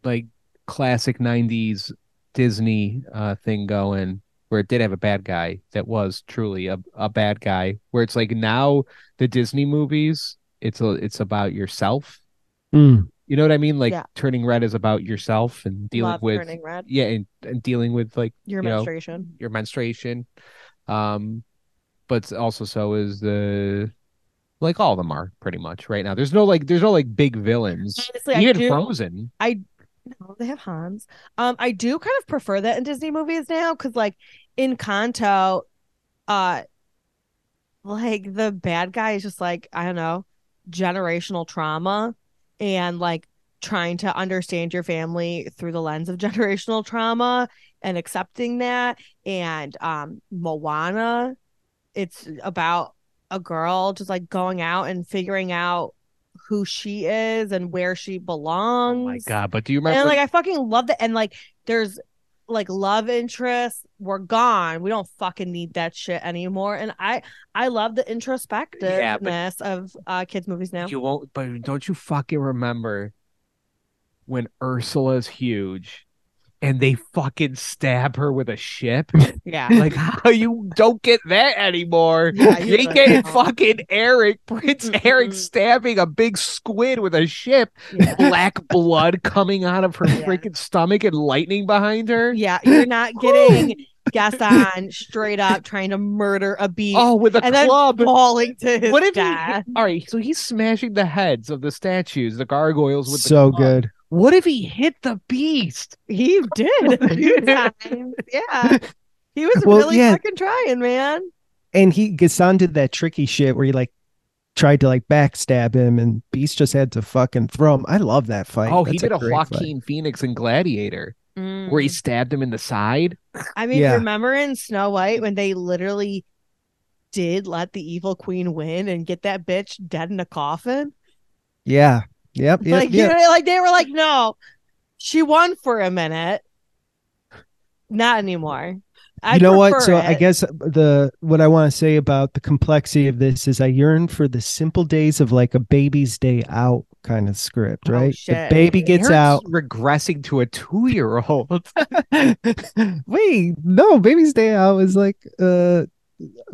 like 0.04 0.26
classic 0.68 1.20
'90s 1.20 1.92
Disney 2.34 3.04
uh, 3.14 3.36
thing 3.36 3.66
going, 3.68 4.22
where 4.50 4.62
it 4.62 4.68
did 4.68 4.82
have 4.82 4.92
a 4.92 4.98
bad 4.98 5.24
guy 5.24 5.60
that 5.72 5.88
was 5.88 6.24
truly 6.28 6.68
a, 6.68 6.78
a 6.96 7.10
bad 7.10 7.40
guy. 7.40 7.80
Where 7.92 8.04
it's 8.04 8.16
like 8.16 8.32
now 8.32 8.84
the 9.18 9.28
Disney 9.28 9.66
movies, 9.66 10.38
it's 10.60 10.82
a, 10.82 10.92
it's 10.92 11.20
about 11.20 11.54
yourself. 11.54 12.20
Mm. 12.74 13.10
You 13.28 13.38
know 13.38 13.44
what 13.44 13.52
I 13.54 13.58
mean? 13.58 13.80
Like 13.80 13.94
Yeah. 13.94 14.04
Turning 14.16 14.46
Red 14.46 14.64
is 14.64 14.74
about 14.74 15.04
yourself 15.04 15.66
and 15.66 15.90
dealing 15.90 16.12
Love 16.12 16.22
with 16.22 16.40
turning 16.40 16.62
red 16.62 16.86
yeah, 16.88 17.06
and, 17.06 17.28
and 17.44 17.64
dealing 17.64 17.94
with 17.94 18.18
like 18.18 18.34
your 18.46 18.62
you 18.62 18.70
know, 18.70 18.78
menstruation 18.78 19.36
your 19.40 19.50
menstruation. 19.50 20.26
Um, 20.88 21.44
but 22.10 22.34
also 22.34 22.66
so 22.66 22.96
is 22.96 23.22
the 23.22 23.90
like 24.60 24.82
all 24.82 24.92
of 24.92 24.98
them 24.98 25.14
are 25.14 25.32
pretty 25.40 25.58
much 25.58 25.88
right 25.90 26.04
now. 26.04 26.14
There's 26.14 26.34
no 26.34 26.44
like 26.44 26.68
there's 26.68 26.82
no 26.82 26.92
like 26.92 27.16
big 27.16 27.38
villains. 27.38 27.98
honestly 28.10 28.36
i 28.36 28.52
do 28.52 28.68
Frozen. 28.68 29.32
No, 30.06 30.36
they 30.40 30.48
have 30.48 30.60
Hans. 30.60 31.08
Um, 31.38 31.56
I 31.60 31.72
do 31.72 32.00
kind 32.00 32.16
of 32.20 32.28
prefer 32.28 32.60
that 32.62 32.78
in 32.78 32.84
Disney 32.84 33.12
movies 33.12 33.50
now 33.50 33.74
because, 33.74 33.96
like, 33.96 34.18
Encanto, 34.58 35.62
uh, 36.28 36.64
like 37.84 38.32
the 38.34 38.52
bad 38.52 38.92
guy 38.94 39.12
is 39.12 39.24
just 39.24 39.42
like 39.42 39.68
I 39.74 39.86
don't 39.86 39.96
know, 39.96 40.26
generational 40.70 41.48
trauma, 41.48 42.16
and 42.60 43.00
like 43.00 43.28
trying 43.62 43.98
to 43.98 44.16
understand 44.16 44.74
your 44.74 44.84
family 44.84 45.50
through 45.58 45.72
the 45.72 45.82
lens 45.82 46.10
of 46.10 46.18
generational 46.20 46.86
trauma 46.86 47.48
and 47.82 47.98
accepting 47.98 48.60
that. 48.60 49.00
And 49.26 49.76
um, 49.82 50.22
Moana, 50.32 51.36
it's 51.96 52.28
about 52.44 52.96
a 53.32 53.40
girl 53.40 53.94
just 53.94 54.10
like 54.10 54.30
going 54.30 54.62
out 54.62 54.86
and 54.86 55.08
figuring 55.08 55.52
out 55.52 55.96
who 56.48 56.66
she 56.66 57.06
is 57.06 57.52
and 57.52 57.72
where 57.72 57.96
she 57.96 58.18
belongs. 58.18 59.02
Oh 59.02 59.06
my 59.06 59.20
god! 59.26 59.52
But 59.52 59.64
do 59.64 59.74
you 59.74 59.80
remember? 59.80 60.00
And 60.00 60.08
like 60.10 60.20
I 60.20 60.28
fucking 60.28 60.58
love 60.58 60.88
that. 60.88 61.02
And 61.02 61.14
like 61.14 61.34
there's 61.66 62.00
like 62.48 62.70
love 62.70 63.10
interests 63.10 63.86
were 64.00 64.20
gone. 64.20 64.82
We 64.82 64.90
don't 64.90 65.08
fucking 65.20 65.52
need 65.52 65.74
that 65.76 65.96
shit 65.96 66.22
anymore. 66.24 66.76
And 66.76 66.94
I 67.00 67.22
I 67.56 67.70
love 67.70 67.96
the 67.96 68.04
introspectiveness 68.04 69.62
of 69.62 69.96
uh 70.08 70.26
kids 70.26 70.48
movies 70.48 70.74
now. 70.74 70.88
you 70.88 71.00
won't. 71.00 71.30
But 71.34 71.62
don't 71.62 71.88
you 71.88 71.94
fucking 71.94 72.40
remember 72.40 73.14
when 74.26 74.48
Ursula's 74.62 75.28
huge, 75.28 76.06
and 76.62 76.80
they 76.80 76.94
fucking 77.14 77.56
stab 77.56 78.16
her 78.18 78.32
with 78.32 78.50
a 78.50 78.56
ship? 78.56 79.12
Yeah. 79.46 79.68
like 79.72 79.94
how 79.96 80.30
you 80.30 80.70
don't 80.76 81.02
get 81.02 81.20
that 81.28 81.58
anymore? 81.58 82.32
Yeah, 82.36 82.60
you 82.60 82.78
they 82.78 82.84
don't 82.86 82.94
get 82.96 83.26
know. 83.26 83.32
fucking 83.32 83.80
Eric, 83.90 84.40
Prince 84.46 84.90
Eric 85.04 85.32
Mhm. 85.32 85.34
stabbing 85.34 85.98
a 86.00 86.06
big 86.06 86.38
squid 86.38 87.00
with 87.00 87.16
a 87.16 87.26
ship. 87.28 87.70
Yeah. 87.94 88.16
Black 88.16 88.68
blood 88.68 89.24
coming 89.24 89.64
out 89.66 89.84
of 89.84 89.96
her 89.98 90.06
Yeah. 90.08 90.22
freaking 90.22 90.56
stomach 90.56 91.04
and 91.04 91.16
lightning 91.16 91.66
behind 91.66 92.10
her. 92.10 92.34
Yeah, 92.34 92.60
you're 92.64 92.86
not 92.86 93.14
getting 93.22 93.76
Gaston 94.12 94.92
straight 94.92 95.40
up 95.40 95.64
trying 95.64 95.90
to 95.92 95.98
murder 95.98 96.58
a 96.60 96.68
beast 96.68 96.98
Oh, 97.00 97.16
with 97.16 97.36
a 97.36 97.44
and 97.44 97.54
then 97.56 97.68
club. 97.68 98.02
falling 98.04 98.56
to 98.60 98.80
his 98.80 98.92
What 98.92 99.04
if 99.04 99.10
he? 99.16 99.22
death. 99.22 99.64
All 99.76 99.84
right, 99.84 100.08
so 100.10 100.18
he's 100.18 100.38
smashing 100.38 100.94
the 100.94 101.06
heads 101.06 101.50
of 101.50 101.62
the 101.62 101.72
statues, 101.72 102.38
the 102.38 102.46
gargoyles 102.46 103.12
with 103.12 103.22
So 103.22 103.46
the 103.48 103.52
club. 103.58 103.62
good. 103.84 103.90
What 104.12 104.34
if 104.34 104.44
he 104.44 104.64
hit 104.64 104.96
the 105.04 105.22
beast? 105.30 105.98
He 106.10 106.42
did 106.54 107.02
a 107.02 107.16
few 107.16 107.40
times. 107.46 108.14
Yeah. 108.32 108.78
He 109.36 109.46
was 109.46 109.64
Well, 109.66 109.78
really 109.78 109.98
yeah. 109.98 110.12
fucking 110.12 110.36
trying, 110.36 110.80
man. 110.80 111.22
And 111.74 111.94
he 111.94 112.10
Gaston 112.10 112.58
did 112.58 112.74
that 112.74 112.92
tricky 112.92 113.26
shit 113.26 113.56
where 113.56 113.66
he 113.66 113.72
like 113.72 113.90
tried 114.58 114.82
to 114.82 114.88
like 114.88 115.08
backstab 115.08 115.74
him, 115.74 115.98
and 115.98 116.22
Beast 116.32 116.58
just 116.58 116.74
had 116.74 116.92
to 116.92 117.02
fucking 117.02 117.48
throw 117.48 117.74
him. 117.76 117.86
I 117.88 117.96
love 117.98 118.28
that 118.28 118.48
fight. 118.48 118.74
oh, 118.74 118.84
he 118.84 118.98
did 118.98 119.14
a, 119.14 119.18
great 119.18 119.32
fight. 119.32 119.52
Joaquin 119.52 119.80
Phoenix 119.80 120.22
in 120.24 120.34
Gladiator, 120.34 121.16
where 121.36 121.46
Mm. 121.46 121.82
he 121.82 121.88
stabbed 121.88 122.34
him 122.34 122.44
in 122.44 122.50
the 122.50 122.58
side. 122.58 123.18
I 123.56 123.66
mean, 123.66 123.80
Yeah. 123.80 123.94
remember 123.94 124.34
in 124.34 124.58
Snow 124.58 124.90
White 124.90 125.22
when 125.22 125.36
they 125.36 125.54
literally 125.54 126.26
did 127.14 127.48
let 127.48 127.72
the 127.72 127.82
evil 127.94 128.18
queen 128.18 128.54
win 128.54 128.90
and 128.90 129.06
get 129.08 129.22
that 129.22 129.46
bitch 129.46 129.78
dead 129.88 130.12
in 130.12 130.20
a 130.20 130.26
coffin? 130.26 130.92
Yeah. 131.64 132.02
Yep. 132.34 132.62
Yep. 132.66 132.72
like, 132.80 132.92
yep. 132.92 133.12
you 133.12 133.18
know, 133.18 133.30
like 133.30 133.46
they 133.46 133.60
were 133.60 133.68
like, 133.70 133.88
no, 133.90 134.36
she 134.98 135.22
won 135.22 135.56
for 135.58 135.80
a 135.80 135.92
minute. 135.92 136.42
Not 137.90 138.20
anymore. 138.20 138.78
I 139.24 139.36
you 139.36 139.42
know 139.42 139.56
what? 139.58 139.72
prefer 139.74 139.86
So 139.86 139.98
I 139.98 140.14
guess 140.16 140.40
the 140.40 141.12
what 141.20 141.42
I 141.42 141.48
want 141.48 141.72
to 141.72 141.78
say 141.78 141.96
about 141.98 142.34
the 142.34 142.40
complexity 142.40 143.08
of 143.08 143.20
this 143.20 143.48
is 143.48 143.62
I 143.62 143.68
yearn 143.68 144.08
for 144.08 144.28
the 144.28 144.42
simple 144.42 144.84
days 144.84 145.20
of 145.22 145.32
like 145.32 145.54
a 145.54 145.60
baby's 145.60 146.18
day 146.18 146.42
out 146.50 146.86
kind 147.04 147.30
of 147.30 147.38
script, 147.38 147.90
Oh, 147.90 147.94
right? 147.94 148.16
shit. 148.16 148.50
The 148.50 148.56
baby 148.56 148.82
gets 148.82 149.10
Eric's 149.10 149.14
out. 149.16 149.44
regressing 149.44 150.24
to 150.26 150.40
a 150.40 150.46
two-year-old. 150.48 151.68
Wait, 153.08 153.56
no, 153.64 154.00
baby's 154.00 154.34
day 154.34 154.56
out 154.56 154.80
is 154.80 154.96
like 154.96 155.18
uh 155.40 155.84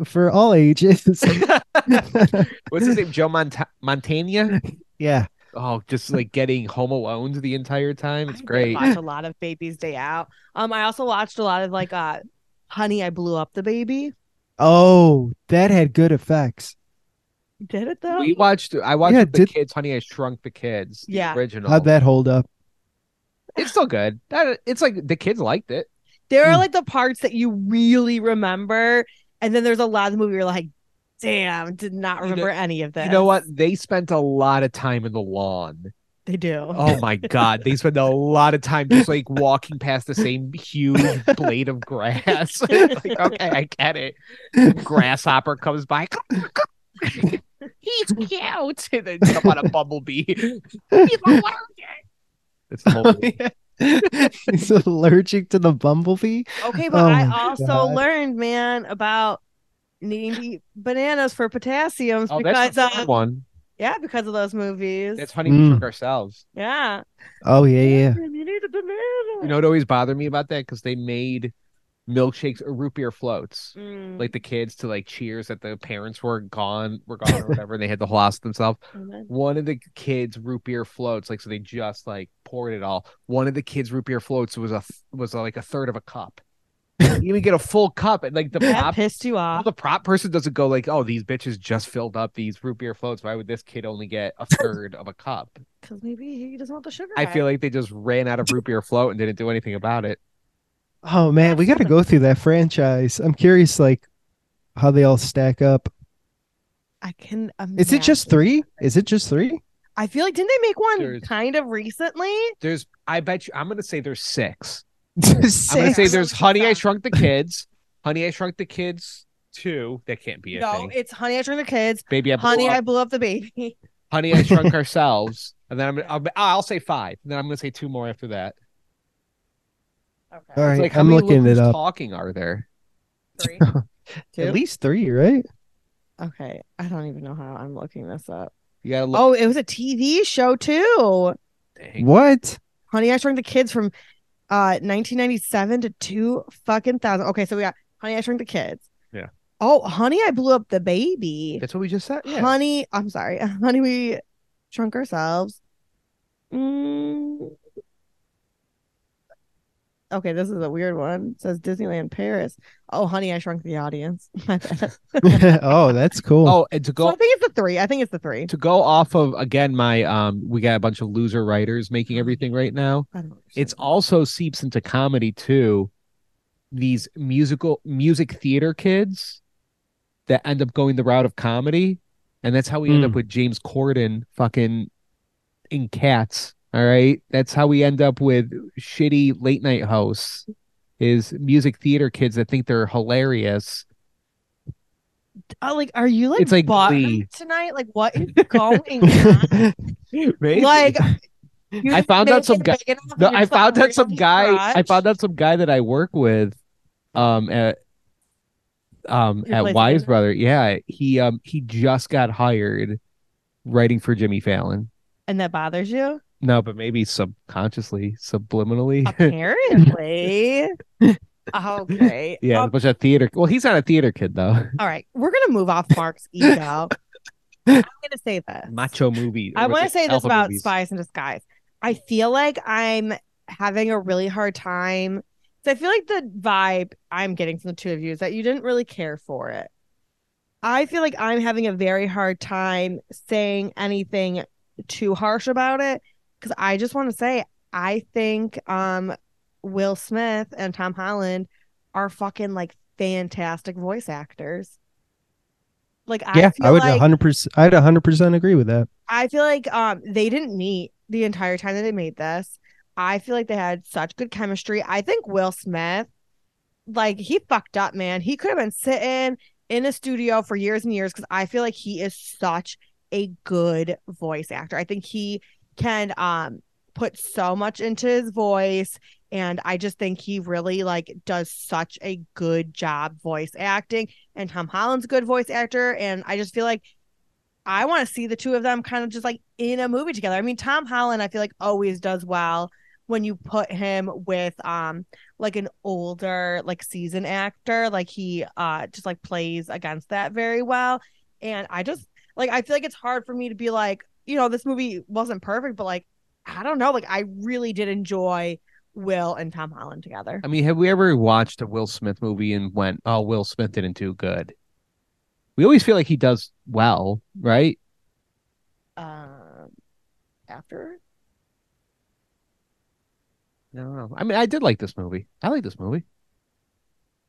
for 0.04 0.30
all 0.30 0.52
ages. 0.54 1.04
What's 1.06 2.86
his 2.86 2.96
name? 2.96 3.12
Joe 3.12 3.28
Mont- 3.30 3.56
Mantegna. 3.82 4.60
yeah. 4.98 5.26
Oh, 5.58 5.82
just 5.88 6.10
like 6.12 6.32
getting 6.32 6.66
home 6.66 6.90
alone 6.92 7.32
the 7.32 7.54
entire 7.54 7.92
time. 7.94 8.28
It's 8.28 8.38
I 8.38 8.40
did 8.40 8.46
great. 8.46 8.74
Watch 8.74 8.96
a 8.96 9.00
lot 9.14 9.24
of 9.24 9.38
Baby's 9.40 9.76
Day 9.76 9.96
Out. 9.96 10.28
Um, 10.54 10.72
I 10.72 10.82
also 10.84 11.04
watched 11.04 11.38
a 11.38 11.44
lot 11.44 11.62
of 11.62 11.70
like 11.72 11.92
uh, 11.92 12.20
Honey, 12.68 13.02
I 13.02 13.10
Blew 13.10 13.36
Up 13.36 13.52
the 13.52 13.62
Baby. 13.62 14.12
Oh, 14.58 15.32
that 15.48 15.70
had 15.70 15.92
good 15.92 16.12
effects. 16.12 16.76
Did 17.66 17.88
it 17.88 18.00
though? 18.00 18.20
We 18.20 18.34
watched. 18.34 18.74
I 18.74 18.94
watched 18.94 19.14
Yeah, 19.14 19.24
the 19.24 19.30
did- 19.30 19.48
kids. 19.48 19.72
Honey, 19.72 19.94
I 19.94 19.98
Shrunk 19.98 20.42
the 20.42 20.50
Kids. 20.50 21.02
the 21.02 21.14
Yeah. 21.14 21.34
original. 21.34 21.68
How'd 21.70 21.84
that 21.84 22.02
hold 22.02 22.28
up? 22.28 22.48
It's 23.56 23.70
still 23.72 23.86
good. 23.86 24.20
That 24.30 24.60
it's 24.66 24.80
like 24.80 25.06
the 25.06 25.16
kids 25.16 25.40
liked 25.40 25.70
it. 25.72 25.86
there 26.28 26.44
are 26.46 26.52
Hmm. 26.52 26.58
like 26.58 26.72
the 26.72 26.82
parts 26.84 27.20
that 27.20 27.32
you 27.32 27.50
really 27.50 28.20
remember, 28.20 29.04
and 29.40 29.54
then 29.54 29.64
there's 29.64 29.78
a 29.80 29.86
lot 29.86 30.06
of 30.06 30.12
the 30.12 30.18
movie 30.18 30.34
you're 30.34 30.44
like, 30.44 30.66
damn, 31.20 31.74
did 31.74 31.92
not 31.92 32.16
You 32.18 32.22
know- 32.24 32.30
remember 32.30 32.50
any 32.50 32.82
of 32.82 32.92
this. 32.92 33.06
You 33.06 33.12
know 33.12 33.24
what? 33.24 33.44
They 33.48 33.74
spent 33.74 34.10
a 34.10 34.18
lot 34.18 34.62
of 34.62 34.72
time 34.72 35.04
in 35.04 35.12
the 35.12 35.20
lawn. 35.20 35.92
They 36.26 36.36
do. 36.36 36.66
Oh 36.68 36.98
my 37.00 37.16
god, 37.16 37.64
they 37.64 37.74
spend 37.76 37.96
a 37.96 38.04
lot 38.04 38.52
of 38.52 38.60
time 38.60 38.90
just 38.90 39.08
like 39.08 39.30
walking 39.30 39.78
past 39.78 40.06
the 40.06 40.14
same 40.14 40.52
huge 40.52 41.24
blade 41.36 41.70
of 41.70 41.80
grass. 41.80 42.60
like, 42.70 43.06
okay, 43.06 43.36
I 43.50 43.66
get 43.78 43.96
it. 43.96 44.14
Grasshopper 44.84 45.56
comes 45.56 45.86
by. 45.86 46.06
He's 47.80 48.12
cute. 48.12 48.88
And 48.92 49.06
then 49.06 49.18
jump 49.24 49.46
on 49.46 49.58
a 49.58 49.68
bumblebee. 49.70 50.24
He's 50.26 50.60
allergic. 50.90 51.54
It's 52.70 52.82
the 52.82 52.90
whole 52.90 53.06
Oh, 53.06 53.18
yeah. 54.20 54.28
He's 54.50 54.70
allergic 54.70 55.48
to 55.50 55.58
the 55.58 55.72
bumblebee. 55.72 56.42
Okay, 56.66 56.88
but 56.90 57.00
Oh 57.00 57.08
I 57.08 57.26
also 57.48 57.64
God. 57.66 57.94
learned, 57.94 58.36
man, 58.36 58.84
about 58.84 59.40
needing 60.00 60.34
to 60.34 60.42
eat 60.46 60.62
bananas 60.76 61.34
for 61.34 61.48
potassiums 61.48 62.28
Oh, 62.30 62.38
because 62.38 62.74
that's 62.74 62.94
the 62.96 63.02
uh, 63.02 63.06
one. 63.06 63.44
yeah, 63.78 63.98
because 63.98 64.26
of 64.26 64.32
those 64.32 64.54
movies. 64.54 65.16
That's 65.16 65.32
Honey 65.32 65.50
Mm. 65.50 65.60
We 65.62 65.68
Shrunk 65.68 65.82
Ourselves. 65.82 66.46
yeah. 66.54 67.02
Oh 67.44 67.64
yeah, 67.64 67.82
yeah. 67.82 68.14
You 68.14 68.44
need 68.44 68.64
a 68.64 68.68
banana. 68.68 69.42
You 69.42 69.48
know 69.48 69.56
what 69.56 69.64
always 69.64 69.84
bothered 69.84 70.16
me 70.16 70.26
about 70.26 70.48
that? 70.50 70.60
Because 70.66 70.82
they 70.82 70.94
made 70.94 71.52
milkshakes 72.08 72.62
or 72.62 72.72
root 72.72 72.94
beer 72.94 73.10
floats. 73.12 73.74
Mm, 73.76 74.18
Like 74.18 74.32
the 74.32 74.40
kids 74.40 74.74
to 74.76 74.86
like 74.88 75.06
cheers 75.06 75.48
that 75.48 75.60
the 75.60 75.76
parents 75.76 76.22
were 76.22 76.40
gone, 76.40 77.00
were 77.06 77.18
gone 77.18 77.42
or 77.42 77.48
whatever, 77.48 77.74
and 77.74 77.82
they 77.82 77.88
had 77.88 77.98
the 77.98 78.06
whole 78.06 78.18
house 78.18 78.38
themselves. 78.38 78.78
and 78.94 79.12
then- 79.12 79.24
One 79.28 79.58
of 79.58 79.66
the 79.66 79.78
kids' 79.94 80.38
root 80.38 80.64
beer 80.64 80.84
floats, 80.86 81.28
like 81.28 81.40
so 81.42 81.50
they 81.50 81.58
just 81.58 82.06
like 82.06 82.30
poured 82.44 82.72
it 82.72 82.82
all. 82.82 83.04
One 83.26 83.46
of 83.46 83.54
the 83.54 83.62
kids' 83.62 83.92
root 83.92 84.06
beer 84.06 84.20
floats 84.20 84.56
was 84.56 84.72
a 84.72 84.80
th- 84.80 85.00
was 85.12 85.34
like 85.34 85.56
a 85.58 85.62
third 85.62 85.88
of 85.90 85.96
a 85.96 86.00
cup. 86.00 86.40
You 87.00 87.20
even 87.22 87.42
get 87.42 87.54
a 87.54 87.58
full 87.58 87.90
cup, 87.90 88.24
and 88.24 88.34
like 88.34 88.50
the 88.52 88.60
prop, 88.60 88.94
pissed 88.94 89.24
you 89.24 89.34
well, 89.34 89.42
off. 89.44 89.64
the 89.64 89.72
prop 89.72 90.02
person 90.04 90.30
doesn't 90.30 90.52
go 90.52 90.66
like, 90.66 90.88
"Oh, 90.88 91.02
these 91.02 91.22
bitches 91.22 91.58
just 91.58 91.88
filled 91.88 92.16
up 92.16 92.34
these 92.34 92.62
root 92.64 92.78
beer 92.78 92.94
floats. 92.94 93.22
Why 93.22 93.34
would 93.34 93.46
this 93.46 93.62
kid 93.62 93.86
only 93.86 94.06
get 94.06 94.34
a 94.38 94.46
third 94.46 94.94
of 94.94 95.08
a 95.08 95.14
cup?" 95.14 95.50
Because 95.80 96.02
maybe 96.02 96.36
he 96.36 96.56
doesn't 96.56 96.72
want 96.74 96.84
the 96.84 96.90
sugar. 96.90 97.12
I 97.16 97.24
high. 97.24 97.32
feel 97.32 97.44
like 97.44 97.60
they 97.60 97.70
just 97.70 97.92
ran 97.92 98.26
out 98.26 98.40
of 98.40 98.50
root 98.50 98.64
beer 98.64 98.82
float 98.82 99.10
and 99.12 99.18
didn't 99.18 99.38
do 99.38 99.48
anything 99.48 99.74
about 99.76 100.04
it. 100.04 100.18
Oh 101.04 101.30
man, 101.30 101.56
we 101.56 101.66
got 101.66 101.78
to 101.78 101.84
go 101.84 102.02
through 102.02 102.18
that 102.20 102.36
franchise. 102.38 103.20
I'm 103.20 103.32
curious, 103.32 103.78
like 103.78 104.04
how 104.76 104.90
they 104.90 105.04
all 105.04 105.16
stack 105.16 105.62
up. 105.62 105.88
I 107.00 107.12
can. 107.12 107.52
Is 107.76 107.92
it 107.92 108.02
just 108.02 108.28
three? 108.28 108.64
Is 108.80 108.96
it 108.96 109.04
just 109.04 109.28
three? 109.28 109.60
I 109.96 110.08
feel 110.08 110.24
like 110.24 110.34
didn't 110.34 110.48
they 110.48 110.68
make 110.68 110.80
one 110.80 110.98
There's- 110.98 111.22
kind 111.22 111.54
of 111.54 111.66
recently? 111.66 112.34
There's, 112.60 112.86
I 113.06 113.20
bet 113.20 113.46
you, 113.46 113.52
I'm 113.54 113.68
gonna 113.68 113.82
say 113.84 114.00
there's 114.00 114.20
six. 114.20 114.84
I'm 115.24 115.32
gonna 115.32 115.94
say 115.94 116.08
there's 116.08 116.32
Honey 116.32 116.66
I 116.66 116.72
Shrunk 116.74 117.02
the 117.02 117.10
Kids, 117.10 117.66
Honey 118.04 118.26
I 118.26 118.30
Shrunk 118.30 118.56
the 118.56 118.66
Kids 118.66 119.26
two. 119.52 120.02
That 120.06 120.20
can't 120.22 120.42
be 120.42 120.56
a 120.56 120.60
No, 120.60 120.72
thing. 120.72 120.90
it's 120.94 121.12
Honey 121.12 121.38
I 121.38 121.42
Shrunk 121.42 121.60
the 121.64 121.70
Kids. 121.70 122.02
Baby, 122.08 122.32
I 122.32 122.36
blew 122.36 122.48
Honey 122.48 122.68
up. 122.68 122.74
I 122.74 122.80
blew 122.80 122.98
up 122.98 123.10
the 123.10 123.18
baby. 123.18 123.76
Honey 124.12 124.32
I 124.34 124.42
Shrunk 124.42 124.72
Ourselves, 124.74 125.54
and 125.70 125.78
then 125.78 125.88
I'm, 125.88 125.98
I'll, 126.08 126.22
oh, 126.26 126.30
I'll 126.36 126.62
say 126.62 126.78
five. 126.78 127.18
And 127.24 127.32
then 127.32 127.38
I'm 127.38 127.46
gonna 127.46 127.56
say 127.56 127.70
two 127.70 127.88
more 127.88 128.08
after 128.08 128.28
that. 128.28 128.54
Okay. 130.32 130.44
right, 130.56 130.72
It's 130.72 130.80
like 130.80 130.92
how 130.92 131.00
I'm 131.00 131.08
many 131.08 131.20
looking 131.20 131.46
it 131.46 131.58
up. 131.58 131.72
Talking 131.72 132.12
are 132.14 132.32
there? 132.32 132.68
Three. 133.42 133.58
At 134.38 134.54
least 134.54 134.80
three, 134.80 135.10
right? 135.10 135.44
Okay. 136.20 136.62
I 136.78 136.84
don't 136.88 137.06
even 137.06 137.22
know 137.22 137.34
how 137.34 137.56
I'm 137.56 137.74
looking 137.74 138.08
this 138.08 138.28
up. 138.28 138.52
You 138.82 138.90
gotta 138.92 139.06
look. 139.06 139.20
Oh, 139.20 139.32
it 139.32 139.46
was 139.46 139.56
a 139.56 139.64
TV 139.64 140.24
show 140.24 140.56
too. 140.56 141.34
dang. 141.76 142.06
What? 142.06 142.58
Honey, 142.86 143.12
I 143.12 143.16
Shrunk 143.18 143.36
the 143.36 143.42
Kids 143.42 143.70
from 143.70 143.90
uh 144.50 144.78
1997 144.80 145.82
to 145.82 145.90
two 145.90 146.44
fucking 146.64 146.98
thousand. 146.98 147.26
Okay, 147.28 147.44
so 147.44 147.56
we 147.56 147.62
got 147.62 147.74
Honey, 147.98 148.16
I 148.16 148.20
Shrunk 148.20 148.38
the 148.38 148.44
Kids. 148.44 148.88
Yeah. 149.12 149.28
Oh, 149.60 149.80
Honey, 149.80 150.20
I 150.24 150.30
Blew 150.30 150.54
Up 150.54 150.68
the 150.68 150.80
Baby. 150.80 151.58
That's 151.60 151.74
what 151.74 151.80
we 151.80 151.88
just 151.88 152.06
said. 152.06 152.22
Yeah. 152.24 152.40
Honey, 152.40 152.86
I'm 152.92 153.10
sorry. 153.10 153.38
Honey, 153.62 153.80
we 153.80 154.18
shrunk 154.70 154.94
ourselves. 154.94 155.60
Mm. 156.52 157.56
Okay, 160.10 160.32
this 160.32 160.48
is 160.48 160.62
a 160.62 160.70
weird 160.70 160.96
one. 160.96 161.32
It 161.36 161.40
says 161.42 161.60
Disneyland 161.60 162.10
Paris. 162.10 162.56
Oh, 162.90 163.06
Honey, 163.06 163.30
I 163.32 163.38
Shrunk 163.40 163.62
the 163.62 163.76
Audience. 163.76 164.30
Oh, 165.62 165.92
that's 165.92 166.20
cool. 166.22 166.48
Oh, 166.48 166.66
and 166.72 166.82
to 166.84 166.90
So 166.90 166.92
go 166.94 167.08
I 167.08 167.14
think 167.14 167.36
it's 167.36 167.46
the 167.48 167.52
three. 167.54 167.78
I 167.78 167.86
think 167.86 168.02
it's 168.02 168.10
the 168.12 168.18
three. 168.18 168.46
to 168.46 168.56
go 168.56 168.82
off 168.82 169.14
of 169.14 169.34
again 169.34 169.76
my 169.76 170.04
um, 170.04 170.42
we 170.48 170.60
got 170.62 170.76
a 170.76 170.80
bunch 170.80 171.00
of 171.02 171.08
loser 171.10 171.44
writers 171.44 171.90
making 171.90 172.18
everything 172.18 172.52
right 172.52 172.72
now. 172.72 173.06
It's 173.54 173.74
also 173.74 174.24
seeps 174.24 174.62
into 174.62 174.80
comedy 174.80 175.32
too. 175.32 175.90
These 176.72 177.08
musical 177.16 177.80
music 177.84 178.32
theater 178.40 178.72
kids 178.74 179.42
that 180.28 180.46
end 180.46 180.62
up 180.62 180.72
going 180.74 180.96
the 180.96 181.04
route 181.04 181.24
of 181.26 181.36
comedy, 181.36 181.98
and 182.42 182.54
that's 182.54 182.68
how 182.68 182.80
we 182.80 182.90
end 182.90 182.98
Hmm. 183.04 183.10
up 183.10 183.12
with 183.14 183.28
James 183.28 183.58
Corden 183.58 184.22
fucking 184.36 184.90
in 185.70 185.88
Cats. 185.88 186.54
All 186.74 186.84
right, 186.84 187.22
that's 187.30 187.54
how 187.54 187.66
we 187.66 187.82
end 187.82 188.02
up 188.02 188.20
with 188.20 188.50
shitty 188.78 189.34
late 189.40 189.62
night 189.62 189.84
hosts. 189.84 190.46
Is 191.00 191.32
music 191.34 191.78
theater 191.78 192.10
kids 192.10 192.34
that 192.36 192.48
think 192.48 192.66
they're 192.66 192.86
hilarious. 192.86 193.86
Oh, 195.62 195.74
like, 195.76 195.90
are 195.94 196.06
you 196.08 196.28
like, 196.30 196.40
It's 196.40 196.50
like 196.52 196.66
tonight? 197.32 197.74
Like, 197.74 197.86
what 197.92 198.14
is 198.16 198.30
going 198.48 199.02
on? 199.02 199.74
Like, 200.62 200.96
I 201.92 202.02
found 202.02 202.30
out 202.30 202.44
some 202.44 202.58
guy- 202.58 202.76
No, 203.18 203.28
I 203.28 203.46
found 203.46 203.78
out 203.78 203.92
some 203.92 204.08
guy. 204.08 204.72
I 204.74 204.82
found 204.82 205.06
out 205.06 205.20
some 205.20 205.34
guy 205.34 205.56
that 205.56 205.68
I 205.70 205.80
work 205.82 206.10
with, 206.12 206.56
um, 207.14 207.50
at, 207.50 207.78
um, 209.08 209.44
Your 209.46 209.68
at 209.68 209.74
Wise? 209.74 210.04
Brother. 210.04 210.32
Yeah, 210.32 210.78
he 210.86 211.20
um 211.20 211.40
he 211.44 211.60
just 211.60 212.08
got 212.10 212.30
hired, 212.30 212.98
writing 213.64 214.00
for 214.00 214.14
Jimmy 214.14 214.40
Fallon. 214.40 214.90
and 215.28 215.38
that 215.40 215.52
bothers 215.52 215.90
you. 215.90 216.20
No, 216.40 216.62
but 216.62 216.76
maybe 216.76 217.04
subconsciously, 217.04 218.16
subliminally. 218.20 219.08
Apparently. 219.08 220.68
okay. 221.54 222.38
yeah, 222.42 222.58
a 222.60 222.62
Um, 222.64 222.70
bunch 222.70 222.84
of 222.84 222.98
theater. 222.98 223.28
Well, 223.34 223.46
he's 223.46 223.64
not 223.64 223.76
a 223.76 223.82
theater 223.82 224.12
kid 224.12 224.34
though. 224.34 224.54
all 224.78 224.86
right. 224.86 225.06
We're 225.14 225.30
gonna 225.32 225.52
move 225.52 225.68
off 225.68 225.86
Mark's 225.96 226.28
ego. 226.32 226.88
I'm 227.66 227.82
gonna 227.82 228.18
say 228.24 228.40
this. 228.46 228.64
Macho 228.70 229.10
movie. 229.10 229.52
I 229.56 229.66
want 229.66 229.84
to 229.84 229.90
say 229.90 230.06
this 230.06 230.24
about 230.24 230.48
movies? 230.48 230.60
Spies 230.60 230.90
in 230.90 230.96
Disguise. 230.96 231.42
I 231.82 231.94
feel 231.94 232.30
like 232.30 232.58
I'm 232.64 233.12
having 233.48 233.90
a 233.90 233.98
really 233.98 234.28
hard 234.28 234.54
time. 234.54 235.22
So 235.64 235.72
I 235.72 235.74
feel 235.74 235.90
like 235.90 236.06
the 236.06 236.30
vibe 236.38 236.92
I'm 237.10 237.34
getting 237.34 237.58
from 237.58 237.70
the 237.70 237.76
two 237.76 237.92
of 237.92 238.00
you 238.00 238.12
is 238.12 238.20
that 238.20 238.32
you 238.32 238.42
didn't 238.42 238.62
really 238.62 238.84
care 238.84 239.16
for 239.16 239.50
it. 239.50 239.68
I 240.62 240.86
feel 240.86 241.02
like 241.02 241.14
I'm 241.18 241.40
having 241.40 241.66
a 241.66 241.72
very 241.72 242.06
hard 242.06 242.40
time 242.40 243.00
saying 243.12 243.72
anything 243.76 244.44
too 244.86 245.14
harsh 245.14 245.46
about 245.46 245.80
it 245.80 246.00
because 246.38 246.54
I 246.58 246.76
just 246.76 246.94
want 246.94 247.10
to 247.10 247.16
say 247.16 247.44
I 247.72 248.04
think 248.14 248.58
um 248.70 249.14
Will 249.62 249.96
Smith 249.96 250.48
and 250.56 250.72
Tom 250.72 250.94
Holland 250.94 251.48
are 251.94 252.08
fucking 252.08 252.54
like 252.54 252.76
fantastic 252.96 253.76
voice 253.76 254.08
actors. 254.08 254.78
Like 256.06 256.22
I 256.26 256.40
yeah, 256.40 256.50
I 256.62 256.70
would 256.70 256.82
like 256.82 257.00
100%. 257.00 257.48
I'd 257.56 257.72
100% 257.72 258.34
agree 258.34 258.54
with 258.54 258.66
that. 258.68 258.88
I 259.08 259.28
feel 259.28 259.42
like 259.42 259.72
um 259.72 260.02
they 260.06 260.28
didn't 260.28 260.56
meet 260.56 260.92
the 261.08 261.24
entire 261.24 261.58
time 261.58 261.74
that 261.74 261.82
they 261.82 261.92
made 261.92 262.16
this. 262.16 262.58
I 262.96 263.18
feel 263.18 263.34
like 263.34 263.46
they 263.46 263.56
had 263.56 263.86
such 263.86 264.16
good 264.16 264.30
chemistry. 264.30 264.82
I 264.86 265.02
think 265.02 265.28
Will 265.28 265.52
Smith, 265.52 266.08
like 266.86 267.18
he 267.18 267.38
fucked 267.48 267.76
up, 267.76 267.94
man. 267.94 268.20
He 268.20 268.36
could 268.36 268.48
have 268.48 268.58
been 268.58 268.72
sitting 268.72 269.38
in 269.68 269.86
a 269.86 269.92
studio 269.92 270.42
for 270.42 270.56
years 270.56 270.84
and 270.84 270.94
years 270.94 271.12
because 271.12 271.26
I 271.30 271.46
feel 271.46 271.62
like 271.62 271.74
he 271.74 272.00
is 272.00 272.16
such 272.16 272.78
a 273.12 273.30
good 273.44 273.98
voice 274.08 274.50
actor. 274.50 274.76
I 274.76 274.84
think 274.84 275.04
he 275.04 275.42
can 275.78 276.12
um 276.18 276.60
put 276.94 277.16
so 277.16 277.56
much 277.56 277.80
into 277.80 278.06
his 278.06 278.30
voice 278.30 278.98
and 279.30 279.60
I 279.64 279.76
just 279.76 279.98
think 279.98 280.20
he 280.20 280.40
really 280.40 280.82
like 280.82 281.14
does 281.24 281.50
such 281.50 281.98
a 282.02 282.20
good 282.34 282.74
job 282.74 283.20
voice 283.20 283.52
acting 283.56 284.08
and 284.34 284.50
Tom 284.50 284.68
Holland's 284.68 285.04
a 285.04 285.08
good 285.08 285.24
voice 285.24 285.48
actor 285.50 285.94
and 285.94 286.22
I 286.26 286.36
just 286.36 286.54
feel 286.54 286.64
like 286.64 286.82
I 287.64 287.84
want 287.84 288.06
to 288.06 288.12
see 288.12 288.26
the 288.26 288.36
two 288.36 288.54
of 288.54 288.62
them 288.62 288.82
kind 288.82 289.04
of 289.04 289.10
just 289.10 289.24
like 289.24 289.42
in 289.58 289.78
a 289.78 289.88
movie 289.88 290.14
together. 290.14 290.36
I 290.36 290.40
mean, 290.40 290.56
Tom 290.56 290.86
Holland, 290.86 291.22
I 291.22 291.28
feel 291.28 291.42
like 291.42 291.52
always 291.60 292.00
does 292.00 292.24
well 292.24 292.70
when 293.08 293.24
you 293.24 293.36
put 293.36 293.70
him 293.70 294.10
with 294.26 294.54
um 294.64 295.04
like 295.38 295.56
an 295.56 295.68
older 295.84 296.62
like 296.64 296.82
seasoned 296.82 297.26
actor. 297.26 297.90
Like 297.90 298.08
he 298.08 298.44
uh 298.56 298.86
just 298.86 299.04
like 299.04 299.20
plays 299.20 299.68
against 299.68 300.08
that 300.08 300.32
very 300.32 300.62
well. 300.62 301.02
And 301.42 301.66
I 301.68 301.82
just 301.82 302.08
like 302.36 302.48
I 302.48 302.62
feel 302.62 302.74
like 302.74 302.84
it's 302.84 302.94
hard 302.94 303.26
for 303.26 303.34
me 303.34 303.50
to 303.50 303.54
be 303.54 303.68
like, 303.68 304.02
you 304.28 304.36
know, 304.36 304.48
this 304.48 304.66
movie 304.66 305.02
wasn't 305.08 305.42
perfect, 305.42 305.76
but 305.76 305.84
like, 305.84 306.06
I 306.46 306.62
don't 306.62 306.78
know, 306.78 306.92
like 306.92 307.06
I 307.08 307.24
really 307.42 307.72
did 307.72 307.88
enjoy 307.88 308.58
Will 308.94 309.34
and 309.34 309.52
Tom 309.52 309.70
Holland 309.70 310.02
together. 310.02 310.40
I 310.44 310.48
mean, 310.48 310.64
have 310.64 310.76
we 310.76 310.88
ever 310.88 311.16
watched 311.16 311.62
a 311.62 311.66
Will 311.66 311.86
Smith 311.86 312.20
movie 312.20 312.52
and 312.52 312.74
went, 312.74 313.00
"Oh, 313.04 313.22
Will 313.22 313.44
Smith 313.44 313.72
didn't 313.72 313.96
do 313.96 314.14
good"? 314.14 314.54
We 315.56 315.64
always 315.64 315.82
feel 315.82 315.96
like 315.96 316.06
he 316.06 316.16
does 316.16 316.52
well, 316.66 317.20
right? 317.40 317.78
Um, 318.96 319.70
after 320.48 321.00
I 323.74 323.78
don't 323.78 323.96
know. 323.96 324.14
I 324.16 324.24
mean, 324.24 324.36
I 324.36 324.46
did 324.46 324.62
like 324.62 324.78
this 324.78 324.96
movie. 324.96 325.26
I 325.42 325.48
like 325.48 325.62
this 325.62 325.78
movie. 325.78 326.04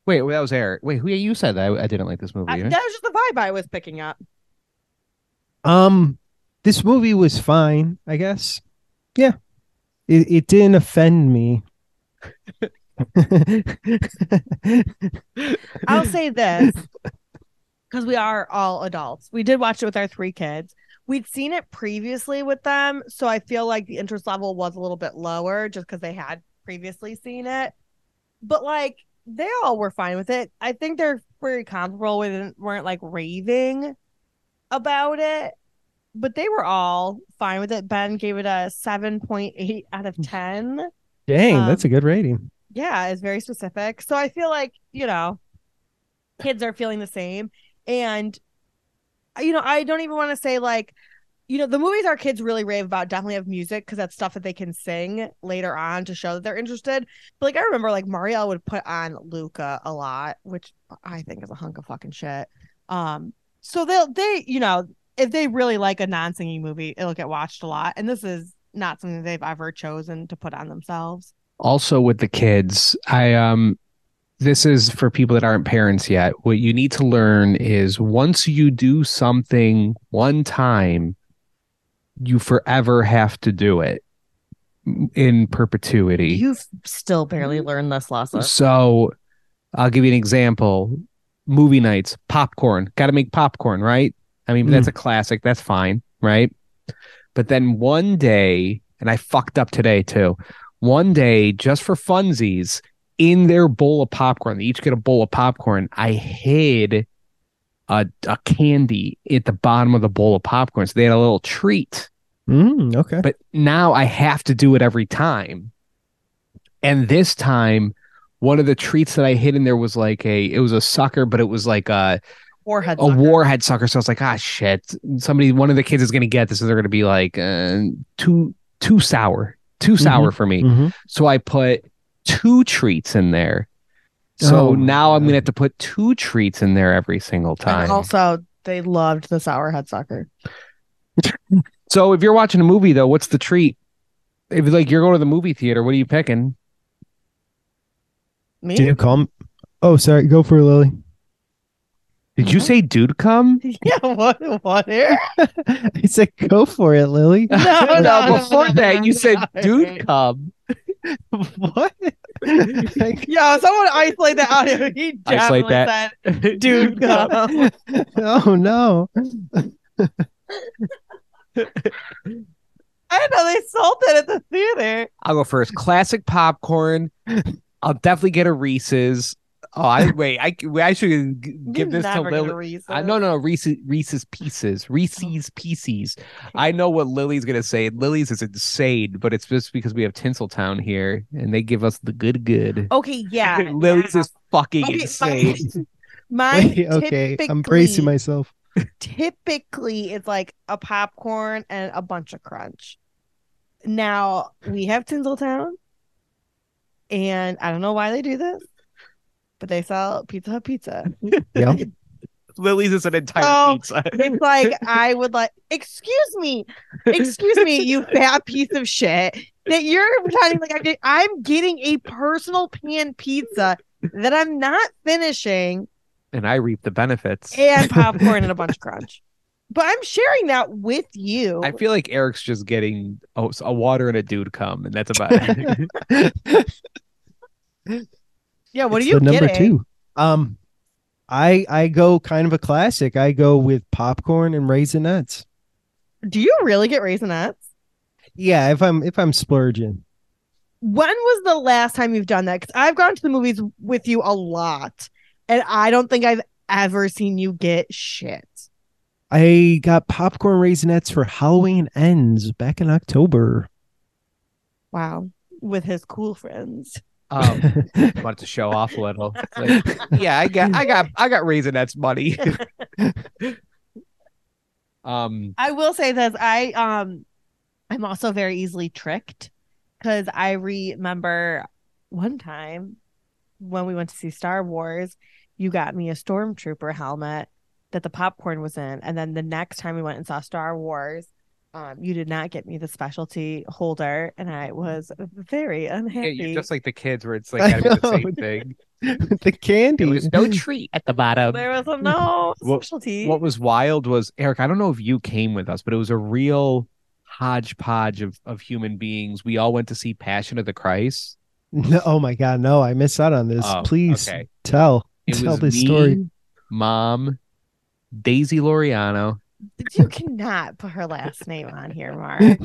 Wait, 0.06 0.20
that 0.20 0.39
was 0.39 0.52
Eric. 0.52 0.82
Wait, 0.84 0.97
who 0.97 1.10
you 1.10 1.36
said 1.36 1.56
that 1.56 1.72
I, 1.72 1.84
I 1.84 1.88
didn't 1.88 2.08
like 2.08 2.20
this 2.20 2.34
movie? 2.34 2.52
I, 2.52 2.62
right? 2.62 2.70
that 2.70 2.84
was 2.84 2.93
just 2.93 3.04
the 3.04 3.12
vibe 3.12 3.39
I 3.39 3.52
was 3.52 3.68
picking 3.68 4.00
up. 4.00 4.18
Um, 5.64 6.19
this 6.64 6.84
movie 6.84 7.14
was 7.14 7.39
fine, 7.39 7.97
I 8.07 8.18
guess. 8.18 8.62
Yeah, 9.18 9.34
it 10.07 10.32
it 10.32 10.47
didn't 10.47 10.76
offend 10.76 11.32
me. 11.34 11.64
I'll 15.88 16.05
say 16.05 16.30
this 16.30 16.76
because 17.89 18.05
we 18.05 18.16
are 18.16 18.47
all 18.51 18.84
adults. 18.84 19.30
We 19.32 19.43
did 19.43 19.60
watch 19.60 19.82
it 19.82 19.86
with 19.86 19.97
our 19.97 20.07
three 20.07 20.32
kids. 20.32 20.76
We'd 21.07 21.28
seen 21.28 21.53
it 21.53 21.72
previously 21.72 22.43
with 22.43 22.62
them, 22.64 23.03
so 23.07 23.28
I 23.28 23.39
feel 23.39 23.66
like 23.66 23.88
the 23.88 23.97
interest 23.97 24.28
level 24.28 24.55
was 24.55 24.76
a 24.76 24.80
little 24.80 24.97
bit 24.97 25.16
lower 25.16 25.70
just 25.70 25.88
because 25.88 26.01
they 26.01 26.14
had 26.14 26.43
previously 26.66 27.16
seen 27.16 27.47
it. 27.47 27.74
But 28.41 28.64
like 28.64 28.97
they 29.26 29.49
all 29.64 29.78
were 29.78 29.91
fine 29.91 30.18
with 30.18 30.30
it. 30.30 30.51
I 30.62 30.74
think 30.74 30.97
they're 30.97 31.22
very 31.41 31.64
comfortable 31.64 32.20
with 32.20 32.32
it, 32.32 32.55
weren't 32.57 32.86
like 32.86 32.99
raving 33.01 33.95
about 34.72 35.20
it. 35.20 35.53
But 36.16 36.36
they 36.36 36.49
were 36.49 36.64
all 36.66 37.20
fine 37.38 37.60
with 37.60 37.72
it. 37.72 37.88
Ben 37.88 38.18
gave 38.18 38.38
it 38.38 38.45
a 38.45 38.70
7.8 38.70 39.84
out 39.93 40.05
of 40.05 40.20
10. 40.22 40.89
Dang, 41.28 41.66
that's 41.66 41.86
a 41.86 41.88
Um, 41.88 41.91
good 41.91 42.03
rating. 42.03 42.49
Yeah, 42.74 43.07
it's 43.07 43.22
very 43.22 43.39
specific. 43.39 44.01
So 44.01 44.16
I 44.16 44.30
feel 44.30 44.49
like, 44.49 44.74
you 44.91 45.07
know, 45.07 45.39
kids 46.41 46.64
are 46.64 46.74
feeling 46.74 46.99
the 46.99 47.07
same. 47.07 47.51
And, 47.88 48.38
you 49.39 49.53
know, 49.53 49.62
I 49.64 49.84
don't 49.84 50.01
even 50.01 50.16
want 50.16 50.32
to 50.32 50.38
say 50.38 50.60
like, 50.60 50.93
you 51.47 51.57
know, 51.57 51.66
the 51.66 51.80
movies 51.80 52.05
our 52.05 52.18
kids 52.18 52.41
really 52.41 52.64
rave 52.64 52.86
about 52.86 53.07
definitely 53.07 53.34
have 53.36 53.47
music 53.47 53.86
because 53.86 53.97
that's 53.97 54.14
stuff 54.14 54.36
that 54.36 54.43
they 54.43 54.53
can 54.53 54.72
sing 54.74 55.30
later 55.41 55.76
on 55.76 56.05
to 56.05 56.14
show 56.16 56.36
that 56.36 56.43
they're 56.43 56.57
interested. 56.57 57.07
But 57.39 57.45
like, 57.47 57.57
I 57.57 57.62
remember 57.64 57.89
like 57.89 58.05
Marielle 58.05 58.47
would 58.49 58.64
put 58.66 58.86
on 58.86 59.18
Luca 59.24 59.82
a 59.84 59.91
lot, 59.91 60.38
which 60.43 60.74
I 61.03 61.24
think 61.24 61.43
is 61.43 61.49
a 61.49 61.55
hunk 61.55 61.78
of 61.80 61.86
fucking 61.86 62.12
shit. 62.12 62.47
Um, 62.88 63.34
so 63.62 63.84
they'll, 63.86 64.12
they, 64.12 64.43
you 64.47 64.60
know, 64.60 64.86
if 65.20 65.32
they 65.32 65.48
really 65.48 65.78
like 65.78 66.00
a 66.00 66.08
non 66.08 66.34
singing 66.34 66.62
movie, 66.62 66.94
it'll 66.98 67.14
get 67.14 67.30
watched 67.30 67.64
a 67.64 67.68
lot. 67.68 67.94
And 67.98 68.08
this 68.08 68.24
is 68.24 68.54
not 68.74 69.02
something 69.02 69.24
they've 69.24 69.42
ever 69.44 69.72
chosen 69.72 70.28
to 70.28 70.36
put 70.36 70.54
on 70.54 70.70
themselves. 70.70 71.34
also 71.60 72.00
with 72.00 72.20
the 72.20 72.28
kids 72.28 72.96
i 73.08 73.34
um 73.34 73.78
this 74.38 74.66
is 74.66 74.90
for 74.90 75.10
people 75.10 75.34
that 75.34 75.44
aren't 75.44 75.66
parents 75.66 76.10
yet 76.10 76.32
what 76.46 76.60
you 76.60 76.72
need 76.72 76.92
to 76.92 77.04
learn 77.04 77.56
is 77.58 78.00
once 78.00 78.48
you 78.48 78.72
do 78.72 79.04
something 79.04 79.94
one 80.12 80.44
time 80.44 81.16
you 82.24 82.38
forever 82.40 83.02
have 83.04 83.38
to 83.42 83.52
do 83.52 83.82
it 83.82 84.04
in 85.16 85.48
perpetuity 85.48 86.30
You've 86.36 86.64
still 86.86 87.26
barely 87.26 87.60
learned 87.60 87.92
this 87.92 88.10
lesson. 88.12 88.42
so 88.44 89.12
i'll 89.76 89.90
give 89.90 90.06
you 90.06 90.12
an 90.12 90.18
example 90.18 90.96
movie 91.48 91.80
nights 91.82 92.16
popcorn 92.30 92.92
got 92.96 93.08
to 93.08 93.14
make 93.14 93.32
popcorn 93.34 93.82
right 93.82 94.16
i 94.50 94.54
mean 94.54 94.70
that's 94.70 94.88
a 94.88 94.91
classic 94.91 95.41
that's 95.41 95.62
fine 95.62 96.02
right 96.22 96.54
but 97.34 97.47
then 97.47 97.80
one 97.80 98.18
day 98.18 98.82
and 99.00 99.10
i 99.10 99.16
fucked 99.16 99.58
up 99.58 99.72
today 99.72 100.04
too 100.04 100.38
one 100.80 101.14
day 101.14 101.52
just 101.52 101.84
for 101.84 101.95
funsies 101.95 102.82
in 103.18 103.47
their 103.47 103.68
bowl 103.68 104.02
of 104.02 104.10
popcorn 104.10 104.58
they 104.58 104.66
each 104.66 104.82
get 104.82 104.93
a 104.93 104.97
bowl 104.97 105.24
of 105.24 105.32
popcorn 105.32 105.88
i 105.93 106.12
hid 106.12 107.08
a, 107.88 108.06
a 108.28 108.38
candy 108.45 109.18
at 109.32 109.45
the 109.45 109.52
bottom 109.52 109.95
of 109.95 110.02
the 110.02 110.10
bowl 110.10 110.36
of 110.36 110.43
popcorn 110.43 110.86
so 110.86 110.93
they 110.95 111.06
had 111.06 111.14
a 111.14 111.18
little 111.18 111.39
treat 111.39 112.10
Mm, 112.50 112.95
okay. 112.95 113.22
but 113.22 113.36
now 113.54 113.93
I 113.93 114.06
have 114.06 114.43
to 114.45 114.56
do 114.56 114.74
it 114.74 114.82
every 114.82 115.06
time. 115.06 115.72
And 116.82 117.08
this 117.08 117.36
time, 117.36 117.93
one 118.39 118.60
of 118.60 118.66
the 118.66 118.74
treats 118.74 119.14
that 119.16 119.26
I 119.26 119.36
hid 119.36 119.54
in 119.56 119.66
there 119.66 119.78
was 119.78 119.95
like 119.95 120.26
a, 120.26 120.45
it 120.52 120.58
was 120.58 120.72
a 120.72 120.82
sucker, 120.82 121.28
but 121.28 121.39
it 121.39 121.43
was 121.43 121.68
like 121.68 121.89
a, 121.89 122.20
Warhead. 122.70 122.98
a 123.00 123.08
warhead 123.08 123.64
sucker. 123.64 123.88
So 123.88 123.98
I 123.98 124.00
was 124.00 124.08
like, 124.08 124.22
ah, 124.22 124.36
shit. 124.36 124.94
Somebody, 125.18 125.52
one 125.52 125.70
of 125.72 125.76
the 125.76 125.84
kids 125.84 126.04
is 126.04 126.12
going 126.12 126.22
to 126.22 126.28
get 126.28 126.50
this. 126.50 126.62
And 126.62 126.70
they're 126.70 126.76
going 126.76 126.84
to 126.84 126.90
be 126.90 127.04
like, 127.04 127.38
uh, 127.38 127.82
too, 128.18 128.54
too 128.80 129.00
sour, 129.00 129.58
too 129.80 129.98
sour 129.98 130.32
for 130.32 130.46
me. 130.46 130.62
Mhm. 130.64 130.94
So 131.08 131.26
I 131.26 131.40
put 131.40 131.84
two 132.26 132.64
treats 132.66 133.16
in 133.16 133.32
there. 133.32 133.68
So 134.38 134.70
Oh 134.70 134.76
my 134.76 134.86
now 134.86 135.16
I'm 135.16 135.24
going 135.24 135.32
to 135.32 135.36
have 135.38 135.44
to 135.46 135.54
put 135.54 135.78
two 135.80 136.14
treats 136.16 136.62
in 136.62 136.76
there 136.76 136.94
every 136.94 137.20
single 137.20 137.56
time. 137.56 137.84
And 137.84 137.92
also, 137.92 138.46
they 138.66 138.82
loved 138.82 139.30
the 139.30 139.40
sour 139.40 139.72
head 139.72 139.90
sucker. 139.90 140.28
So 141.92 142.14
if 142.14 142.22
you're 142.22 142.34
watching 142.34 142.62
a 142.62 142.64
movie 142.64 142.94
though, 142.94 143.08
what's 143.08 143.28
the 143.28 143.40
treat? 143.40 143.76
If 144.52 144.68
like 144.68 144.92
you're 144.92 145.02
going 145.02 145.14
to 145.14 145.18
the 145.20 145.26
movie 145.26 145.54
theater, 145.56 145.82
what 145.82 145.90
are 145.90 145.98
you 145.98 146.06
picking? 146.06 146.56
Me? 148.62 148.76
Did 148.76 148.86
you 148.86 148.96
call 148.96 149.22
m- 149.22 149.30
Oh, 149.82 149.98
sorry. 149.98 150.28
Go 150.28 150.44
for 150.44 150.60
it, 150.60 150.64
Lily. 150.64 150.92
Did 152.40 152.54
you 152.54 152.60
Mhm. 152.60 152.64
say 152.64 152.82
dude 152.82 153.18
come? 153.18 153.60
Yeah, 153.84 154.00
what? 154.02 154.64
What 154.64 154.88
here? 154.90 155.18
I 155.38 156.02
said, 156.06 156.30
go 156.48 156.66
for 156.66 156.96
it, 156.96 157.08
Lily. 157.08 157.48
No, 157.52 157.58
no, 157.86 158.00
no, 158.00 158.38
before 158.38 158.68
no, 158.70 158.74
that 158.76 158.96
no, 158.96 159.04
you 159.04 159.12
said 159.14 159.40
dude 159.62 160.06
come. 160.08 160.54
what? 161.58 161.94
Yeah, 162.42 163.58
someone 163.60 163.88
isolate 163.92 164.38
that 164.38 164.50
audio. 164.50 164.92
He 164.96 165.20
Isolate 165.26 165.68
that. 165.68 166.14
said, 166.26 166.60
"Dude, 166.60 167.02
come." 167.02 167.72
oh 168.18 168.56
no. 168.56 169.10
I 173.12 173.28
know 173.32 173.46
they 173.54 173.62
sold 173.68 173.98
it 174.04 174.18
at 174.18 174.28
the 174.28 174.44
theater. 174.52 175.10
I'll 175.24 175.36
go 175.36 175.44
first. 175.44 175.74
Classic 175.76 176.26
popcorn. 176.26 177.12
I'll 177.82 177.96
definitely 177.96 178.32
get 178.32 178.48
a 178.48 178.54
Reese's. 178.54 179.36
Oh, 179.76 179.84
I 179.84 180.10
wait. 180.12 180.40
I 180.40 180.56
I 180.82 180.94
should 180.94 181.44
g- 181.44 181.58
give 181.72 181.92
this 181.92 182.04
to 182.04 182.22
Lily. 182.22 182.82
I 182.88 183.04
no 183.04 183.20
no 183.20 183.36
Reese's 183.36 183.78
Reese's 183.86 184.26
Pieces 184.26 184.90
Reese's 184.90 185.52
Pieces. 185.52 186.16
I 186.56 186.72
know 186.72 186.90
what 186.90 187.08
Lily's 187.08 187.46
gonna 187.46 187.62
say. 187.62 187.90
Lily's 187.90 188.32
is 188.32 188.42
insane, 188.42 189.18
but 189.20 189.34
it's 189.34 189.46
just 189.46 189.72
because 189.72 189.94
we 189.94 190.02
have 190.04 190.14
Tinseltown 190.14 190.82
here 190.82 191.26
and 191.34 191.54
they 191.54 191.62
give 191.62 191.84
us 191.84 192.00
the 192.00 192.12
good 192.12 192.44
good. 192.46 192.88
Okay, 192.92 193.26
yeah. 193.30 193.58
Lily's 193.74 194.16
yeah. 194.16 194.22
is 194.22 194.32
fucking 194.50 194.86
Okay, 194.86 194.94
insane. 195.02 195.56
Mine, 196.32 196.70
Wait, 196.70 196.88
okay. 196.88 197.38
I'm 197.50 197.62
bracing 197.64 198.06
myself. 198.06 198.54
typically 199.00 200.14
it's 200.14 200.28
like 200.28 200.54
a 200.68 200.78
popcorn 200.78 201.66
and 201.70 201.92
a 201.94 202.02
bunch 202.02 202.34
of 202.34 202.42
crunch. 202.44 202.98
Now 203.86 204.52
we 204.68 204.86
have 204.86 205.06
Tinseltown, 205.06 205.72
and 207.10 207.58
I 207.62 207.72
don't 207.72 207.82
know 207.82 207.94
why 207.94 208.12
they 208.12 208.22
do 208.22 208.38
this, 208.38 208.62
but 209.60 209.70
they 209.70 209.82
sell 209.82 210.26
Pizza 210.26 210.51
Hut 210.51 210.64
pizza. 210.64 211.12
Yeah. 211.53 211.76
Lily's 212.57 212.91
is 212.91 213.05
an 213.05 213.16
entire 213.16 213.43
Oh, 213.45 213.76
pizza. 213.76 214.01
It's 214.05 214.41
like 214.41 214.74
I 214.86 215.14
would 215.14 215.34
like, 215.34 215.51
excuse 215.70 216.36
me, 216.36 216.66
excuse 217.05 217.55
me, 217.57 217.82
you 217.84 218.03
fat 218.14 218.45
piece 218.45 218.72
of 218.74 218.88
shit. 218.88 219.38
That 219.68 219.84
you're 219.84 220.22
pretending 220.24 220.60
like 220.60 220.74
I 220.76 220.80
did, 220.80 220.97
I'm 221.03 221.41
getting 221.41 221.80
a 221.80 221.97
personal 221.97 222.68
pan 222.68 223.14
pizza 223.14 223.78
that 224.14 224.34
I'm 224.34 224.57
not 224.60 224.89
finishing 225.05 225.88
and 226.34 226.47
I 226.47 226.55
reap 226.55 226.82
the 226.82 226.91
benefits. 226.91 227.57
and 227.57 227.89
popcorn 227.91 228.43
and 228.43 228.51
a 228.51 228.55
bunch 228.55 228.72
of 228.72 228.80
crunch. 228.80 229.22
But 229.72 229.86
I'm 229.86 230.03
sharing 230.03 230.47
that 230.47 230.72
with 230.72 231.05
you. 231.14 231.62
I 231.64 231.72
feel 231.72 231.91
like 231.91 232.10
Eric's 232.10 232.41
just 232.41 232.66
getting 232.66 233.22
oh, 233.36 233.51
a 233.62 233.72
water 233.72 234.07
and 234.07 234.18
a 234.18 234.24
dude 234.24 234.51
come, 234.51 234.86
and 234.86 234.93
that's 234.93 235.12
about 235.12 235.30
it. 237.86 238.10
Yeah, 238.74 238.86
what 238.86 239.02
It's 239.02 239.06
are 239.06 239.10
you 239.10 239.16
the 239.16 239.20
number 239.20 239.48
getting? 239.48 239.56
two? 239.56 239.86
Um, 240.16 240.58
I 241.28 241.66
I 241.70 241.88
go 241.88 242.20
kind 242.20 242.48
of 242.48 242.54
a 242.54 242.58
classic. 242.58 243.16
I 243.16 243.32
go 243.32 243.58
with 243.58 243.90
popcorn 243.92 244.54
and 244.54 244.70
raisinets. 244.70 245.46
Do 246.28 246.40
you 246.40 246.56
really 246.64 246.88
get 246.88 247.02
raisinets? 247.02 247.56
Yeah, 248.36 248.72
if 248.72 248.82
I'm 248.82 249.04
if 249.04 249.18
I'm 249.20 249.34
splurging. 249.34 250.04
When 250.82 251.10
was 251.10 251.44
the 251.44 251.56
last 251.56 251.96
time 251.96 252.16
you've 252.16 252.26
done 252.26 252.46
that? 252.46 252.62
Because 252.62 252.74
I've 252.76 252.96
gone 252.96 253.16
to 253.16 253.22
the 253.22 253.30
movies 253.30 253.62
with 253.82 254.08
you 254.08 254.22
a 254.24 254.34
lot, 254.34 255.10
and 255.48 255.62
I 255.68 255.92
don't 255.92 256.10
think 256.10 256.24
I've 256.24 256.42
ever 256.70 257.10
seen 257.10 257.38
you 257.38 257.54
get 257.54 257.94
shit. 257.94 258.48
I 259.32 259.80
got 259.84 260.08
popcorn 260.08 260.60
raisinets 260.60 261.12
for 261.12 261.24
Halloween 261.24 261.90
ends 261.96 262.52
back 262.52 262.82
in 262.82 262.90
October. 262.90 263.68
Wow, 264.92 265.30
with 265.62 265.84
his 265.84 266.06
cool 266.06 266.34
friends. 266.34 267.02
Um, 267.32 267.62
wanted 268.24 268.40
to 268.40 268.46
show 268.46 268.72
off 268.72 268.96
a 268.98 269.02
little. 269.02 269.36
Like, 269.58 269.86
yeah, 270.12 270.40
I 270.40 270.48
got, 270.48 270.76
I 270.76 270.86
got, 270.86 271.08
I 271.16 271.30
got 271.30 271.44
raisinets 271.44 271.98
money. 271.98 272.38
Um, 275.04 275.56
I 275.58 275.72
will 275.72 275.94
say 275.94 276.12
this. 276.12 276.36
I 276.40 276.72
um 276.74 277.26
I'm 277.90 278.06
also 278.06 278.32
very 278.32 278.58
easily 278.58 278.90
tricked 278.90 279.50
because 280.00 280.28
I 280.34 280.52
remember 280.52 281.66
one 282.10 282.38
time 282.38 282.98
when 283.60 283.86
we 283.86 283.96
went 283.96 284.10
to 284.10 284.16
see 284.16 284.30
Star 284.30 284.64
Wars, 284.64 285.18
you 285.58 285.70
got 285.70 285.96
me 285.96 286.10
a 286.10 286.14
stormtrooper 286.14 286.94
helmet 286.94 287.50
that 287.92 288.04
the 288.04 288.10
popcorn 288.10 288.62
was 288.62 288.78
in, 288.78 289.00
and 289.02 289.18
then 289.18 289.34
the 289.34 289.42
next 289.42 289.78
time 289.78 289.96
we 289.96 290.02
went 290.02 290.18
and 290.18 290.28
saw 290.28 290.42
Star 290.42 290.78
Wars, 290.78 291.28
um, 291.74 292.04
you 292.04 292.14
did 292.14 292.28
not 292.28 292.50
get 292.50 292.66
me 292.66 292.78
the 292.78 292.88
specialty 292.88 293.64
holder, 293.68 294.34
and 294.38 294.50
I 294.50 294.72
was 294.72 295.12
very 295.36 295.84
yeah, 295.86 295.98
unhappy. 295.98 296.32
you're 296.32 296.54
just 296.56 296.72
like 296.72 296.84
the 296.84 296.92
kids 296.92 297.26
where 297.26 297.36
it's 297.36 297.54
like 297.54 297.82
gotta 297.82 297.96
be 297.96 298.02
the 298.02 298.10
same 298.10 298.34
thing. 298.36 298.76
the 299.42 299.52
candy. 299.62 300.04
There 300.06 300.14
was 300.14 300.32
no 300.34 300.48
treat 300.52 300.90
at 300.94 301.06
the 301.06 301.14
bottom. 301.14 301.54
there 301.54 301.70
was 301.72 301.88
a 301.88 301.98
no 301.98 302.54
What- 302.60 302.84
specialty. 302.84 303.28
What 303.28 303.40
was 303.42 303.60
wild 303.60 304.08
was 304.08 304.32
Eric. 304.38 304.60
I 304.60 304.68
don't 304.68 304.78
know 304.80 304.90
if 304.90 305.00
you 305.00 305.20
came 305.20 305.54
with 305.54 305.70
us, 305.70 305.82
but 305.82 305.94
it 305.94 305.98
was 305.98 306.10
a 306.10 306.18
real 306.18 306.88
hodgepodge 307.24 308.22
of 308.22 308.40
of 308.46 308.62
human 308.62 308.98
beings. 308.98 309.46
We 309.46 309.58
all 309.58 309.72
went 309.72 309.88
to 309.90 309.96
see 309.96 310.14
Passion 310.14 310.58
of 310.58 310.66
the 310.66 310.74
Christ. 310.74 311.38
No, 311.72 312.02
oh 312.06 312.20
my 312.20 312.34
god, 312.34 312.60
no! 312.62 312.82
I 312.82 312.96
missed 312.96 313.20
out 313.20 313.32
on 313.32 313.48
this. 313.48 313.64
Oh, 313.66 313.84
Please 313.86 314.28
okay. 314.28 314.48
tell 314.64 315.08
It 315.28 315.36
tell 315.36 315.52
was 315.52 315.60
this 315.60 315.76
me, 315.76 315.86
story. 315.86 316.30
Mom, 316.72 317.38
Daisy 318.22 318.58
Loriano. 318.58 319.40
You 319.93 320.07
cannot 320.07 320.78
put 320.78 320.91
her 320.91 321.07
last 321.07 321.47
name 321.47 321.68
on 321.68 321.91
here, 321.91 322.14
Mark. 322.14 322.60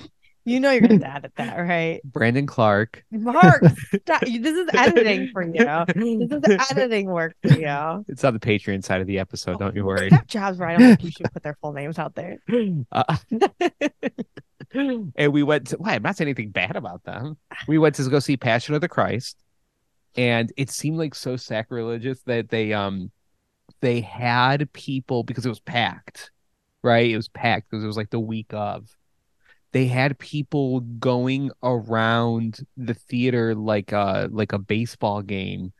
You 0.47 0.61
know 0.61 0.71
you're 0.73 0.83
gonna 0.83 1.07
edit 1.07 1.33
that, 1.37 1.57
right? 1.57 2.03
Brandon 2.05 2.45
Clark. 2.47 3.03
Mark, 3.11 3.63
stop. 4.03 4.23
This 4.27 4.55
is 4.55 4.69
editing 4.75 5.31
for 5.33 5.43
you. 5.43 6.29
This 6.29 6.61
is 6.61 6.71
editing 6.71 7.07
work 7.07 7.35
for 7.43 7.55
you. 7.55 8.05
It's 8.09 8.23
on 8.25 8.35
the 8.35 8.41
Patreon 8.41 8.85
side 8.85 9.01
of 9.01 9.07
the 9.07 9.19
episode. 9.19 9.59
Don't 9.59 9.75
you 9.75 9.87
worry. 9.87 10.11
Jobs 10.27 10.59
where 10.59 10.69
I 10.69 10.77
don't 10.77 10.89
think 10.89 11.05
you 11.05 11.11
should 11.13 11.33
put 11.33 11.43
their 11.43 11.57
full 11.63 11.73
names 11.73 11.99
out 11.99 12.15
there. 12.15 12.37
Uh, 12.93 13.17
and 14.75 15.33
we 15.33 15.43
went 15.43 15.69
to. 15.69 15.77
Why? 15.77 15.95
I'm 15.95 16.03
not 16.03 16.17
saying 16.17 16.29
anything 16.29 16.51
bad 16.51 16.77
about 16.77 17.05
them. 17.05 17.39
We 17.67 17.79
went 17.79 17.95
to 17.95 18.11
go 18.11 18.19
see 18.19 18.37
Passion 18.37 18.75
of 18.75 18.83
the 18.83 18.89
Christ, 18.89 19.39
and 20.15 20.53
it 20.59 20.71
seemed 20.71 20.99
like 20.99 21.15
so 21.15 21.37
sacrilegious 21.37 22.21
that 22.27 22.51
they 22.51 22.75
um 22.75 23.11
they 23.81 24.03
had 24.03 24.71
people 24.73 25.25
because 25.25 25.47
it 25.47 25.51
was 25.51 25.61
packed, 25.61 26.31
right? 26.85 27.11
It 27.11 27.17
was 27.17 27.29
packed 27.29 27.71
because 27.71 27.83
it 27.83 27.87
was 27.89 27.97
like 27.97 28.11
the 28.11 28.21
week 28.21 28.53
of. 28.53 28.89
They 29.73 29.87
had 29.89 30.17
people 30.21 30.79
going 30.81 31.51
around 31.65 32.61
the 32.77 32.95
theater 32.95 33.57
like 33.57 33.91
a 33.91 34.29
like 34.31 34.53
a 34.53 34.59
baseball 34.59 35.21
game, 35.23 35.73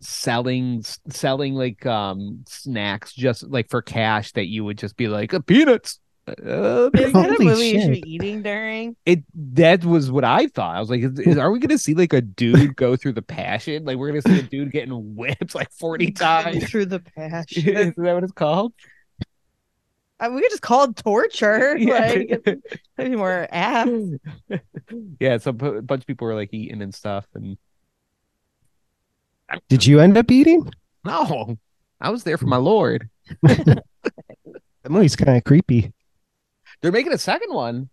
selling 0.00 0.82
selling 1.10 1.54
like 1.54 1.84
um 1.84 2.44
snacks 2.48 3.12
just 3.12 3.42
like 3.48 3.68
for 3.68 3.82
cash 3.82 4.32
that 4.32 4.46
you 4.46 4.64
would 4.64 4.78
just 4.78 4.96
be 4.96 5.08
like 5.08 5.34
"Uh, 5.34 5.40
peanuts. 5.40 6.00
Uh, 6.26 6.88
Is 6.94 7.12
that 7.12 7.36
a 7.38 7.42
movie 7.44 7.66
you 7.68 7.80
should 7.82 7.94
shit. 7.96 8.02
be 8.02 8.10
eating 8.14 8.40
during? 8.40 8.96
it 9.04 9.22
that 9.34 9.84
was 9.84 10.10
what 10.10 10.24
I 10.24 10.46
thought. 10.46 10.74
I 10.74 10.80
was 10.80 10.88
like, 10.88 11.02
is, 11.02 11.18
is- 11.18 11.36
are 11.36 11.50
we 11.50 11.58
gonna 11.58 11.76
see 11.76 11.92
like 11.92 12.14
a 12.14 12.22
dude 12.22 12.76
go 12.76 12.96
through 12.96 13.12
the 13.12 13.20
passion? 13.20 13.84
Like 13.84 13.98
we're 13.98 14.08
gonna 14.08 14.22
see 14.22 14.38
a 14.38 14.42
dude 14.42 14.72
getting 14.72 14.92
whipped 15.16 15.54
like 15.54 15.70
forty 15.70 16.12
times. 16.12 16.64
Through 16.70 16.86
the 16.86 17.00
passion. 17.00 17.68
is 17.76 17.92
that 17.98 18.14
what 18.14 18.22
it's 18.24 18.32
called? 18.32 18.72
I 20.20 20.28
mean, 20.28 20.36
we 20.36 20.42
could 20.42 20.50
just 20.52 20.62
call 20.62 20.84
it 20.84 20.96
torture. 20.96 21.76
Yeah. 21.78 21.98
Like, 22.46 22.58
maybe 22.96 23.16
more 23.16 23.46
apt. 23.50 23.90
yeah, 25.20 25.38
so 25.38 25.50
a 25.50 25.52
bunch 25.82 26.02
of 26.02 26.06
people 26.06 26.26
were 26.26 26.34
like 26.34 26.52
eating 26.54 26.82
and 26.82 26.94
stuff, 26.94 27.26
and 27.34 27.56
Did 29.68 29.86
you 29.86 30.00
end 30.00 30.16
up 30.16 30.30
eating? 30.30 30.70
no, 31.04 31.58
I 32.00 32.10
was 32.10 32.24
there 32.24 32.38
for 32.38 32.46
my 32.46 32.56
lord. 32.58 33.08
That 34.84 34.90
movie's 34.90 35.16
kind 35.16 35.38
of 35.38 35.44
creepy. 35.44 35.94
They're 36.82 36.92
making 36.92 37.14
a 37.14 37.18
second 37.18 37.54
one. 37.54 37.88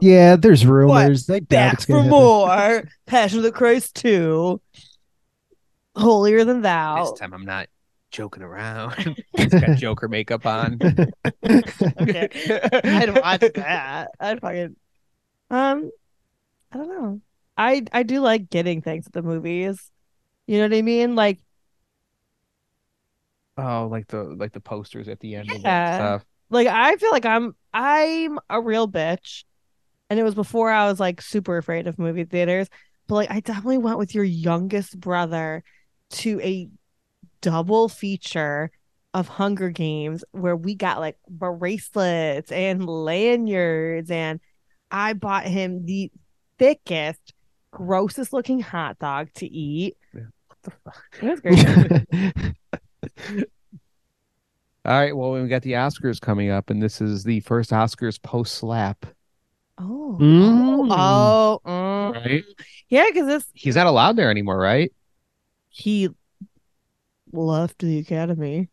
Yeah, 0.00 0.36
there's 0.36 0.64
rumors. 0.64 1.28
I 1.28 1.40
doubt 1.40 1.48
Back 1.48 1.74
it's 1.74 1.84
for 1.86 1.96
happen. 1.96 2.10
more. 2.10 2.84
Passion 3.06 3.38
of 3.38 3.42
the 3.42 3.50
Christ 3.50 3.96
2. 3.96 4.60
Holier 5.96 6.44
than 6.44 6.62
thou. 6.62 7.10
This 7.10 7.18
time 7.18 7.34
I'm 7.34 7.44
not 7.44 7.66
joking 8.14 8.42
around. 8.42 9.16
He's 9.36 9.54
got 9.56 9.74
Joker 9.74 10.08
makeup 10.08 10.46
on. 10.46 10.82
Okay. 12.00 12.28
I'd 12.86 13.10
watch 13.10 13.52
that. 13.54 14.10
I'd 14.18 14.40
fucking 14.40 14.76
um 15.50 15.90
I 16.72 16.78
don't 16.78 16.88
know. 16.88 17.22
I 17.56 17.84
I 17.92 18.04
do 18.04 18.20
like 18.20 18.50
getting 18.50 18.82
things 18.82 19.06
at 19.06 19.14
the 19.14 19.22
movies. 19.22 19.90
You 20.46 20.58
know 20.58 20.64
what 20.64 20.74
I 20.78 20.82
mean? 20.82 21.16
Like 21.16 21.40
Oh, 23.56 23.86
like 23.90 24.06
the 24.08 24.22
like 24.24 24.52
the 24.52 24.60
posters 24.60 25.08
at 25.08 25.20
the 25.20 25.34
end 25.36 25.52
of 25.52 25.64
it 25.64 25.86
Yeah. 25.86 25.88
stuff. 25.88 26.24
like 26.50 26.66
I 26.68 26.96
feel 26.96 27.10
like 27.10 27.26
I'm 27.26 27.54
I'm 27.72 28.38
a 28.48 28.60
real 28.60 28.88
bitch. 28.88 29.44
And 30.10 30.20
it 30.20 30.24
was 30.24 30.34
before 30.36 30.70
I 30.70 30.88
was 30.88 31.00
like 31.00 31.22
super 31.22 31.58
afraid 31.58 31.88
of 31.88 31.98
movie 31.98 32.24
theaters. 32.24 32.68
But 33.08 33.16
like 33.16 33.32
I 33.32 33.40
definitely 33.40 33.78
went 33.78 33.98
with 33.98 34.14
your 34.14 34.24
youngest 34.24 35.00
brother 35.00 35.64
to 36.12 36.40
a 36.42 36.70
double 37.44 37.90
feature 37.90 38.70
of 39.12 39.28
Hunger 39.28 39.68
Games 39.68 40.24
where 40.32 40.56
we 40.56 40.74
got 40.74 40.98
like 40.98 41.18
bracelets 41.28 42.50
and 42.50 42.88
lanyards 42.88 44.10
and 44.10 44.40
I 44.90 45.12
bought 45.12 45.44
him 45.44 45.84
the 45.84 46.10
thickest, 46.58 47.34
grossest 47.70 48.32
looking 48.32 48.60
hot 48.60 48.98
dog 48.98 49.28
to 49.34 49.46
eat. 49.46 49.96
Yeah. 50.14 50.22
What 50.48 50.58
the 50.62 50.72
fuck? 50.84 51.04
It 51.22 51.42
great. 53.26 53.46
All 54.86 54.92
right, 54.92 55.16
well, 55.16 55.32
we 55.32 55.46
got 55.48 55.62
the 55.62 55.72
Oscars 55.72 56.20
coming 56.20 56.50
up, 56.50 56.68
and 56.70 56.82
this 56.82 57.00
is 57.00 57.24
the 57.24 57.40
first 57.40 57.70
Oscars 57.70 58.20
post 58.20 58.54
slap. 58.54 59.06
oh. 59.78 60.18
Mm. 60.20 60.88
Oh, 60.90 61.60
oh, 61.64 61.68
mm. 61.68 62.14
Right? 62.14 62.44
yeah, 62.88 63.06
because 63.08 63.26
this 63.26 63.46
He's 63.54 63.76
not 63.76 63.86
allowed 63.86 64.16
there 64.16 64.30
anymore, 64.30 64.58
right? 64.58 64.92
he 65.70 66.08
left 67.34 67.78
the 67.78 67.98
academy. 67.98 68.68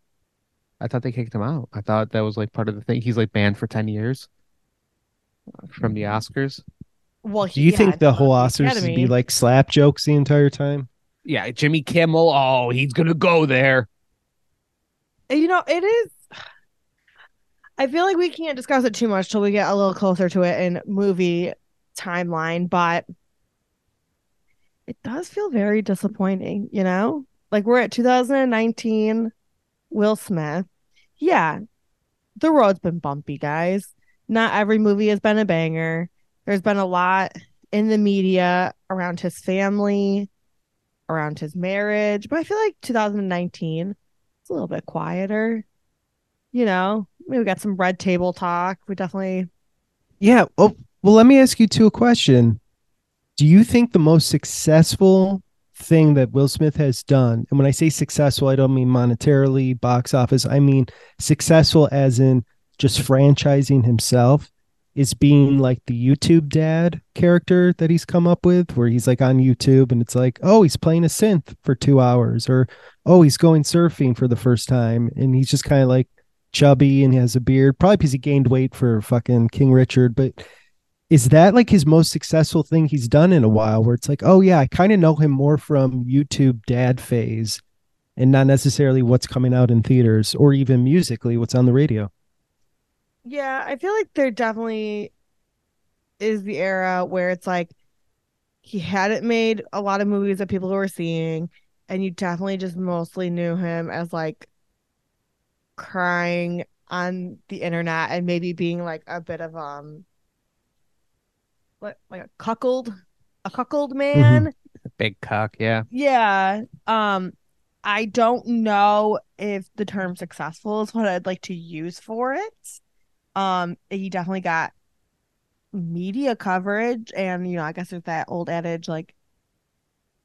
I 0.79 0.87
thought 0.87 1.03
they 1.03 1.11
kicked 1.11 1.35
him 1.35 1.43
out. 1.43 1.69
I 1.73 1.81
thought 1.81 2.11
that 2.11 2.21
was 2.21 2.37
like 2.37 2.51
part 2.53 2.69
of 2.69 2.75
the 2.75 2.81
thing. 2.81 3.01
He's 3.01 3.17
like 3.17 3.31
banned 3.31 3.57
for 3.57 3.67
10 3.67 3.87
years 3.87 4.27
from 5.69 5.93
the 5.93 6.03
Oscars. 6.03 6.61
Well, 7.23 7.47
Do 7.47 7.61
you 7.61 7.71
yeah, 7.71 7.77
think 7.77 7.99
the 7.99 8.13
whole 8.13 8.31
left 8.31 8.55
Oscars 8.57 8.81
would 8.81 8.95
be 8.95 9.05
like 9.07 9.29
slap 9.29 9.69
jokes 9.69 10.05
the 10.05 10.13
entire 10.13 10.49
time? 10.49 10.89
Yeah, 11.23 11.51
Jimmy 11.51 11.81
Kimmel. 11.83 12.31
Oh, 12.31 12.69
he's 12.71 12.93
going 12.93 13.07
to 13.07 13.13
go 13.13 13.45
there. 13.45 13.87
You 15.29 15.47
know, 15.47 15.63
it 15.67 15.83
is. 15.83 16.11
I 17.77 17.87
feel 17.87 18.05
like 18.05 18.17
we 18.17 18.29
can't 18.29 18.55
discuss 18.55 18.83
it 18.83 18.93
too 18.93 19.07
much 19.07 19.29
till 19.29 19.41
we 19.41 19.51
get 19.51 19.69
a 19.69 19.75
little 19.75 19.93
closer 19.93 20.29
to 20.29 20.41
it 20.43 20.61
in 20.61 20.81
movie 20.85 21.53
timeline, 21.97 22.69
but 22.69 23.05
it 24.87 24.97
does 25.03 25.29
feel 25.29 25.49
very 25.49 25.81
disappointing, 25.81 26.69
you 26.71 26.83
know? 26.83 27.25
Like 27.51 27.65
we're 27.65 27.79
at 27.79 27.91
2019, 27.91 29.31
Will 29.89 30.15
Smith. 30.15 30.65
Yeah, 31.17 31.59
the 32.37 32.51
road's 32.51 32.79
been 32.79 32.99
bumpy, 32.99 33.37
guys. 33.37 33.93
Not 34.27 34.53
every 34.53 34.77
movie 34.77 35.09
has 35.09 35.19
been 35.19 35.37
a 35.37 35.45
banger. 35.45 36.09
There's 36.45 36.61
been 36.61 36.77
a 36.77 36.85
lot 36.85 37.33
in 37.71 37.89
the 37.89 37.97
media 37.97 38.73
around 38.89 39.19
his 39.19 39.37
family, 39.37 40.29
around 41.09 41.39
his 41.39 41.55
marriage, 41.55 42.29
but 42.29 42.39
I 42.39 42.43
feel 42.43 42.57
like 42.57 42.75
2019 42.81 43.95
it's 44.41 44.49
a 44.49 44.53
little 44.53 44.67
bit 44.67 44.85
quieter. 44.85 45.65
You 46.51 46.65
know, 46.65 47.07
maybe 47.27 47.39
we 47.39 47.45
got 47.45 47.61
some 47.61 47.75
red 47.75 47.99
table 47.99 48.33
talk. 48.33 48.79
We 48.87 48.95
definitely 48.95 49.47
Yeah. 50.19 50.45
Oh, 50.57 50.75
well, 51.03 51.13
let 51.13 51.25
me 51.25 51.39
ask 51.39 51.59
you 51.59 51.67
two 51.67 51.85
a 51.85 51.91
question. 51.91 52.59
Do 53.37 53.45
you 53.45 53.63
think 53.63 53.91
the 53.91 53.99
most 53.99 54.29
successful 54.29 55.41
thing 55.81 56.13
that 56.15 56.31
Will 56.31 56.47
Smith 56.47 56.75
has 56.77 57.03
done, 57.03 57.45
and 57.49 57.59
when 57.59 57.67
I 57.67 57.71
say 57.71 57.89
successful, 57.89 58.47
I 58.47 58.55
don't 58.55 58.73
mean 58.73 58.87
monetarily, 58.87 59.79
box 59.79 60.13
office, 60.13 60.45
I 60.45 60.59
mean 60.59 60.85
successful 61.19 61.89
as 61.91 62.19
in 62.19 62.45
just 62.77 62.99
franchising 62.99 63.85
himself, 63.85 64.51
is 64.93 65.13
being 65.13 65.57
like 65.57 65.79
the 65.87 66.07
YouTube 66.07 66.49
dad 66.49 67.01
character 67.15 67.73
that 67.77 67.89
he's 67.89 68.05
come 68.05 68.27
up 68.27 68.45
with, 68.45 68.75
where 68.75 68.87
he's 68.87 69.07
like 69.07 69.21
on 69.21 69.37
YouTube 69.37 69.91
and 69.91 70.01
it's 70.01 70.15
like, 70.15 70.39
oh, 70.43 70.63
he's 70.63 70.77
playing 70.77 71.05
a 71.05 71.07
synth 71.07 71.55
for 71.63 71.75
two 71.75 71.99
hours, 71.99 72.49
or 72.49 72.67
oh, 73.05 73.21
he's 73.21 73.37
going 73.37 73.63
surfing 73.63 74.17
for 74.17 74.27
the 74.27 74.35
first 74.35 74.67
time, 74.67 75.09
and 75.15 75.33
he's 75.35 75.49
just 75.49 75.63
kind 75.63 75.81
of 75.81 75.89
like 75.89 76.07
chubby 76.53 77.03
and 77.03 77.13
he 77.13 77.19
has 77.19 77.35
a 77.35 77.41
beard, 77.41 77.79
probably 77.79 77.97
because 77.97 78.11
he 78.11 78.17
gained 78.17 78.47
weight 78.47 78.75
for 78.75 79.01
fucking 79.01 79.49
King 79.49 79.71
Richard. 79.71 80.15
But 80.15 80.43
is 81.11 81.27
that 81.27 81.53
like 81.53 81.69
his 81.69 81.85
most 81.85 82.09
successful 82.09 82.63
thing 82.63 82.85
he's 82.85 83.09
done 83.09 83.33
in 83.33 83.43
a 83.43 83.49
while? 83.49 83.83
Where 83.83 83.93
it's 83.93 84.07
like, 84.07 84.23
oh 84.23 84.39
yeah, 84.39 84.59
I 84.59 84.67
kind 84.67 84.93
of 84.93 84.99
know 84.99 85.15
him 85.15 85.29
more 85.29 85.57
from 85.57 86.05
YouTube 86.05 86.65
dad 86.65 87.01
phase, 87.01 87.61
and 88.15 88.31
not 88.31 88.47
necessarily 88.47 89.01
what's 89.01 89.27
coming 89.27 89.53
out 89.53 89.69
in 89.69 89.83
theaters 89.83 90.33
or 90.35 90.53
even 90.53 90.85
musically 90.85 91.35
what's 91.35 91.53
on 91.53 91.65
the 91.65 91.73
radio. 91.73 92.09
Yeah, 93.25 93.61
I 93.67 93.75
feel 93.75 93.91
like 93.91 94.07
there 94.13 94.31
definitely 94.31 95.11
is 96.21 96.43
the 96.43 96.57
era 96.57 97.03
where 97.03 97.29
it's 97.31 97.45
like 97.45 97.71
he 98.61 98.79
hadn't 98.79 99.27
made 99.27 99.63
a 99.73 99.81
lot 99.81 99.99
of 99.99 100.07
movies 100.07 100.37
that 100.37 100.47
people 100.47 100.69
were 100.69 100.87
seeing, 100.87 101.49
and 101.89 102.01
you 102.01 102.11
definitely 102.11 102.55
just 102.55 102.77
mostly 102.77 103.29
knew 103.29 103.57
him 103.57 103.89
as 103.89 104.13
like 104.13 104.47
crying 105.75 106.63
on 106.87 107.39
the 107.49 107.63
internet 107.63 108.11
and 108.11 108.25
maybe 108.25 108.53
being 108.53 108.81
like 108.81 109.03
a 109.07 109.19
bit 109.19 109.41
of 109.41 109.57
um 109.57 110.05
what 111.81 111.97
like 112.09 112.21
a 112.21 112.29
cuckold 112.37 112.93
a 113.43 113.49
cuckold 113.49 113.95
man. 113.95 114.53
Big 114.97 115.19
cock, 115.19 115.55
yeah. 115.59 115.83
Yeah. 115.89 116.61
Um 116.87 117.33
I 117.83 118.05
don't 118.05 118.45
know 118.45 119.19
if 119.39 119.67
the 119.75 119.85
term 119.85 120.15
successful 120.15 120.83
is 120.83 120.93
what 120.93 121.07
I'd 121.07 121.25
like 121.25 121.41
to 121.43 121.53
use 121.53 121.99
for 121.99 122.33
it. 122.33 122.79
Um 123.35 123.77
he 123.89 124.09
definitely 124.09 124.41
got 124.41 124.73
media 125.73 126.35
coverage 126.35 127.11
and 127.15 127.49
you 127.49 127.57
know, 127.57 127.63
I 127.63 127.71
guess 127.71 127.89
there's 127.89 128.03
that 128.03 128.27
old 128.29 128.49
adage 128.49 128.87
like 128.87 129.15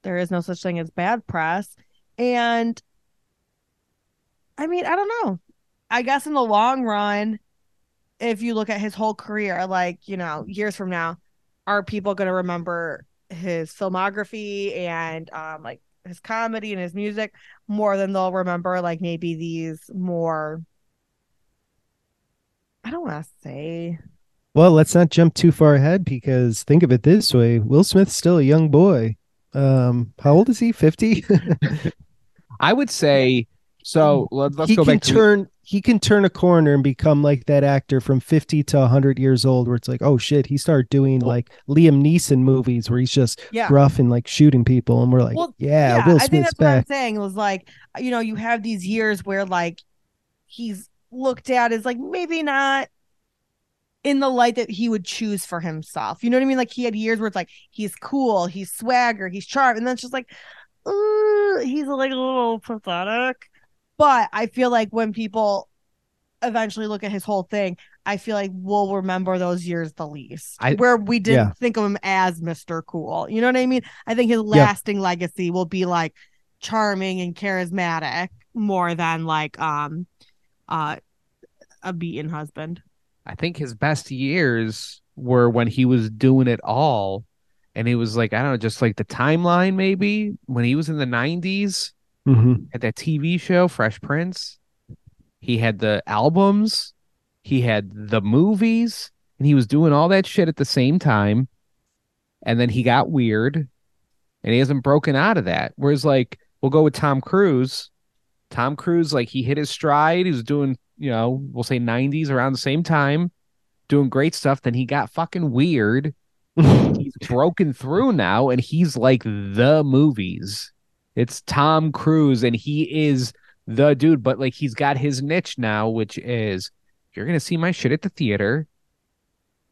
there 0.03 0.19
is 0.19 0.31
no 0.31 0.41
such 0.41 0.63
thing 0.63 0.79
as 0.79 0.91
bad 0.91 1.27
press. 1.27 1.75
And 2.19 2.81
I 4.59 4.67
mean, 4.67 4.87
I 4.87 4.95
don't 4.95 5.25
know. 5.25 5.41
I 5.91 6.03
guess 6.03 6.27
in 6.27 6.35
the 6.35 6.43
long 6.43 6.83
run, 6.85 7.39
if 8.19 8.43
you 8.43 8.55
look 8.55 8.71
at 8.71 8.81
his 8.81 8.95
whole 8.95 9.15
career, 9.15 9.67
like, 9.67 10.09
you 10.09 10.17
know, 10.17 10.45
years 10.47 10.77
from 10.77 10.91
now, 10.91 11.19
are 11.67 11.83
people 11.83 12.15
going 12.15 12.27
to 12.29 12.35
remember 12.35 13.05
his 13.31 13.73
filmography 13.73 14.77
and 14.77 15.31
um 15.33 15.63
like 15.63 15.81
his 16.07 16.21
comedy 16.21 16.73
and 16.73 16.81
his 16.81 16.95
music 16.95 17.35
more 17.67 17.97
than 17.97 18.13
they'll 18.13 18.33
remember 18.33 18.81
like 18.81 19.01
maybe 19.01 19.35
these 19.35 19.91
more 19.93 20.63
I 22.85 22.91
don't 22.91 23.03
want 23.07 23.25
to 23.25 23.31
say 23.43 23.99
Well, 24.55 24.71
let's 24.73 24.95
not 24.95 25.11
jump 25.11 25.35
too 25.35 25.53
far 25.53 25.75
ahead 25.75 26.05
because 26.05 26.63
think 26.63 26.83
of 26.83 26.93
it 26.93 27.03
this 27.03 27.35
way: 27.35 27.59
Will 27.59 27.85
Smith's 27.85 28.17
still 28.17 28.39
a 28.39 28.43
young 28.43 28.71
boy. 28.71 29.17
Um, 29.53 30.15
how 30.21 30.35
old 30.35 30.49
is 30.49 30.59
he? 30.59 30.73
Fifty. 30.73 31.25
I 32.61 32.73
would 32.73 32.91
say 32.91 33.47
so. 33.87 34.29
Let, 34.31 34.55
let's 34.57 34.71
he 34.71 34.77
go 34.77 34.85
can 34.85 34.95
back 34.95 35.03
to 35.03 35.13
turn. 35.13 35.49
He 35.63 35.81
can 35.81 35.99
turn 35.99 36.25
a 36.25 36.31
corner 36.31 36.75
and 36.75 36.83
become 36.83 37.23
like 37.23 37.47
that 37.47 37.65
actor 37.65 38.01
from 38.01 38.21
fifty 38.21 38.63
to 38.65 38.87
hundred 38.87 39.19
years 39.19 39.45
old, 39.45 39.67
where 39.67 39.77
it's 39.77 39.89
like, 39.89 40.03
oh 40.03 40.17
shit, 40.19 40.47
he 40.47 40.57
started 40.57 40.89
doing 40.91 41.21
Well- 41.21 41.29
like 41.31 41.51
Liam 41.69 42.03
Neeson 42.03 42.39
movies 42.39 42.89
where 42.89 42.99
he's 43.01 43.11
just 43.13 43.41
yeah. 43.51 43.69
rough 43.71 43.99
and 43.99 44.11
like 44.11 44.27
shooting 44.29 44.65
people, 44.65 45.03
and 45.03 45.13
we're 45.13 45.23
like, 45.23 45.37
Well, 45.37 45.55
yeah, 45.59 46.07
Will 46.07 46.17
I 46.17 46.19
think 46.19 46.31
Smith's 46.31 46.45
that's 46.45 46.59
what 46.61 46.67
I'm 46.67 46.79
back. 46.81 46.87
saying. 46.89 47.19
Was 47.19 47.35
like, 47.35 47.69
you 47.99 48.11
know, 48.11 48.21
you 48.21 48.37
have 48.37 48.63
these 48.63 48.87
years 48.87 49.25
where 49.25 49.45
like 49.45 49.83
he's 50.47 50.89
looked 51.11 51.51
at 51.51 51.73
as 51.73 51.85
like 51.85 51.99
maybe 51.99 52.43
not 52.43 52.89
in 54.05 54.21
the 54.21 54.29
light 54.29 54.55
that 54.55 54.71
he 54.71 54.89
would 54.89 55.05
choose 55.05 55.45
for 55.45 55.59
himself. 55.59 56.23
You 56.23 56.31
know 56.31 56.37
what 56.37 56.43
I 56.43 56.47
mean? 56.47 56.59
Like 56.59 56.73
he 56.73 56.85
had 56.85 56.95
years 56.95 57.19
where 57.19 57.27
it's 57.27 57.35
like 57.35 57.51
he's 57.71 57.97
cool, 57.97 58.47
he's 58.47 58.73
swagger, 58.73 59.29
he's 59.29 59.47
charm, 59.47 59.77
and 59.77 59.85
then 59.85 59.95
it's 59.95 60.03
just 60.03 60.13
like, 60.13 60.31
uh, 60.87 61.59
he's 61.65 61.87
like 61.89 62.13
a 62.13 62.15
little 62.15 62.61
pathetic. 62.61 63.49
But 63.99 64.29
I 64.33 64.47
feel 64.47 64.71
like 64.71 64.91
when 64.91 65.13
people 65.13 65.69
eventually 66.43 66.87
look 66.87 67.03
at 67.03 67.11
his 67.11 67.25
whole 67.25 67.45
thing, 67.45 67.77
I 68.05 68.19
feel 68.19 68.35
like 68.37 68.51
we'll 68.53 68.95
remember 68.97 69.39
those 69.39 69.67
years 69.67 69.93
the 69.95 70.07
least. 70.07 70.57
I- 70.61 70.75
where 70.75 70.97
we 70.97 71.19
didn't 71.19 71.49
Yeah. 71.49 71.53
think 71.55 71.77
of 71.77 71.85
him 71.85 71.99
as 72.03 72.41
Mr. 72.41 72.83
Cool. 72.87 73.29
You 73.31 73.41
know 73.41 73.49
what 73.49 73.57
I 73.57 73.67
mean? 73.67 73.83
I 74.07 74.15
think 74.15 74.31
his 74.31 74.41
lasting 74.41 75.01
legacy 75.01 75.51
will 75.51 75.65
be 75.65 75.87
like 75.87 76.15
charming 76.61 77.21
and 77.21 77.35
charismatic 77.35 78.29
more 78.55 78.95
than 78.95 79.25
like 79.27 79.59
um 79.61 80.07
uh 80.69 80.97
a 81.83 81.93
beaten 81.93 82.29
husband. 82.29 82.83
I 83.25 83.35
think 83.35 83.57
his 83.57 83.75
best 83.75 84.11
years 84.11 85.01
were 85.17 85.49
when 85.51 85.67
he 85.69 85.85
was 85.85 86.11
doing 86.11 86.49
it 86.49 86.61
all. 86.63 87.25
And 87.75 87.87
it 87.89 87.97
was 87.97 88.17
like, 88.17 88.33
I 88.33 88.41
don't 88.41 88.53
know, 88.53 88.57
just 88.57 88.81
like 88.81 88.97
the 88.97 89.05
timeline 89.05 89.75
maybe 89.75 90.37
when 90.47 90.65
he 90.65 90.75
was 90.75 90.89
in 90.89 90.97
the 90.97 91.05
90s 91.07 91.93
Mhm. 92.27 92.67
at 92.75 92.81
that 92.81 92.97
TV 92.97 93.39
show, 93.39 93.69
Fresh 93.69 94.01
Prince. 94.01 94.59
He 95.41 95.59
had 95.59 95.79
the 95.79 96.03
albums, 96.07 96.93
he 97.43 97.61
had 97.61 97.91
the 97.95 98.21
movies, 98.21 99.13
and 99.39 99.47
he 99.47 99.55
was 99.55 99.67
doing 99.67 99.93
all 99.93 100.09
that 100.09 100.27
shit 100.27 100.49
at 100.49 100.57
the 100.57 100.65
same 100.65 100.99
time. 100.99 101.49
And 102.43 102.59
then 102.59 102.69
he 102.69 102.83
got 102.83 103.11
weird 103.11 103.57
and 103.57 104.53
he 104.53 104.59
hasn't 104.59 104.83
broken 104.83 105.15
out 105.17 105.37
of 105.39 105.45
that. 105.45 105.73
Whereas, 105.77 106.05
like, 106.05 106.39
we'll 106.61 106.71
go 106.71 106.83
with 106.83 106.95
Tom 106.95 107.21
Cruise. 107.21 107.91
Tom 108.51 108.77
Cruise, 108.77 109.13
like, 109.13 109.29
he 109.29 109.43
hit 109.43 109.57
his 109.59 109.71
stride. 109.71 110.27
He 110.27 110.33
was 110.33 110.43
doing, 110.45 110.79
you 110.99 111.11
know, 111.11 111.43
we'll 111.53 111.65
say 111.65 111.79
90s 111.79 112.31
around 112.31 112.53
the 112.53 112.59
same 112.59 112.83
time, 112.83 113.31
doing 113.89 114.09
great 114.09 114.35
stuff. 114.35 114.63
Then 114.63 114.75
he 114.75 114.85
got 114.85 115.11
fucking 115.11 115.51
weird. 115.51 116.15
He's 116.57 117.15
broken 117.29 117.73
through 117.73 118.13
now 118.13 118.49
and 118.49 118.61
he's 118.61 118.97
like 118.97 119.23
the 119.25 119.83
movies. 119.85 120.73
It's 121.17 121.41
Tom 121.43 121.91
Cruise 121.91 122.45
and 122.45 122.55
he 122.55 123.07
is 123.07 123.33
the 123.67 123.95
dude, 123.95 124.23
but 124.23 124.39
like 124.39 124.55
he's 124.55 124.75
got 124.75 124.97
his 124.97 125.23
niche 125.23 125.59
now, 125.59 125.89
which 125.89 126.19
is 126.19 126.71
you're 127.15 127.27
gonna 127.27 127.41
see 127.41 127.57
my 127.57 127.73
shit 127.73 127.91
at 127.91 128.03
the 128.03 128.11
theater, 128.11 128.69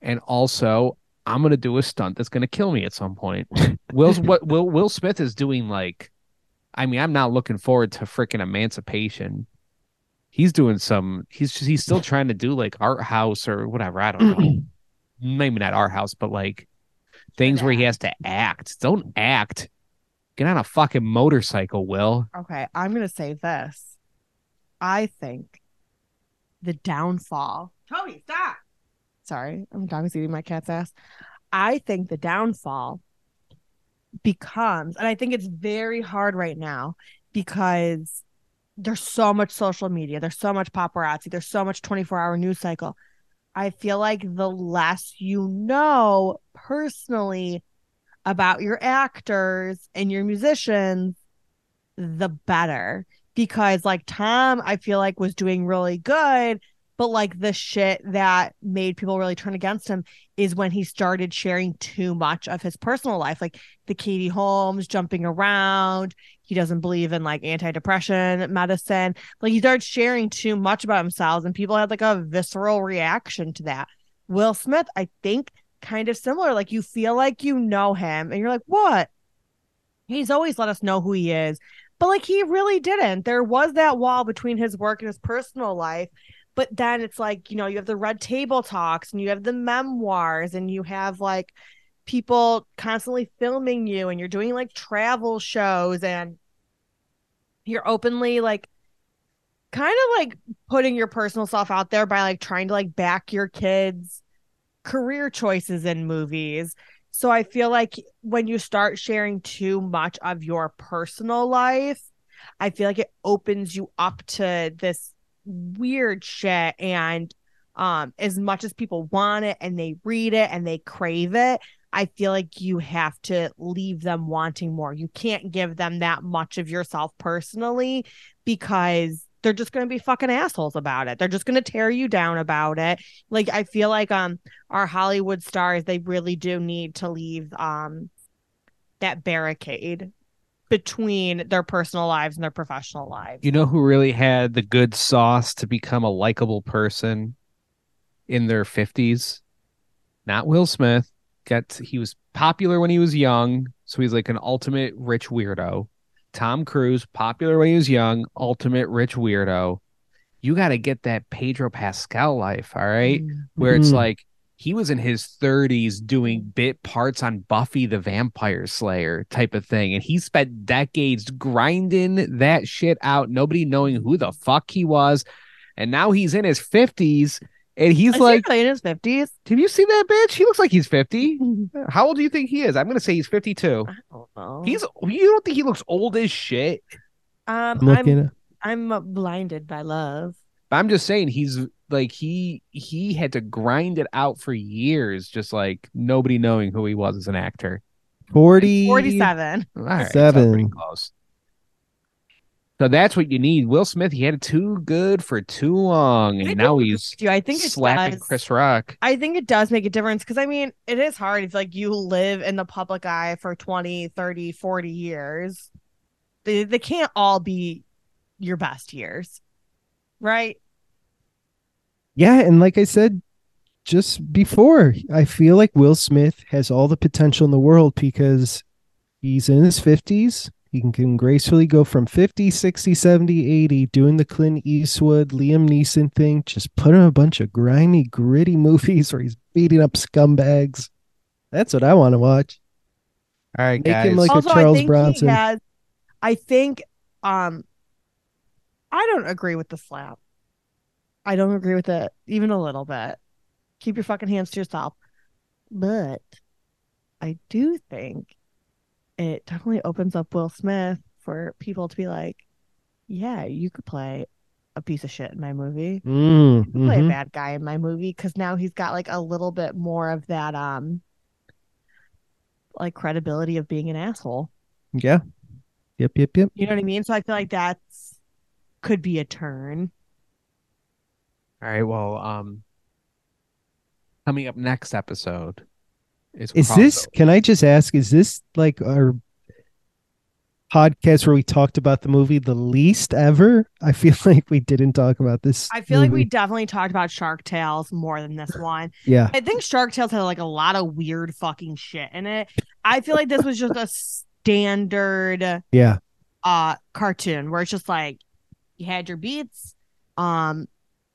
and 0.03 0.19
also 0.21 0.97
I'm 1.27 1.43
gonna 1.43 1.57
do 1.57 1.77
a 1.77 1.83
stunt 1.83 2.17
that's 2.17 2.31
gonna 2.31 2.47
kill 2.47 2.73
me 2.73 2.85
at 2.85 2.95
some 2.95 3.15
point. 3.15 3.47
Will's 3.93 4.19
what 4.19 4.47
Will 4.47 4.69
Will 4.69 4.89
Smith 4.89 5.21
is 5.21 5.35
doing 5.35 5.69
like 5.69 6.11
I 6.75 6.87
mean, 6.87 6.99
I'm 6.99 7.13
not 7.13 7.33
looking 7.33 7.59
forward 7.59 7.93
to 7.93 8.05
freaking 8.05 8.41
emancipation. 8.41 9.47
He's 10.31 10.53
doing 10.53 10.79
some 10.79 11.27
he's 11.29 11.53
just 11.53 11.67
he's 11.67 11.83
still 11.83 12.01
trying 12.01 12.29
to 12.29 12.35
do 12.35 12.55
like 12.55 12.77
art 12.81 13.03
house 13.03 13.47
or 13.47 13.69
whatever. 13.69 14.01
I 14.01 14.13
don't 14.13 14.39
know. 14.39 14.63
Maybe 15.21 15.61
not 15.61 15.75
art 15.75 15.93
house, 15.93 16.15
but 16.15 16.33
like 16.33 16.69
things 17.37 17.63
where 17.63 17.73
he 17.73 17.83
has 17.83 17.99
to 17.99 18.13
act. 18.25 18.81
Don't 18.81 19.13
act. 19.17 19.69
Get 20.37 20.47
on 20.49 20.57
a 20.57 20.65
fucking 20.65 21.05
motorcycle, 21.05 21.87
Will. 21.87 22.29
Okay, 22.37 22.67
I'm 22.75 22.93
gonna 22.93 23.09
say 23.09 23.35
this. 23.35 23.97
I 24.81 25.07
think 25.07 25.61
the 26.63 26.75
downfall. 26.75 27.73
Toby, 27.89 28.23
stop. 28.25 28.57
Sorry, 29.25 29.67
I'm 29.73 29.87
dog 29.87 30.07
is 30.07 30.17
eating 30.17 30.31
my 30.31 30.43
cat's 30.43 30.69
ass. 30.69 30.93
I 31.53 31.79
think 31.79 32.09
the 32.09 32.17
downfall 32.17 33.01
becomes, 34.23 34.97
and 34.97 35.07
I 35.07 35.15
think 35.15 35.35
it's 35.35 35.47
very 35.47 36.01
hard 36.01 36.35
right 36.35 36.59
now 36.59 36.97
because 37.33 38.23
there's 38.77 39.01
so 39.01 39.33
much 39.33 39.53
social 39.53 39.89
media, 39.89 40.21
there's 40.21 40.39
so 40.39 40.53
much 40.53 40.73
paparazzi, 40.73 41.31
there's 41.31 41.47
so 41.47 41.65
much 41.65 41.81
24 41.83 42.19
hour 42.19 42.37
news 42.37 42.59
cycle. 42.59 42.97
I 43.55 43.71
feel 43.71 43.99
like 43.99 44.23
the 44.23 44.51
less 44.51 45.15
you 45.19 45.49
know 45.49 46.39
personally 46.55 47.63
about 48.25 48.63
your 48.63 48.79
actors 48.83 49.89
and 49.95 50.11
your 50.11 50.25
musicians, 50.25 51.17
the 51.97 52.29
better. 52.29 53.07
Because 53.35 53.85
like 53.85 54.03
Tom, 54.07 54.63
I 54.65 54.77
feel 54.77 54.99
like 54.99 55.19
was 55.19 55.35
doing 55.35 55.67
really 55.67 55.99
good, 55.99 56.61
but 56.97 57.09
like 57.09 57.39
the 57.39 57.53
shit 57.53 58.01
that 58.13 58.55
made 58.63 58.97
people 58.97 59.19
really 59.19 59.35
turn 59.35 59.55
against 59.55 59.89
him 59.89 60.05
is 60.37 60.55
when 60.55 60.71
he 60.71 60.85
started 60.85 61.35
sharing 61.35 61.75
too 61.75 62.15
much 62.15 62.47
of 62.47 62.63
his 62.63 62.77
personal 62.77 63.19
life, 63.19 63.41
like 63.41 63.59
the 63.87 63.95
Katie 63.95 64.29
Holmes 64.29 64.87
jumping 64.87 65.25
around. 65.25 66.15
He 66.43 66.55
doesn't 66.55 66.81
believe 66.81 67.13
in 67.13 67.25
like 67.25 67.43
antidepressant 67.43 68.51
medicine. 68.51 69.17
Like 69.41 69.53
he 69.53 69.59
started 69.59 69.83
sharing 69.83 70.31
too 70.31 70.55
much 70.55 70.85
about 70.85 71.03
himself, 71.03 71.45
and 71.45 71.55
people 71.55 71.77
had 71.77 71.91
like 71.91 72.03
a 72.03 72.23
visceral 72.25 72.83
reaction 72.83 73.53
to 73.55 73.65
that. 73.65 73.89
Will 74.29 74.55
Smith, 74.55 74.87
I 74.95 75.09
think, 75.23 75.51
kind 75.85 76.09
of 76.09 76.17
similar. 76.17 76.53
Like 76.53 76.73
you 76.73 76.83
feel 76.83 77.15
like 77.15 77.45
you 77.45 77.59
know 77.59 77.95
him, 77.95 78.33
and 78.33 78.41
you're 78.41 78.49
like, 78.49 78.63
what? 78.67 79.11
He's 80.09 80.31
always 80.31 80.59
let 80.59 80.69
us 80.69 80.83
know 80.83 81.01
who 81.01 81.13
he 81.13 81.31
is. 81.31 81.59
But 81.99 82.09
like 82.09 82.25
he 82.25 82.43
really 82.43 82.81
didn't. 82.81 83.25
There 83.25 83.43
was 83.43 83.75
that 83.75 83.99
wall 83.99 84.25
between 84.25 84.59
his 84.59 84.77
work 84.77 85.01
and 85.01 85.07
his 85.07 85.19
personal 85.19 85.75
life. 85.77 86.09
But 86.57 86.75
then 86.77 87.01
it's 87.01 87.19
like, 87.19 87.51
you 87.51 87.57
know, 87.57 87.67
you 87.67 87.77
have 87.77 87.87
the 87.87 87.97
red 87.97 88.21
table 88.21 88.63
talks 88.63 89.13
and 89.13 89.21
you 89.21 89.29
have 89.29 89.43
the 89.43 89.53
memoirs 89.53 90.55
and 90.55 90.71
you 90.71 90.83
have 90.85 91.21
like 91.21 91.53
people 92.05 92.67
constantly 92.77 93.31
filming 93.39 93.87
you 93.87 94.09
and 94.09 94.21
you're 94.21 94.29
doing 94.29 94.53
like 94.55 94.73
travel 94.73 95.39
shows 95.39 96.05
and 96.05 96.39
you're 97.65 97.87
openly 97.89 98.41
like 98.41 98.69
kind 99.73 99.95
of 99.95 100.19
like 100.19 100.39
putting 100.69 100.95
your 100.95 101.07
personal 101.09 101.47
stuff 101.47 101.71
out 101.71 101.91
there 101.91 102.07
by 102.07 102.21
like 102.23 102.41
trying 102.41 102.69
to 102.69 102.75
like 102.75 102.95
back 102.95 103.33
your 103.33 103.49
kids 103.49 104.23
career 104.85 105.31
choices 105.31 105.85
in 105.85 106.07
movies 106.07 106.75
so 107.11 107.31
i 107.31 107.43
feel 107.43 107.71
like 107.71 107.95
when 108.23 108.47
you 108.47 108.59
start 108.59 108.99
sharing 108.99 109.41
too 109.41 109.81
much 109.81 110.19
of 110.23 110.45
your 110.45 110.75
personal 110.79 111.49
life 111.49 112.03
i 112.61 112.71
feel 112.71 112.89
like 112.89 112.99
it 112.99 113.13
opens 113.25 113.75
you 113.75 113.91
up 113.99 114.23
to 114.27 114.73
this 114.77 115.13
weird 115.45 116.25
shit 116.25 116.75
and 116.79 117.35
um 117.77 118.13
as 118.19 118.39
much 118.39 118.63
as 118.65 118.73
people 118.73 119.05
want 119.05 119.45
it 119.45 119.57
and 119.61 119.79
they 119.79 119.97
read 120.05 120.33
it 120.33 120.49
and 120.53 120.67
they 120.67 120.79
crave 120.79 121.35
it 121.35 121.61
I 121.95 122.07
feel 122.07 122.33
like 122.33 122.61
you 122.61 122.79
have 122.79 123.17
to 123.23 123.51
leave 123.57 124.03
them 124.03 124.27
wanting 124.27 124.75
more. 124.75 124.93
You 124.93 125.07
can't 125.15 125.53
give 125.53 125.77
them 125.77 126.01
that 126.01 126.25
much 126.25 126.59
of 126.59 126.69
yourself 126.69 127.13
personally 127.19 128.05
because 128.45 129.24
they're 129.45 129.53
just 129.53 129.71
going 129.71 129.87
to 129.87 129.89
be 129.89 129.99
fucking 129.99 130.31
assholes 130.31 130.75
about 130.75 131.07
it. 131.07 131.19
They're 131.19 131.29
just 131.29 131.45
going 131.45 131.63
to 131.63 131.73
tear 131.73 131.91
you 131.91 132.09
down 132.09 132.39
about 132.39 132.79
it. 132.79 132.99
Like 133.31 133.49
I 133.51 133.63
feel 133.63 133.91
like 133.91 134.11
um 134.11 134.41
our 134.71 134.87
Hollywood 134.87 135.45
stars 135.45 135.85
they 135.85 135.99
really 135.99 136.35
do 136.35 136.59
need 136.59 136.97
to 136.97 137.09
leave 137.09 137.53
um 137.53 138.11
that 139.01 139.23
barricade 139.23 140.11
between 140.71 141.47
their 141.49 141.63
personal 141.63 142.09
lives 142.09 142.37
and 142.37 142.43
their 142.43 142.51
professional 142.51 143.09
lives. 143.09 143.45
You 143.45 143.53
know 143.53 143.67
who 143.67 143.85
really 143.85 144.13
had 144.13 144.55
the 144.55 144.63
good 144.63 144.95
sauce 144.95 145.55
to 145.57 145.67
become 145.67 146.03
a 146.03 146.11
likable 146.11 146.63
person 146.63 147.37
in 148.27 148.47
their 148.47 148.65
50s? 148.65 149.41
Not 150.27 150.47
Will 150.47 150.67
Smith. 150.67 151.11
Got 151.45 151.75
he 151.85 151.99
was 151.99 152.17
popular 152.33 152.81
when 152.81 152.89
he 152.89 152.99
was 152.99 153.15
young, 153.15 153.67
so 153.85 154.01
he's 154.01 154.15
like 154.15 154.31
an 154.31 154.39
ultimate 154.43 154.95
rich 154.97 155.29
weirdo. 155.29 155.87
Tom 156.35 156.65
Cruise, 156.65 157.07
popular 157.15 157.59
when 157.59 157.69
he 157.69 157.75
was 157.75 157.89
young, 157.89 158.27
ultimate 158.37 158.89
rich 158.89 159.15
weirdo. 159.15 159.79
You 160.43 160.55
got 160.55 160.69
to 160.69 160.79
get 160.79 161.05
that 161.05 161.31
Pedro 161.31 161.71
Pascal 161.71 162.37
life, 162.37 162.73
all 162.77 162.87
right? 162.87 163.23
Where 163.55 163.75
it's 163.75 163.91
Mm. 163.91 163.95
like 163.95 164.27
he 164.57 164.75
was 164.75 164.91
in 164.91 164.99
his 164.99 165.25
30s 165.41 166.01
doing 166.01 166.43
bit 166.55 166.83
parts 166.83 167.23
on 167.23 167.41
Buffy 167.41 167.87
the 167.87 167.99
Vampire 167.99 168.67
Slayer 168.67 169.25
type 169.31 169.55
of 169.55 169.65
thing. 169.65 169.95
And 169.95 170.03
he 170.03 170.19
spent 170.19 170.67
decades 170.67 171.31
grinding 171.31 172.39
that 172.39 172.69
shit 172.69 172.99
out, 173.01 173.31
nobody 173.31 173.65
knowing 173.65 173.97
who 173.97 174.17
the 174.17 174.33
fuck 174.33 174.71
he 174.71 174.85
was. 174.85 175.25
And 175.77 175.91
now 175.91 176.11
he's 176.13 176.35
in 176.35 176.45
his 176.45 176.61
50s 176.61 177.41
and 177.77 177.93
he's 177.93 178.15
Is 178.15 178.21
like, 178.21 178.47
he 178.47 178.53
really 178.53 178.63
in 178.63 178.69
his 178.69 178.81
fifties? 178.81 179.31
Have 179.47 179.59
you 179.59 179.69
seen 179.69 179.89
that 179.89 180.05
bitch? 180.09 180.33
He 180.35 180.45
looks 180.45 180.59
like 180.59 180.71
he's 180.71 180.87
50. 180.87 181.39
How 181.89 182.07
old 182.07 182.17
do 182.17 182.23
you 182.23 182.29
think 182.29 182.51
he 182.51 182.63
is? 182.63 182.77
I'm 182.77 182.87
going 182.87 182.97
to 182.97 183.01
say 183.05 183.15
he's 183.15 183.27
52. 183.27 183.87
I 183.89 183.95
don't 184.13 184.29
know. 184.37 184.63
He's, 184.65 184.85
you 185.03 185.27
don't 185.27 185.45
think 185.45 185.57
he 185.57 185.63
looks 185.63 185.83
old 185.89 186.17
as 186.17 186.31
shit? 186.31 186.83
um, 187.47 187.55
I'm 187.57 187.79
looking 187.79 188.19
I'm 188.19 188.27
at 188.27 188.33
I'm 188.63 188.93
uh, 188.93 189.01
blinded 189.01 189.67
by 189.67 189.83
love. 189.83 190.35
I'm 190.71 190.89
just 190.89 191.07
saying 191.07 191.29
he's 191.29 191.59
like 191.91 192.11
he 192.11 192.63
he 192.71 193.13
had 193.13 193.33
to 193.35 193.41
grind 193.41 193.99
it 193.99 194.07
out 194.13 194.41
for 194.41 194.53
years, 194.55 195.29
just 195.29 195.53
like 195.53 195.89
nobody 195.95 196.39
knowing 196.39 196.73
who 196.73 196.87
he 196.87 196.95
was 196.95 197.17
as 197.17 197.29
an 197.29 197.37
actor. 197.37 197.83
40 198.33 198.87
Forty-seven. 198.87 199.67
All 199.77 199.83
right, 199.83 200.11
so 200.11 200.33
pretty 200.33 200.65
Seven. 200.65 200.71
close. 200.71 201.13
So 202.85 202.89
that's 202.89 203.17
what 203.17 203.33
you 203.33 203.39
need. 203.39 203.67
Will 203.67 203.87
Smith, 203.87 204.13
he 204.13 204.25
had 204.25 204.35
it 204.35 204.43
too 204.43 204.79
good 204.85 205.25
for 205.25 205.41
too 205.41 205.75
long, 205.75 206.39
I 206.39 206.51
and 206.51 206.59
now 206.59 206.77
he's 206.77 207.17
you. 207.19 207.31
I 207.31 207.41
think 207.41 207.65
it 207.65 207.71
slapping 207.71 208.19
does. 208.19 208.29
Chris 208.29 208.51
Rock. 208.51 208.99
I 209.01 209.17
think 209.17 209.39
it 209.39 209.47
does 209.47 209.71
make 209.71 209.87
a 209.87 209.91
difference 209.91 210.23
because 210.23 210.37
I 210.37 210.45
mean, 210.45 210.71
it 210.87 210.99
is 210.99 211.17
hard 211.17 211.45
if 211.45 211.55
like 211.55 211.75
you 211.75 211.95
live 211.95 212.43
in 212.43 212.57
the 212.57 212.67
public 212.67 213.07
eye 213.07 213.39
for 213.41 213.55
20, 213.55 214.09
30, 214.09 214.53
40 214.53 214.91
years. 214.91 215.71
They 216.45 216.65
they 216.65 216.79
can't 216.79 217.11
all 217.17 217.41
be 217.41 217.85
your 218.39 218.59
best 218.59 218.93
years. 218.93 219.41
Right? 220.21 220.59
Yeah, 222.15 222.39
and 222.41 222.61
like 222.61 222.77
I 222.77 222.85
said 222.85 223.23
just 223.87 224.31
before, 224.31 224.95
I 225.11 225.25
feel 225.25 225.57
like 225.57 225.71
Will 225.75 225.95
Smith 225.95 226.45
has 226.51 226.71
all 226.71 226.89
the 226.89 226.99
potential 226.99 227.47
in 227.47 227.51
the 227.51 227.59
world 227.59 227.95
because 227.95 228.63
he's 229.23 229.49
in 229.49 229.65
his 229.65 229.81
50s. 229.81 230.51
He 230.75 230.81
can, 230.81 230.91
can 230.91 231.17
gracefully 231.17 231.69
go 231.69 231.85
from 231.85 232.05
50, 232.05 232.51
60, 232.51 232.95
70, 232.97 233.65
80, 233.65 233.87
doing 233.87 234.17
the 234.17 234.25
Clint 234.25 234.67
Eastwood, 234.67 235.29
Liam 235.29 235.69
Neeson 235.69 236.13
thing, 236.13 236.43
just 236.47 236.75
put 236.75 236.97
in 236.97 237.01
a 237.01 237.13
bunch 237.13 237.41
of 237.41 237.53
grimy, 237.53 238.03
gritty 238.03 238.57
movies 238.57 239.13
where 239.13 239.23
he's 239.23 239.37
beating 239.55 239.81
up 239.81 239.93
scumbags. 239.93 240.91
That's 241.53 241.73
what 241.73 241.85
I 241.85 241.95
want 241.95 242.15
to 242.15 242.19
watch. 242.19 242.61
All 243.57 243.65
right, 243.65 243.85
Make 243.85 243.85
guys. 243.85 244.07
him 244.11 244.17
like 244.17 244.31
a 244.33 244.43
Charles 244.43 244.75
I 244.77 244.79
think 244.81 244.89
Bronson. 244.89 245.29
he 245.29 245.35
has 245.35 245.61
I 246.21 246.35
think 246.35 246.83
um 247.23 247.63
I 248.91 249.07
don't 249.13 249.29
agree 249.29 249.55
with 249.55 249.69
the 249.69 249.77
slap. 249.77 250.19
I 251.25 251.37
don't 251.37 251.55
agree 251.55 251.77
with 251.77 251.89
it 251.89 252.11
even 252.27 252.51
a 252.51 252.61
little 252.61 252.85
bit. 252.85 253.17
Keep 253.79 253.97
your 253.97 254.03
fucking 254.03 254.29
hands 254.29 254.51
to 254.51 254.61
yourself. 254.61 254.95
But 255.71 256.23
I 257.21 257.39
do 257.49 257.79
think 257.79 258.35
it 259.19 259.47
definitely 259.47 259.83
opens 259.85 260.17
up 260.17 260.35
Will 260.35 260.49
Smith 260.49 260.99
for 261.21 261.55
people 261.59 261.89
to 261.89 261.97
be 261.97 262.07
like, 262.09 262.37
yeah, 263.07 263.45
you 263.45 263.71
could 263.71 263.85
play 263.85 264.27
a 264.77 264.83
piece 264.83 265.05
of 265.05 265.11
shit 265.11 265.31
in 265.33 265.41
my 265.41 265.53
movie. 265.53 266.01
Mm, 266.05 266.67
You 266.67 266.73
could 266.73 266.85
play 266.87 267.01
a 267.01 267.09
bad 267.09 267.33
guy 267.33 267.51
in 267.53 267.63
my 267.63 267.79
movie 267.79 268.11
because 268.11 268.37
now 268.37 268.57
he's 268.57 268.73
got 268.73 268.93
like 268.93 269.09
a 269.09 269.21
little 269.21 269.53
bit 269.53 269.75
more 269.77 270.11
of 270.11 270.27
that 270.27 270.55
um 270.55 271.01
like 272.75 272.95
credibility 272.95 273.57
of 273.57 273.69
being 273.69 273.89
an 273.89 273.97
asshole. 273.97 274.51
Yeah. 274.93 275.21
Yep, 275.99 276.13
yep, 276.17 276.37
yep. 276.37 276.51
You 276.55 276.67
know 276.67 276.73
what 276.73 276.81
I 276.81 276.85
mean? 276.85 277.05
So 277.05 277.15
I 277.15 277.21
feel 277.21 277.37
like 277.37 277.51
that's 277.51 278.19
could 278.83 279.01
be 279.01 279.21
a 279.21 279.25
turn. 279.25 279.93
All 281.63 281.69
right. 281.69 281.83
Well, 281.85 282.17
um, 282.19 282.65
coming 284.27 284.49
up 284.49 284.57
next 284.57 284.93
episode 284.93 285.65
is 286.35 286.53
Is 286.53 286.75
this, 286.75 287.07
crossover. 287.07 287.13
can 287.13 287.29
I 287.29 287.41
just 287.41 287.65
ask, 287.65 287.95
is 287.95 288.11
this 288.11 288.43
like 288.57 288.81
our 288.83 289.15
podcast 290.73 291.27
where 291.27 291.35
we 291.35 291.43
talked 291.43 291.79
about 291.79 292.03
the 292.03 292.09
movie 292.09 292.39
the 292.39 292.55
least 292.55 293.15
ever? 293.15 293.69
I 293.81 293.93
feel 293.93 294.15
like 294.25 294.51
we 294.51 294.61
didn't 294.61 294.95
talk 294.95 295.21
about 295.21 295.43
this. 295.43 295.69
I 295.73 295.83
feel 295.83 296.01
like 296.01 296.11
we 296.11 296.25
definitely 296.25 296.67
talked 296.67 296.91
about 296.91 297.11
Shark 297.11 297.45
Tales 297.45 297.93
more 297.93 298.21
than 298.21 298.35
this 298.37 298.55
one. 298.57 298.91
yeah. 299.05 299.31
I 299.33 299.41
think 299.41 299.63
Shark 299.63 299.93
Tales 299.93 300.11
had 300.11 300.23
like 300.23 300.39
a 300.39 300.45
lot 300.45 300.77
of 300.77 300.95
weird 300.95 301.35
fucking 301.35 301.77
shit 301.77 302.11
in 302.13 302.27
it. 302.27 302.49
I 302.85 303.01
feel 303.01 303.15
like 303.15 303.29
this 303.29 303.45
was 303.45 303.59
just 303.59 303.77
a 303.77 303.87
standard 304.43 305.63
Yeah. 305.73 305.99
uh 306.43 306.75
cartoon 306.93 307.51
where 307.51 307.63
it's 307.63 307.71
just 307.71 307.89
like 307.89 308.19
you 308.77 308.87
had 308.87 309.09
your 309.09 309.17
beats, 309.17 309.75
um, 310.17 310.67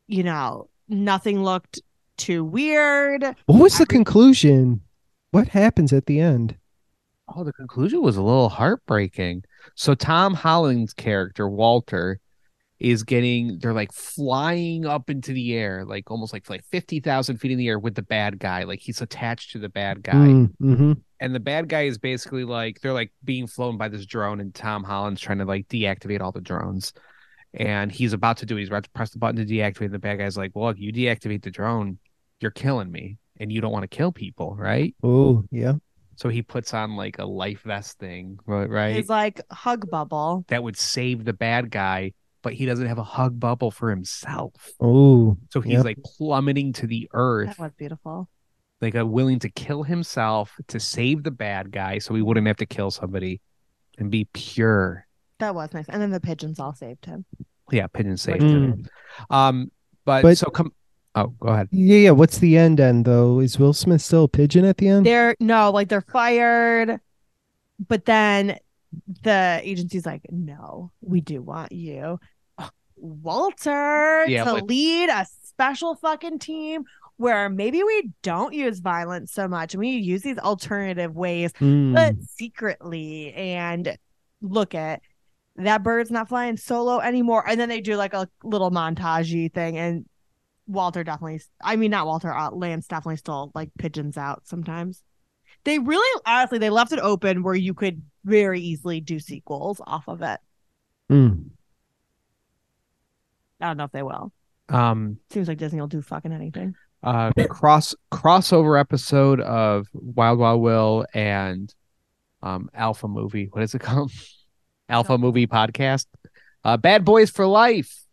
you 0.08 0.24
know, 0.24 0.70
nothing 0.88 1.44
looked 1.44 1.82
too 2.18 2.44
weird. 2.46 3.24
What 3.46 3.62
was 3.62 3.78
the 3.78 3.86
conclusion? 3.86 4.82
What 5.32 5.50
happens 5.50 5.94
at 5.94 6.06
the 6.06 6.20
end? 6.20 6.58
Oh, 7.36 7.44
the 7.44 7.54
conclusion 7.54 8.02
was 8.02 8.18
a 8.18 8.24
little 8.24 8.50
heartbreaking. 8.50 9.44
So 9.76 9.94
Tom 9.94 10.34
Holland's 10.34 10.94
character, 10.94 11.48
Walter, 11.48 12.20
is 12.80 13.04
getting 13.04 13.60
they're 13.60 13.74
like 13.74 13.92
flying 13.92 14.86
up 14.86 15.10
into 15.10 15.34
the 15.34 15.54
air, 15.54 15.84
like 15.86 16.10
almost 16.10 16.34
like 16.34 16.50
like 16.50 16.64
fifty 16.72 17.00
thousand 17.00 17.38
feet 17.38 17.52
in 17.52 17.58
the 17.58 17.68
air 17.68 17.78
with 17.78 17.96
the 17.96 18.02
bad 18.02 18.40
guy. 18.40 18.64
Like 18.64 18.80
he's 18.80 19.02
attached 19.02 19.52
to 19.52 19.60
the 19.60 19.70
bad 19.70 20.02
guy. 20.02 20.14
Mm, 20.14 20.54
mhm. 20.62 21.02
And 21.20 21.36
the 21.36 21.40
bad 21.42 21.68
guy 21.68 21.84
is 21.84 21.98
basically 21.98 22.46
like 22.46 22.80
they're 22.80 22.94
like 22.94 23.12
being 23.24 23.48
flown 23.48 23.78
by 23.78 23.90
this 23.90 24.06
drone, 24.06 24.40
and 24.40 24.56
Tom 24.56 24.84
Holland's 24.84 25.22
trying 25.22 25.40
to 25.40 25.46
like 25.46 25.68
deactivate 25.68 26.22
all 26.22 26.32
the 26.32 26.42
drones. 26.42 26.94
And 27.54 27.92
he's 27.92 28.14
about 28.14 28.38
to 28.38 28.46
do, 28.46 28.56
he's 28.56 28.68
about 28.68 28.84
to 28.84 28.92
press 28.92 29.10
the 29.10 29.20
button 29.20 29.46
to 29.46 29.54
deactivate. 29.54 29.86
And 29.86 29.94
the 29.94 30.00
bad 30.00 30.20
guy's 30.20 30.38
like, 30.38 30.52
Well, 30.56 30.76
you 30.76 30.94
deactivate 30.94 31.44
the 31.44 31.52
drone, 31.52 32.00
you're 32.40 32.52
killing 32.52 32.92
me. 32.92 33.18
And 33.40 33.52
you 33.52 33.62
don't 33.62 33.72
want 33.72 33.84
to 33.84 33.88
kill 33.96 34.12
people, 34.12 34.56
right? 34.58 34.94
Oh, 35.04 35.44
yeah. 35.52 35.74
So 36.16 36.28
he 36.28 36.42
puts 36.42 36.74
on 36.74 36.98
like 36.98 37.20
a 37.20 37.26
life 37.26 37.62
vest 37.62 37.98
thing, 38.00 38.38
right? 38.46 38.70
right? 38.70 38.96
It's 38.98 39.08
like 39.10 39.40
hug 39.52 39.90
bubble. 39.90 40.44
that 40.50 40.62
would 40.62 40.76
save 40.78 41.24
the 41.24 41.32
bad 41.32 41.72
guy, 41.72 42.12
but 42.42 42.52
he 42.54 42.66
doesn't 42.66 42.88
have 42.88 42.98
a 42.98 43.04
hug 43.04 43.40
bubble 43.40 43.72
for 43.72 43.90
himself. 43.90 44.72
Oh, 44.82 45.38
So 45.52 45.62
he's 45.62 45.74
Yep. 45.76 45.86
like 45.86 45.98
plummeting 46.04 46.74
to 46.74 46.88
the 46.88 47.10
earth, 47.14 47.48
That 47.56 47.60
was 47.60 47.72
beautiful. 47.78 48.28
like 48.82 48.98
uh, 48.98 49.06
willing 49.08 49.40
to 49.40 49.50
kill 49.50 49.84
himself 49.84 50.54
to 50.68 50.80
save 50.80 51.24
the 51.24 51.32
bad 51.32 51.72
guy 51.72 52.00
so 52.00 52.14
he 52.14 52.22
wouldn't 52.22 52.48
have 52.48 52.58
to 52.58 52.66
kill 52.66 52.92
somebody 52.92 53.40
and 53.98 54.12
be 54.12 54.26
pure. 54.34 55.06
That 55.40 55.56
was 55.56 55.74
nice. 55.74 55.86
And 55.88 56.02
then 56.02 56.12
the 56.12 56.20
pigeons 56.20 56.60
all 56.60 56.74
saved 56.74 57.06
him. 57.06 57.24
Yeah, 57.72 57.88
pigeon 57.88 58.18
saved 58.18 58.42
Like, 58.42 58.52
him. 58.52 58.86
Um, 59.30 59.72
but, 60.04 60.24
But- 60.24 60.38
so 60.38 60.50
come. 60.50 60.74
Oh, 61.22 61.28
go 61.40 61.48
ahead. 61.50 61.68
yeah, 61.72 61.98
yeah. 61.98 62.12
What's 62.12 62.38
the 62.40 62.58
end 62.58 62.80
end 62.80 63.06
though? 63.06 63.40
Is 63.40 63.58
Will 63.60 63.74
Smith 63.74 64.02
still 64.02 64.26
a 64.26 64.28
pigeon 64.28 64.66
at 64.66 64.78
the 64.78 64.88
end? 64.88 65.06
They're 65.06 65.36
no, 65.40 65.72
like 65.72 65.90
they're 65.90 66.02
fired, 66.02 67.00
but 67.88 68.06
then 68.06 68.58
the 69.24 69.60
agency's 69.64 70.06
like, 70.06 70.22
no, 70.30 70.92
we 71.02 71.22
do 71.22 71.42
want 71.42 71.72
you, 71.72 72.20
Walter, 72.96 74.26
Yeah, 74.28 74.44
to 74.46 74.54
but- 74.56 74.68
lead 74.68 75.10
a 75.10 75.26
special 75.44 75.96
fucking 75.96 76.40
team 76.40 76.84
where 77.18 77.50
maybe 77.50 77.84
we 77.84 78.12
don't 78.24 78.54
use 78.54 78.80
violence 78.80 79.34
so 79.34 79.48
much 79.48 79.74
and 79.74 79.80
we 79.82 79.90
use 79.90 80.22
these 80.22 80.38
alternative 80.40 81.16
ways, 81.16 81.52
Mm. 81.60 81.94
but 81.94 82.16
secretly 82.24 83.34
and 83.34 83.98
look 84.42 84.74
at 84.74 85.02
that 85.58 85.84
bird's 85.84 86.10
not 86.12 86.30
flying 86.30 86.56
solo 86.56 87.00
anymore. 87.00 87.44
And 87.46 87.60
then 87.60 87.68
they 87.68 87.82
do 87.82 87.98
like 87.98 88.14
a 88.14 88.30
little 88.44 88.72
montagey 88.72 89.54
thing 89.54 89.78
and 89.78 90.06
Walter 90.70 91.04
definitely 91.04 91.42
I 91.62 91.76
mean 91.76 91.92
not 91.92 92.06
Walter, 92.06 92.32
uh, 92.34 92.52
Lance 92.52 92.88
definitely 92.88 93.18
still 93.18 93.52
like 93.56 93.72
pigeons 93.78 94.18
out 94.18 94.44
sometimes. 94.46 95.02
They 95.66 95.80
really 95.80 96.22
honestly 96.26 96.60
they 96.60 96.70
left 96.70 96.94
it 96.94 97.00
open 97.00 97.44
where 97.44 97.56
you 97.56 97.74
could 97.74 98.02
very 98.24 98.62
easily 98.62 99.02
do 99.02 99.20
sequels 99.20 99.82
off 99.86 100.08
of 100.08 100.22
it. 100.22 100.40
Mm. 101.12 101.50
I 103.60 103.68
don't 103.68 103.78
know 103.78 103.84
if 103.86 103.92
they 103.92 104.04
will. 104.04 104.32
Um, 104.70 105.18
Seems 105.32 105.48
like 105.48 105.58
Disney 105.58 105.82
will 105.82 105.88
do 105.88 106.02
fucking 106.02 106.32
anything. 106.32 106.76
uh, 107.04 107.32
cross 107.50 107.96
crossover 108.12 108.80
episode 108.80 109.42
of 109.42 109.88
Wild 109.94 110.38
Wild 110.40 110.62
Will 110.62 111.06
and 111.14 111.74
um 112.44 112.70
Alpha 112.74 113.08
Movie. 113.08 113.48
What 113.52 113.64
is 113.64 113.74
it 113.74 113.80
called? 113.80 114.12
Alpha 114.90 115.18
Movie 115.18 115.48
Podcast. 115.48 116.06
Uh, 116.64 116.78
Bad 116.78 117.04
Boys 117.06 117.30
for 117.30 117.46
Life. 117.48 118.04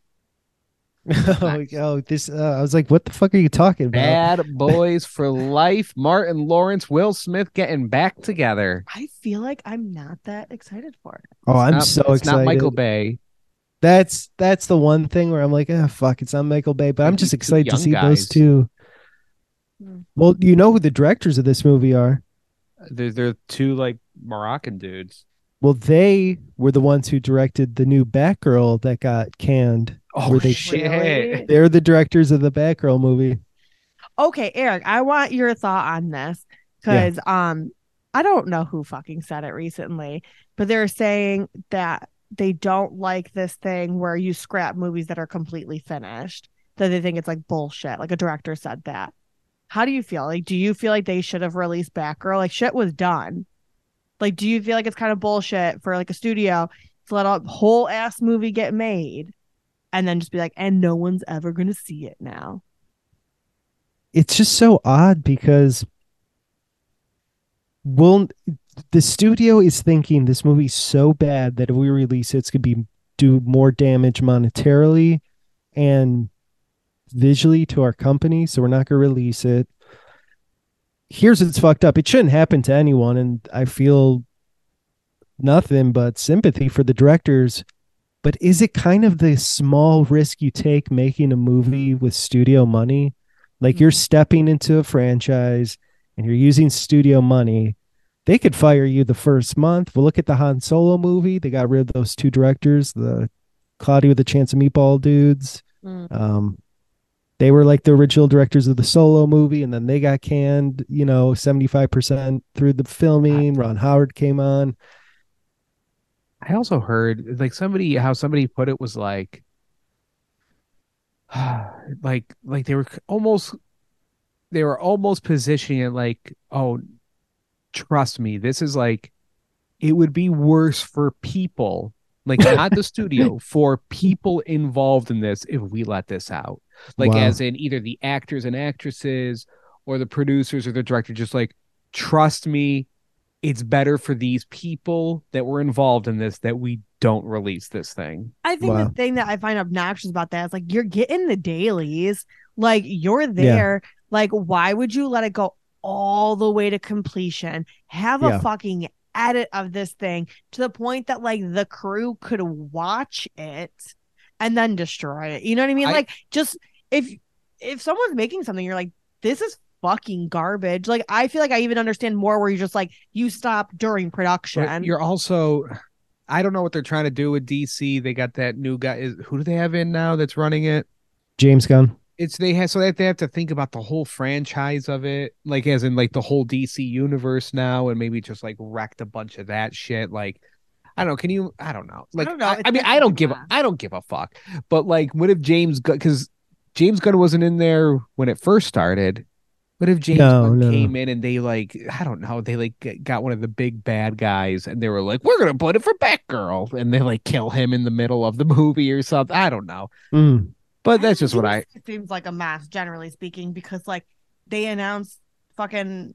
oh, 1.28 1.38
Nice. 1.40 1.74
oh, 1.74 2.00
this. 2.00 2.28
Uh, 2.28 2.54
I 2.58 2.60
was 2.60 2.74
like, 2.74 2.90
what 2.90 3.04
the 3.04 3.12
fuck 3.12 3.34
are 3.34 3.38
you 3.38 3.48
talking 3.48 3.86
about? 3.86 4.38
Bad 4.38 4.46
Boys 4.56 5.04
for 5.04 5.28
Life. 5.30 5.92
Martin 5.96 6.38
Lawrence, 6.48 6.90
Will 6.90 7.12
Smith 7.14 7.52
getting 7.54 7.88
back 7.88 8.20
together. 8.22 8.84
I 8.94 9.08
feel 9.20 9.40
like 9.40 9.62
I'm 9.64 9.92
not 9.92 10.18
that 10.24 10.50
excited 10.50 10.96
for 11.02 11.14
it. 11.22 11.36
Oh, 11.46 11.56
I'm 11.56 11.74
Not- 11.74 11.84
so 11.84 12.02
it's 12.12 12.22
excited. 12.22 12.38
not 12.38 12.44
Michael 12.44 12.70
Bay. 12.70 13.18
That's 13.82 14.30
that's 14.38 14.66
the 14.66 14.76
one 14.78 15.06
thing 15.06 15.30
where 15.30 15.42
I'm 15.42 15.52
like, 15.52 15.68
ah, 15.70 15.86
fuck, 15.86 16.22
it's 16.22 16.32
not 16.32 16.44
Michael 16.44 16.74
Bay, 16.74 16.90
but 16.92 17.06
I'm 17.06 17.16
just 17.16 17.34
excited 17.34 17.66
to 17.66 17.76
young 17.76 17.80
see 17.80 17.92
those 17.92 18.26
two. 18.26 18.68
Hmm. 19.80 20.00
Well, 20.16 20.34
you 20.40 20.56
know 20.56 20.72
who 20.72 20.78
the 20.80 20.90
directors 20.90 21.36
of 21.38 21.44
this 21.44 21.64
movie 21.64 21.94
are. 21.94 22.22
They're, 22.90 23.12
they're 23.12 23.36
two 23.48 23.74
like 23.74 23.98
Moroccan 24.24 24.78
dudes. 24.78 25.24
Well, 25.60 25.74
they 25.74 26.38
were 26.56 26.72
the 26.72 26.80
ones 26.80 27.08
who 27.08 27.18
directed 27.20 27.76
the 27.76 27.86
new 27.86 28.04
Batgirl 28.04 28.82
that 28.82 29.00
got 29.00 29.38
canned. 29.38 29.98
Oh 30.14 30.38
they- 30.38 30.52
shit! 30.52 30.90
Really? 30.90 31.44
They're 31.46 31.68
the 31.68 31.80
directors 31.80 32.30
of 32.30 32.40
the 32.40 32.52
Batgirl 32.52 33.00
movie. 33.00 33.38
Okay, 34.18 34.50
Eric, 34.54 34.82
I 34.86 35.02
want 35.02 35.32
your 35.32 35.54
thought 35.54 35.92
on 35.94 36.10
this 36.10 36.44
because 36.80 37.18
um 37.26 37.70
I 38.14 38.22
don't 38.22 38.48
know 38.48 38.64
who 38.64 38.82
fucking 38.82 39.22
said 39.22 39.44
it 39.44 39.50
recently, 39.50 40.22
but 40.56 40.68
they're 40.68 40.88
saying 40.88 41.48
that 41.70 42.08
they 42.30 42.52
don't 42.52 42.94
like 42.98 43.32
this 43.32 43.54
thing 43.56 43.98
where 43.98 44.16
you 44.16 44.32
scrap 44.32 44.74
movies 44.74 45.08
that 45.08 45.18
are 45.18 45.26
completely 45.26 45.78
finished. 45.78 46.48
That 46.78 46.88
they 46.88 47.00
think 47.00 47.18
it's 47.18 47.28
like 47.28 47.46
bullshit. 47.46 47.98
Like 47.98 48.12
a 48.12 48.16
director 48.16 48.54
said 48.56 48.84
that. 48.84 49.12
How 49.68 49.84
do 49.84 49.90
you 49.90 50.02
feel? 50.02 50.24
Like, 50.24 50.44
do 50.44 50.56
you 50.56 50.74
feel 50.74 50.92
like 50.92 51.04
they 51.06 51.20
should 51.20 51.42
have 51.42 51.56
released 51.56 51.94
Batgirl? 51.94 52.36
Like 52.36 52.52
shit 52.52 52.74
was 52.74 52.92
done. 52.92 53.46
Like, 54.20 54.36
do 54.36 54.48
you 54.48 54.62
feel 54.62 54.76
like 54.76 54.86
it's 54.86 54.96
kind 54.96 55.12
of 55.12 55.20
bullshit 55.20 55.82
for 55.82 55.96
like 55.96 56.10
a 56.10 56.14
studio 56.14 56.68
to 57.08 57.14
let 57.14 57.26
a 57.26 57.40
whole 57.46 57.88
ass 57.88 58.20
movie 58.20 58.50
get 58.50 58.74
made 58.74 59.32
and 59.92 60.06
then 60.06 60.20
just 60.20 60.32
be 60.32 60.38
like, 60.38 60.52
and 60.56 60.80
no 60.80 60.96
one's 60.96 61.24
ever 61.28 61.52
gonna 61.52 61.74
see 61.74 62.06
it 62.06 62.16
now? 62.20 62.62
It's 64.12 64.36
just 64.36 64.52
so 64.52 64.80
odd 64.84 65.22
because 65.22 65.84
well 67.84 68.26
the 68.90 69.00
studio 69.00 69.60
is 69.60 69.80
thinking 69.82 70.24
this 70.24 70.44
movie's 70.44 70.74
so 70.74 71.12
bad 71.14 71.56
that 71.56 71.70
if 71.70 71.76
we 71.76 71.88
release 71.88 72.34
it, 72.34 72.38
it's 72.38 72.50
gonna 72.50 72.60
be 72.60 72.86
do 73.16 73.40
more 73.44 73.70
damage 73.70 74.20
monetarily 74.20 75.20
and 75.74 76.28
visually 77.10 77.64
to 77.66 77.82
our 77.82 77.92
company, 77.92 78.46
so 78.46 78.62
we're 78.62 78.68
not 78.68 78.86
gonna 78.86 78.98
release 78.98 79.44
it. 79.44 79.68
Here's 81.08 81.42
what's 81.42 81.58
fucked 81.58 81.84
up. 81.84 81.98
It 81.98 82.08
shouldn't 82.08 82.30
happen 82.30 82.62
to 82.62 82.72
anyone, 82.72 83.16
and 83.16 83.40
I 83.52 83.64
feel 83.64 84.24
nothing 85.38 85.92
but 85.92 86.18
sympathy 86.18 86.68
for 86.68 86.82
the 86.82 86.94
directors. 86.94 87.64
But 88.22 88.36
is 88.40 88.60
it 88.60 88.74
kind 88.74 89.04
of 89.04 89.18
the 89.18 89.36
small 89.36 90.04
risk 90.04 90.42
you 90.42 90.50
take 90.50 90.90
making 90.90 91.32
a 91.32 91.36
movie 91.36 91.94
with 91.94 92.12
studio 92.12 92.66
money? 92.66 93.14
Like 93.60 93.78
you're 93.78 93.92
stepping 93.92 94.48
into 94.48 94.78
a 94.78 94.84
franchise 94.84 95.78
and 96.16 96.26
you're 96.26 96.34
using 96.34 96.70
studio 96.70 97.20
money. 97.20 97.76
They 98.24 98.38
could 98.38 98.56
fire 98.56 98.84
you 98.84 99.04
the 99.04 99.14
first 99.14 99.56
month. 99.56 99.94
Well, 99.94 100.04
look 100.04 100.18
at 100.18 100.26
the 100.26 100.36
Han 100.36 100.60
Solo 100.60 100.98
movie. 100.98 101.38
They 101.38 101.50
got 101.50 101.70
rid 101.70 101.82
of 101.82 101.92
those 101.92 102.16
two 102.16 102.30
directors, 102.30 102.92
the 102.92 103.30
Cloudy 103.78 104.08
with 104.08 104.18
a 104.18 104.24
Chance 104.24 104.52
of 104.52 104.58
Meatball 104.58 105.00
dudes. 105.00 105.62
Mm. 105.84 106.10
Um, 106.10 106.58
they 107.38 107.50
were 107.50 107.64
like 107.64 107.82
the 107.82 107.92
original 107.92 108.28
directors 108.28 108.66
of 108.66 108.76
the 108.76 108.84
Solo 108.84 109.26
movie, 109.26 109.62
and 109.62 109.72
then 109.72 109.86
they 109.86 110.00
got 110.00 110.22
canned. 110.22 110.84
You 110.88 111.04
know, 111.04 111.34
seventy 111.34 111.66
five 111.66 111.90
percent 111.90 112.44
through 112.54 112.74
the 112.74 112.84
filming. 112.84 113.54
Ron 113.54 113.76
Howard 113.76 114.14
came 114.14 114.40
on. 114.40 114.76
I 116.42 116.54
also 116.54 116.80
heard 116.80 117.40
like 117.40 117.52
somebody 117.52 117.96
how 117.96 118.12
somebody 118.12 118.46
put 118.46 118.68
it 118.68 118.80
was 118.80 118.96
like 118.96 119.42
like 122.02 122.32
like 122.44 122.66
they 122.66 122.74
were 122.74 122.86
almost 123.06 123.54
they 124.52 124.64
were 124.64 124.78
almost 124.78 125.24
positioning 125.24 125.82
it 125.82 125.90
like 125.90 126.34
oh 126.50 126.78
trust 127.72 128.20
me 128.20 128.38
this 128.38 128.62
is 128.62 128.76
like 128.76 129.12
it 129.80 129.92
would 129.92 130.12
be 130.12 130.28
worse 130.28 130.80
for 130.80 131.10
people 131.20 131.92
like 132.24 132.40
not 132.40 132.74
the 132.74 132.82
studio 132.82 133.38
for 133.38 133.78
people 133.88 134.40
involved 134.40 135.10
in 135.10 135.20
this 135.20 135.44
if 135.48 135.60
we 135.60 135.84
let 135.84 136.06
this 136.06 136.30
out 136.30 136.60
like 136.98 137.10
Wow. 137.12 137.18
as 137.18 137.40
in 137.40 137.56
either 137.56 137.80
the 137.80 137.98
actors 138.02 138.44
and 138.44 138.54
actresses 138.56 139.46
or 139.86 139.98
the 139.98 140.06
producers 140.06 140.66
or 140.66 140.72
the 140.72 140.82
director 140.82 141.12
just 141.12 141.34
like 141.34 141.54
trust 141.92 142.46
me 142.46 142.86
it's 143.42 143.62
better 143.62 143.98
for 143.98 144.14
these 144.14 144.44
people 144.46 145.22
that 145.32 145.44
were 145.46 145.60
involved 145.60 146.08
in 146.08 146.18
this 146.18 146.38
that 146.38 146.58
we 146.58 146.80
don't 147.00 147.24
release 147.24 147.68
this 147.68 147.92
thing 147.92 148.32
I 148.44 148.56
think 148.56 148.72
Wow. 148.74 148.84
the 148.84 148.90
thing 148.94 149.14
that 149.16 149.28
I 149.28 149.36
find 149.36 149.58
obnoxious 149.58 150.10
about 150.10 150.30
that 150.30 150.46
is 150.46 150.52
like 150.52 150.64
you're 150.72 150.82
getting 150.84 151.28
the 151.28 151.36
dailies, 151.36 152.24
like 152.56 152.82
you're 152.86 153.26
there. 153.26 153.82
Like, 154.10 154.30
why 154.30 154.72
would 154.72 154.94
you 154.94 155.08
let 155.08 155.24
it 155.24 155.32
go 155.32 155.54
all 155.82 156.36
the 156.36 156.50
way 156.50 156.70
to 156.70 156.78
completion? 156.78 157.66
Have 157.88 158.22
a 158.22 158.28
Yeah. 158.28 158.38
fucking 158.40 158.88
edit 159.14 159.48
of 159.52 159.72
this 159.72 159.92
thing 159.92 160.28
to 160.52 160.60
the 160.62 160.70
point 160.70 161.06
that 161.08 161.22
like 161.22 161.40
the 161.42 161.66
crew 161.66 162.16
could 162.20 162.40
watch 162.42 163.28
it 163.36 163.72
and 164.40 164.56
then 164.56 164.76
destroy 164.76 165.28
it. 165.28 165.42
You 165.42 165.56
know 165.56 165.62
what 165.62 165.70
I 165.70 165.74
mean? 165.74 165.88
I- 165.88 165.92
like, 165.92 166.10
just 166.30 166.56
if 166.90 167.08
if 167.60 167.80
someone's 167.80 168.14
making 168.14 168.44
something, 168.44 168.64
you're 168.64 168.74
like, 168.74 168.90
this 169.22 169.40
is 169.40 169.56
fucking 169.82 170.28
garbage. 170.28 170.88
Like, 170.88 171.04
I 171.08 171.28
feel 171.28 171.40
like 171.40 171.52
I 171.52 171.60
even 171.60 171.78
understand 171.78 172.16
more 172.16 172.38
where 172.38 172.48
you're 172.48 172.58
just 172.58 172.74
like, 172.74 172.90
you 173.12 173.30
stop 173.30 173.72
during 173.76 174.10
production. 174.10 174.64
But 174.64 174.84
you're 174.84 175.00
also 175.00 175.64
I 176.28 176.42
don't 176.42 176.52
know 176.52 176.62
what 176.62 176.72
they're 176.72 176.82
trying 176.82 177.04
to 177.04 177.10
do 177.10 177.30
with 177.30 177.46
DC. 177.46 178.02
They 178.02 178.14
got 178.14 178.34
that 178.34 178.56
new 178.56 178.78
guy. 178.78 178.96
Is, 178.96 179.14
who 179.26 179.38
do 179.38 179.44
they 179.44 179.54
have 179.54 179.74
in 179.74 179.92
now 179.92 180.16
that's 180.16 180.36
running 180.36 180.64
it? 180.64 180.86
James 181.38 181.66
Gunn. 181.66 181.96
It's 182.18 182.38
they 182.38 182.54
have 182.54 182.70
so 182.70 182.78
they 182.78 182.86
have, 182.86 182.96
they 182.96 183.04
have 183.04 183.18
to 183.18 183.28
think 183.28 183.50
about 183.50 183.72
the 183.72 183.82
whole 183.82 184.06
franchise 184.06 184.88
of 184.88 185.04
it, 185.04 185.36
like 185.44 185.66
as 185.66 185.84
in 185.84 185.94
like 185.94 186.12
the 186.12 186.22
whole 186.22 186.46
DC 186.46 186.78
universe 186.78 187.52
now, 187.52 187.90
and 187.90 187.98
maybe 187.98 188.22
just 188.22 188.42
like 188.42 188.56
wrecked 188.58 189.02
a 189.02 189.06
bunch 189.06 189.36
of 189.36 189.48
that 189.48 189.74
shit. 189.74 190.10
Like 190.10 190.40
I 190.96 191.04
don't 191.04 191.12
know. 191.12 191.16
Can 191.16 191.30
you? 191.30 191.54
I 191.58 191.72
don't 191.72 191.86
know. 191.86 192.06
Like 192.14 192.26
I, 192.26 192.30
don't 192.30 192.38
know. 192.38 192.46
I, 192.46 192.54
It's 192.60 192.72
mean, 192.72 192.82
I 192.84 192.98
don't 193.00 193.14
give. 193.14 193.30
A, 193.30 193.34
not. 193.34 193.46
I 193.50 193.62
don't 193.62 193.78
give 193.78 193.92
a 193.92 194.02
fuck. 194.02 194.34
But 194.68 194.86
like, 194.86 195.14
what 195.14 195.30
if 195.30 195.40
James 195.40 195.80
Gunn? 195.80 195.96
Because 195.96 196.28
James 196.74 197.00
Gunn 197.00 197.18
wasn't 197.18 197.44
in 197.44 197.58
there 197.58 197.98
when 198.16 198.28
it 198.28 198.40
first 198.40 198.66
started. 198.66 199.26
What 199.78 199.90
if 199.90 200.00
James 200.00 200.20
No, 200.20 200.42
Gunn 200.48 200.58
no, 200.58 200.66
no. 200.66 200.72
came 200.72 200.96
in 200.96 201.10
and 201.10 201.20
they 201.22 201.38
like 201.38 201.76
I 202.00 202.02
don't 202.02 202.20
know 202.20 202.40
they 202.40 202.56
like 202.56 202.72
got 203.02 203.22
one 203.22 203.32
of 203.32 203.42
the 203.42 203.48
big 203.48 203.84
bad 203.84 204.16
guys 204.16 204.66
and 204.66 204.82
they 204.82 204.88
were 204.88 205.02
like 205.02 205.22
we're 205.22 205.38
gonna 205.38 205.52
put 205.54 205.76
it 205.76 205.82
for 205.84 205.92
Batgirl 206.00 206.72
and 206.72 206.94
they 206.94 207.00
like 207.00 207.24
kill 207.24 207.50
him 207.50 207.74
in 207.74 207.84
the 207.84 207.90
middle 207.90 208.24
of 208.24 208.38
the 208.38 208.46
movie 208.46 208.90
or 208.90 209.02
something 209.02 209.36
I 209.36 209.50
don't 209.50 209.66
know 209.66 209.90
Mm. 210.14 210.52
but 210.82 211.02
that's 211.02 211.20
just 211.20 211.34
what 211.34 211.44
I 211.44 211.58
It 211.74 211.84
seems 211.84 212.08
like 212.08 212.24
a 212.24 212.32
mess, 212.32 212.66
generally 212.68 213.10
speaking, 213.10 213.52
because 213.52 213.86
like 213.86 214.06
they 214.46 214.64
announced 214.64 215.18
fucking 215.58 216.14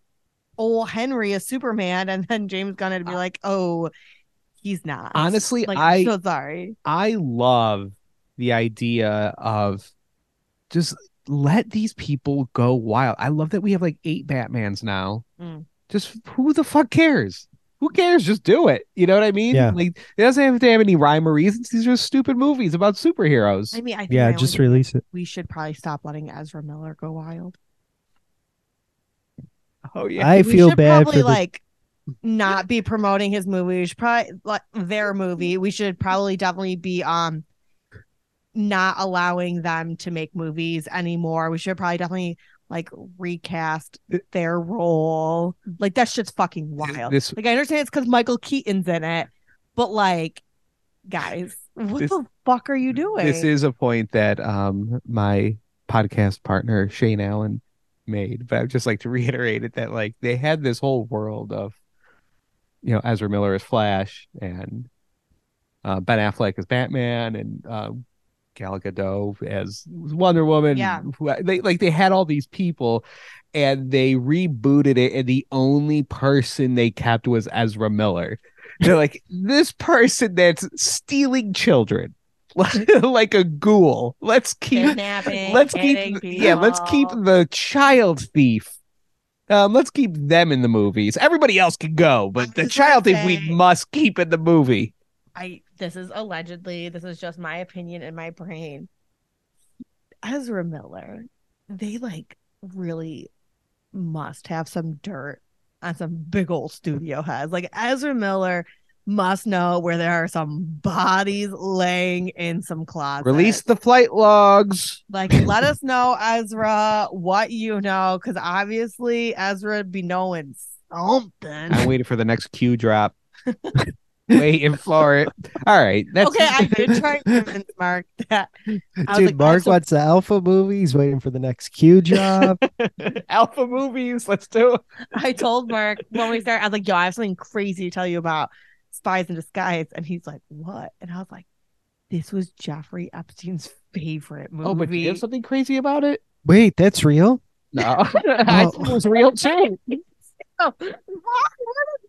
old 0.57 0.89
Henry 0.89 1.33
as 1.33 1.45
Superman, 1.45 2.09
and 2.09 2.25
then 2.27 2.47
James 2.47 2.75
Gunn 2.75 2.93
would 2.93 3.05
be 3.05 3.13
like, 3.13 3.39
"Oh, 3.43 3.91
he's 4.61 4.85
not." 4.85 5.11
honestly 5.15 5.65
like, 5.65 5.77
I 5.77 5.97
I'm 5.97 6.05
so 6.05 6.19
sorry. 6.19 6.75
I 6.85 7.15
love 7.19 7.91
the 8.37 8.53
idea 8.53 9.33
of 9.37 9.89
just 10.69 10.95
let 11.27 11.69
these 11.69 11.93
people 11.93 12.49
go 12.53 12.73
wild. 12.73 13.15
I 13.19 13.29
love 13.29 13.51
that 13.51 13.61
we 13.61 13.73
have 13.73 13.81
like 13.81 13.97
eight 14.03 14.25
Batmans 14.27 14.83
now. 14.83 15.23
Mm. 15.39 15.65
Just 15.89 16.17
who 16.29 16.53
the 16.53 16.63
fuck 16.63 16.89
cares? 16.89 17.47
Who 17.79 17.89
cares? 17.89 18.23
Just 18.23 18.43
do 18.43 18.67
it. 18.67 18.87
You 18.95 19.07
know 19.07 19.15
what 19.15 19.23
I 19.23 19.31
mean? 19.31 19.55
Yeah. 19.55 19.71
Like 19.71 19.97
it 20.17 20.21
doesn't 20.21 20.43
have 20.43 20.59
to 20.59 20.71
have 20.71 20.81
any 20.81 20.95
rhyme 20.95 21.27
or 21.27 21.33
reasons. 21.33 21.69
These 21.69 21.87
are 21.87 21.97
stupid 21.97 22.37
movies 22.37 22.73
about 22.73 22.93
superheroes. 22.95 23.75
I 23.75 23.81
mean, 23.81 23.95
I 23.95 23.99
think 23.99 24.13
Yeah, 24.13 24.25
my 24.25 24.29
only 24.29 24.39
just 24.39 24.59
release 24.59 24.93
it. 24.93 25.03
We 25.11 25.25
should 25.25 25.49
probably 25.49 25.73
stop 25.73 26.01
letting 26.03 26.29
Ezra 26.29 26.61
Miller 26.63 26.95
go 26.99 27.11
wild. 27.13 27.57
oh 29.95 30.07
yeah. 30.07 30.27
I 30.27 30.37
we 30.37 30.43
feel 30.43 30.75
bad 30.75 31.03
probably 31.03 31.21
for 31.21 31.27
the 31.27 31.33
like 31.33 31.60
not 32.23 32.67
be 32.67 32.81
promoting 32.81 33.31
his 33.31 33.45
movie. 33.47 33.79
We 33.79 33.85
should 33.85 33.97
probably 33.97 34.31
like 34.43 34.61
their 34.73 35.13
movie. 35.13 35.57
We 35.57 35.71
should 35.71 35.99
probably 35.99 36.37
definitely 36.37 36.75
be 36.75 37.03
um 37.03 37.43
not 38.53 38.95
allowing 38.99 39.61
them 39.61 39.95
to 39.97 40.11
make 40.11 40.35
movies 40.35 40.87
anymore. 40.91 41.49
We 41.49 41.57
should 41.57 41.77
probably 41.77 41.97
definitely 41.97 42.37
like 42.69 42.89
recast 43.17 43.99
their 44.31 44.59
role. 44.59 45.55
Like 45.79 45.95
that 45.95 46.09
shit's 46.09 46.31
fucking 46.31 46.75
wild. 46.75 47.13
This 47.13 47.33
Like 47.35 47.45
I 47.45 47.51
understand 47.51 47.81
it's 47.81 47.89
because 47.89 48.07
Michael 48.07 48.37
Keaton's 48.37 48.87
in 48.87 49.03
it, 49.03 49.27
but 49.75 49.91
like, 49.91 50.41
guys, 51.07 51.55
what 51.75 51.99
This- 51.99 52.09
the 52.09 52.25
fuck 52.45 52.69
are 52.69 52.75
you 52.75 52.93
doing? 52.93 53.25
this 53.25 53.43
is 53.43 53.63
a 53.63 53.71
point 53.71 54.11
that 54.11 54.39
um 54.39 54.99
my 55.07 55.57
podcast 55.89 56.43
partner 56.43 56.89
Shane 56.89 57.21
Allen 57.21 57.61
made, 58.07 58.47
but 58.47 58.59
I'd 58.59 58.69
just 58.69 58.85
like 58.85 59.01
to 59.01 59.09
reiterate 59.17 59.63
it 59.63 59.73
that 59.75 59.91
like 59.91 60.15
they 60.21 60.35
had 60.35 60.61
this 60.63 60.79
whole 60.79 61.05
world 61.05 61.53
of 61.53 61.73
you 62.83 62.93
know 62.93 63.01
Ezra 63.03 63.29
Miller 63.29 63.53
as 63.53 63.63
Flash 63.63 64.27
and 64.41 64.89
uh, 65.83 65.99
Ben 65.99 66.19
Affleck 66.19 66.57
as 66.57 66.65
Batman 66.65 67.35
and 67.35 67.65
uh, 67.67 67.91
Gal 68.55 68.79
Gadot 68.79 69.41
as 69.43 69.83
Wonder 69.89 70.45
Woman. 70.45 70.77
Yeah. 70.77 71.01
who- 71.17 71.33
they 71.41 71.61
like 71.61 71.79
they 71.79 71.89
had 71.89 72.11
all 72.11 72.25
these 72.25 72.47
people, 72.47 73.03
and 73.53 73.91
they 73.91 74.15
rebooted 74.15 74.97
it, 74.97 75.13
and 75.13 75.27
the 75.27 75.45
only 75.51 76.03
person 76.03 76.75
they 76.75 76.91
kept 76.91 77.27
was 77.27 77.47
Ezra 77.51 77.89
Miller. 77.89 78.39
They're 78.79 78.95
like 78.95 79.21
this 79.29 79.71
person 79.71 80.33
that's 80.35 80.67
stealing 80.75 81.53
children 81.53 82.15
like 82.55 83.33
a 83.33 83.43
ghoul. 83.43 84.15
Let's 84.21 84.53
keep 84.55 84.87
Kidnapping, 84.87 85.53
let's 85.53 85.73
keep 85.73 86.23
yeah, 86.23 86.55
let's 86.55 86.79
keep 86.89 87.09
the 87.09 87.47
child 87.51 88.21
thief. 88.33 88.69
Um, 89.51 89.73
let's 89.73 89.89
keep 89.89 90.11
them 90.15 90.51
in 90.51 90.61
the 90.61 90.69
movies. 90.69 91.17
Everybody 91.17 91.59
else 91.59 91.75
can 91.75 91.93
go, 91.93 92.29
but 92.29 92.55
the 92.55 92.67
child 92.67 93.03
gonna 93.03 93.25
we 93.25 93.49
must 93.49 93.91
keep 93.91 94.17
in 94.17 94.29
the 94.29 94.37
movie. 94.37 94.93
I 95.35 95.61
this 95.77 95.95
is 95.95 96.11
allegedly, 96.13 96.89
this 96.89 97.03
is 97.03 97.19
just 97.19 97.37
my 97.37 97.57
opinion 97.57 98.01
in 98.01 98.15
my 98.15 98.29
brain. 98.29 98.87
Ezra 100.23 100.63
Miller, 100.63 101.25
they 101.67 101.97
like 101.97 102.37
really 102.61 103.29
must 103.91 104.47
have 104.47 104.69
some 104.69 104.93
dirt 105.03 105.41
on 105.81 105.95
some 105.95 106.15
big 106.15 106.49
old 106.49 106.71
studio 106.71 107.21
heads. 107.21 107.51
Like 107.51 107.69
Ezra 107.75 108.15
Miller 108.15 108.65
must 109.05 109.47
know 109.47 109.79
where 109.79 109.97
there 109.97 110.23
are 110.23 110.27
some 110.27 110.63
bodies 110.63 111.49
laying 111.51 112.29
in 112.29 112.61
some 112.61 112.85
closets. 112.85 113.25
Release 113.25 113.61
the 113.61 113.75
flight 113.75 114.13
logs. 114.13 115.03
Like, 115.09 115.33
let 115.33 115.63
us 115.63 115.81
know, 115.83 116.15
Ezra, 116.19 117.07
what 117.11 117.51
you 117.51 117.81
know, 117.81 118.19
because 118.21 118.37
obviously 118.41 119.35
Ezra 119.35 119.83
be 119.83 120.01
knowing 120.01 120.55
something. 120.91 121.49
I'm 121.73 121.87
waiting 121.87 122.03
for 122.05 122.15
the 122.15 122.25
next 122.25 122.51
Q 122.51 122.77
drop. 122.77 123.15
waiting 124.29 124.75
for 124.75 125.17
it. 125.17 125.29
All 125.67 125.83
right, 125.83 126.05
that's 126.13 126.29
okay, 126.29 126.47
I 126.49 126.65
did 126.75 126.99
try 126.99 127.17
to 127.17 127.23
convince 127.23 127.69
Mark 127.79 128.05
that. 128.29 128.49
I 129.07 129.17
Dude, 129.17 129.25
like, 129.27 129.35
Mark 129.35 129.53
also- 129.55 129.71
wants 129.71 129.89
the 129.89 129.99
alpha 129.99 130.39
movie. 130.41 130.79
He's 130.79 130.95
waiting 130.95 131.19
for 131.19 131.29
the 131.29 131.39
next 131.39 131.69
Q 131.69 132.01
job. 132.01 132.57
Alpha 133.29 133.65
movies. 133.65 134.27
Let's 134.27 134.47
do 134.47 134.75
it. 134.75 134.81
I 135.13 135.33
told 135.33 135.69
Mark 135.69 135.99
when 136.09 136.29
we 136.29 136.41
started, 136.41 136.63
I 136.63 136.67
was 136.67 136.73
like, 136.73 136.87
yo, 136.87 136.95
I 136.95 137.05
have 137.05 137.15
something 137.15 137.35
crazy 137.35 137.85
to 137.89 137.93
tell 137.93 138.07
you 138.07 138.19
about 138.19 138.49
Spies 138.91 139.29
in 139.29 139.35
Disguise. 139.35 139.87
And 139.93 140.05
he's 140.05 140.25
like, 140.27 140.41
what? 140.49 140.91
And 141.01 141.11
I 141.11 141.17
was 141.17 141.27
like, 141.31 141.45
this 142.09 142.31
was 142.31 142.51
Jeffrey 142.51 143.09
Epstein's 143.13 143.69
favorite 143.93 144.51
movie. 144.51 144.69
Oh, 144.69 144.75
but 144.75 144.89
do 144.89 144.97
you 144.97 145.07
have 145.09 145.17
something 145.19 145.41
crazy 145.41 145.77
about 145.77 146.03
it? 146.03 146.21
Wait, 146.45 146.75
that's 146.77 147.03
real? 147.03 147.41
No, 147.73 147.83
I 148.27 148.65
Oh. 148.65 148.69
thought 148.71 148.89
it 148.89 148.93
was 148.93 149.05
real 149.05 149.31
too. 149.31 149.79
Why 150.57 150.71
would 150.79 150.95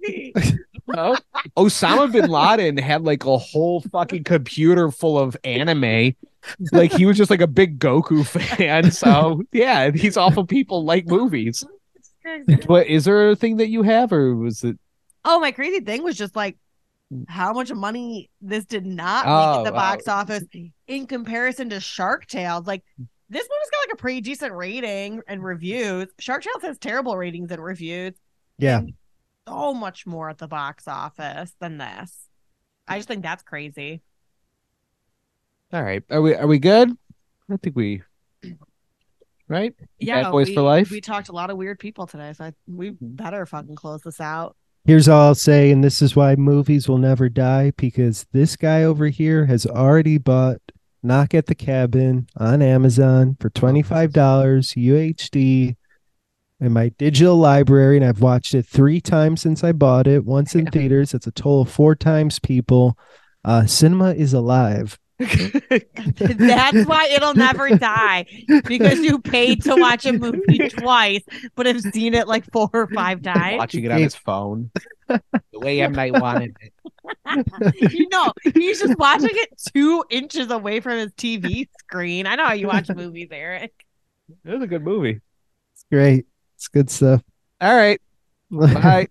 it 0.00 0.34
be? 0.34 0.58
Oh. 0.94 1.16
Osama 1.56 2.10
bin 2.10 2.28
Laden 2.28 2.76
had 2.76 3.02
like 3.04 3.24
a 3.24 3.38
whole 3.38 3.80
fucking 3.80 4.24
computer 4.24 4.90
full 4.90 5.18
of 5.18 5.36
anime. 5.44 6.14
Like 6.72 6.92
he 6.92 7.06
was 7.06 7.16
just 7.16 7.30
like 7.30 7.40
a 7.40 7.46
big 7.46 7.78
Goku 7.78 8.26
fan. 8.26 8.90
So 8.90 9.42
yeah, 9.52 9.90
these 9.90 10.16
awful 10.16 10.44
people 10.44 10.84
like 10.84 11.06
movies. 11.06 11.64
What 12.66 12.86
is 12.86 13.04
there 13.04 13.30
a 13.30 13.36
thing 13.36 13.56
that 13.56 13.68
you 13.68 13.82
have, 13.82 14.12
or 14.12 14.36
was 14.36 14.62
it? 14.62 14.78
Oh, 15.24 15.40
my 15.40 15.50
crazy 15.50 15.80
thing 15.80 16.04
was 16.04 16.16
just 16.16 16.36
like 16.36 16.56
how 17.28 17.52
much 17.52 17.72
money 17.72 18.30
this 18.40 18.64
did 18.64 18.86
not 18.86 19.26
make 19.26 19.32
Oh, 19.32 19.58
at 19.58 19.64
the 19.64 19.72
oh. 19.72 19.74
box 19.74 20.08
office 20.08 20.44
in 20.86 21.06
comparison 21.06 21.70
to 21.70 21.80
Shark 21.80 22.26
Tales. 22.26 22.66
Like 22.66 22.84
this 22.98 23.42
movie's 23.42 23.70
got 23.70 23.88
like 23.88 23.94
a 23.94 23.96
pretty 23.96 24.20
decent 24.20 24.52
rating 24.52 25.22
and 25.26 25.42
reviews. 25.42 26.08
Shark 26.18 26.42
Tales 26.42 26.62
has 26.62 26.78
terrible 26.78 27.16
ratings 27.16 27.50
and 27.50 27.62
reviews. 27.62 28.14
Yeah. 28.58 28.78
and 28.78 28.92
so 29.48 29.74
much 29.74 30.06
more 30.06 30.30
at 30.30 30.38
the 30.38 30.48
box 30.48 30.86
office 30.86 31.52
than 31.60 31.78
this. 31.78 32.16
I 32.86 32.98
just 32.98 33.08
think 33.08 33.22
that's 33.22 33.42
crazy. 33.42 34.02
All 35.72 35.82
right, 35.82 36.02
are 36.10 36.20
we 36.20 36.34
are 36.34 36.46
we 36.46 36.58
good? 36.58 36.90
I 37.50 37.56
think 37.56 37.76
we. 37.76 38.02
Right. 39.48 39.74
Yeah, 39.98 40.22
Bad 40.22 40.30
Boys 40.30 40.48
we, 40.48 40.54
for 40.54 40.62
Life? 40.62 40.90
We 40.90 41.00
talked 41.00 41.26
to 41.26 41.32
a 41.32 41.34
lot 41.34 41.50
of 41.50 41.58
weird 41.58 41.78
people 41.78 42.06
today, 42.06 42.32
so 42.32 42.44
I, 42.44 42.52
we 42.66 42.90
mm-hmm. 42.90 43.16
better 43.16 43.44
fucking 43.44 43.76
close 43.76 44.00
this 44.00 44.20
out. 44.20 44.56
Here's 44.84 45.08
all 45.08 45.28
I'll 45.28 45.34
say, 45.36 45.70
and 45.70 45.84
this 45.84 46.02
is 46.02 46.16
why 46.16 46.34
movies 46.34 46.88
will 46.88 46.98
never 46.98 47.28
die 47.28 47.72
because 47.76 48.26
this 48.32 48.56
guy 48.56 48.82
over 48.82 49.06
here 49.06 49.46
has 49.46 49.64
already 49.64 50.18
bought 50.18 50.60
Knock 51.04 51.34
at 51.34 51.46
the 51.46 51.54
Cabin 51.54 52.26
on 52.36 52.62
Amazon 52.62 53.36
for 53.38 53.48
$25 53.48 54.12
UHD 54.12 55.76
in 56.58 56.72
my 56.72 56.88
digital 56.90 57.36
library, 57.36 57.96
and 57.96 58.04
I've 58.04 58.20
watched 58.20 58.54
it 58.54 58.66
three 58.66 59.00
times 59.00 59.40
since 59.40 59.62
I 59.62 59.70
bought 59.70 60.08
it, 60.08 60.24
once 60.24 60.56
in 60.56 60.66
theaters. 60.66 61.12
That's 61.12 61.28
a 61.28 61.32
total 61.32 61.62
of 61.62 61.70
four 61.70 61.94
times, 61.94 62.40
people. 62.40 62.98
Uh, 63.44 63.66
cinema 63.66 64.14
is 64.14 64.32
alive. 64.32 64.98
That's 66.16 66.86
why 66.86 67.08
it'll 67.08 67.34
never 67.34 67.70
die 67.76 68.26
because 68.66 69.00
you 69.00 69.18
paid 69.18 69.62
to 69.64 69.76
watch 69.76 70.06
a 70.06 70.12
movie 70.12 70.68
twice, 70.68 71.22
but 71.54 71.66
have 71.66 71.80
seen 71.80 72.14
it 72.14 72.28
like 72.28 72.44
four 72.52 72.70
or 72.72 72.86
five 72.88 73.22
times. 73.22 73.58
Watching 73.58 73.84
it 73.84 73.92
on 73.92 74.00
his 74.00 74.14
phone, 74.14 74.70
the 75.08 75.20
way 75.54 75.80
M 75.80 75.92
Night 75.92 76.12
wanted 76.12 76.56
it. 76.60 76.72
you 77.92 78.08
know, 78.10 78.32
he's 78.54 78.80
just 78.80 78.98
watching 78.98 79.30
it 79.32 79.50
two 79.74 80.04
inches 80.10 80.50
away 80.50 80.80
from 80.80 80.98
his 80.98 81.12
TV 81.12 81.68
screen. 81.80 82.26
I 82.26 82.36
know 82.36 82.46
how 82.46 82.52
you 82.52 82.66
watch 82.66 82.88
movies, 82.88 83.28
Eric. 83.30 83.72
It 84.44 84.50
was 84.50 84.62
a 84.62 84.66
good 84.66 84.84
movie. 84.84 85.20
It's 85.74 85.84
great. 85.90 86.26
It's 86.56 86.68
good 86.68 86.90
stuff. 86.90 87.22
All 87.60 87.74
right, 87.74 88.00
bye. 88.50 89.08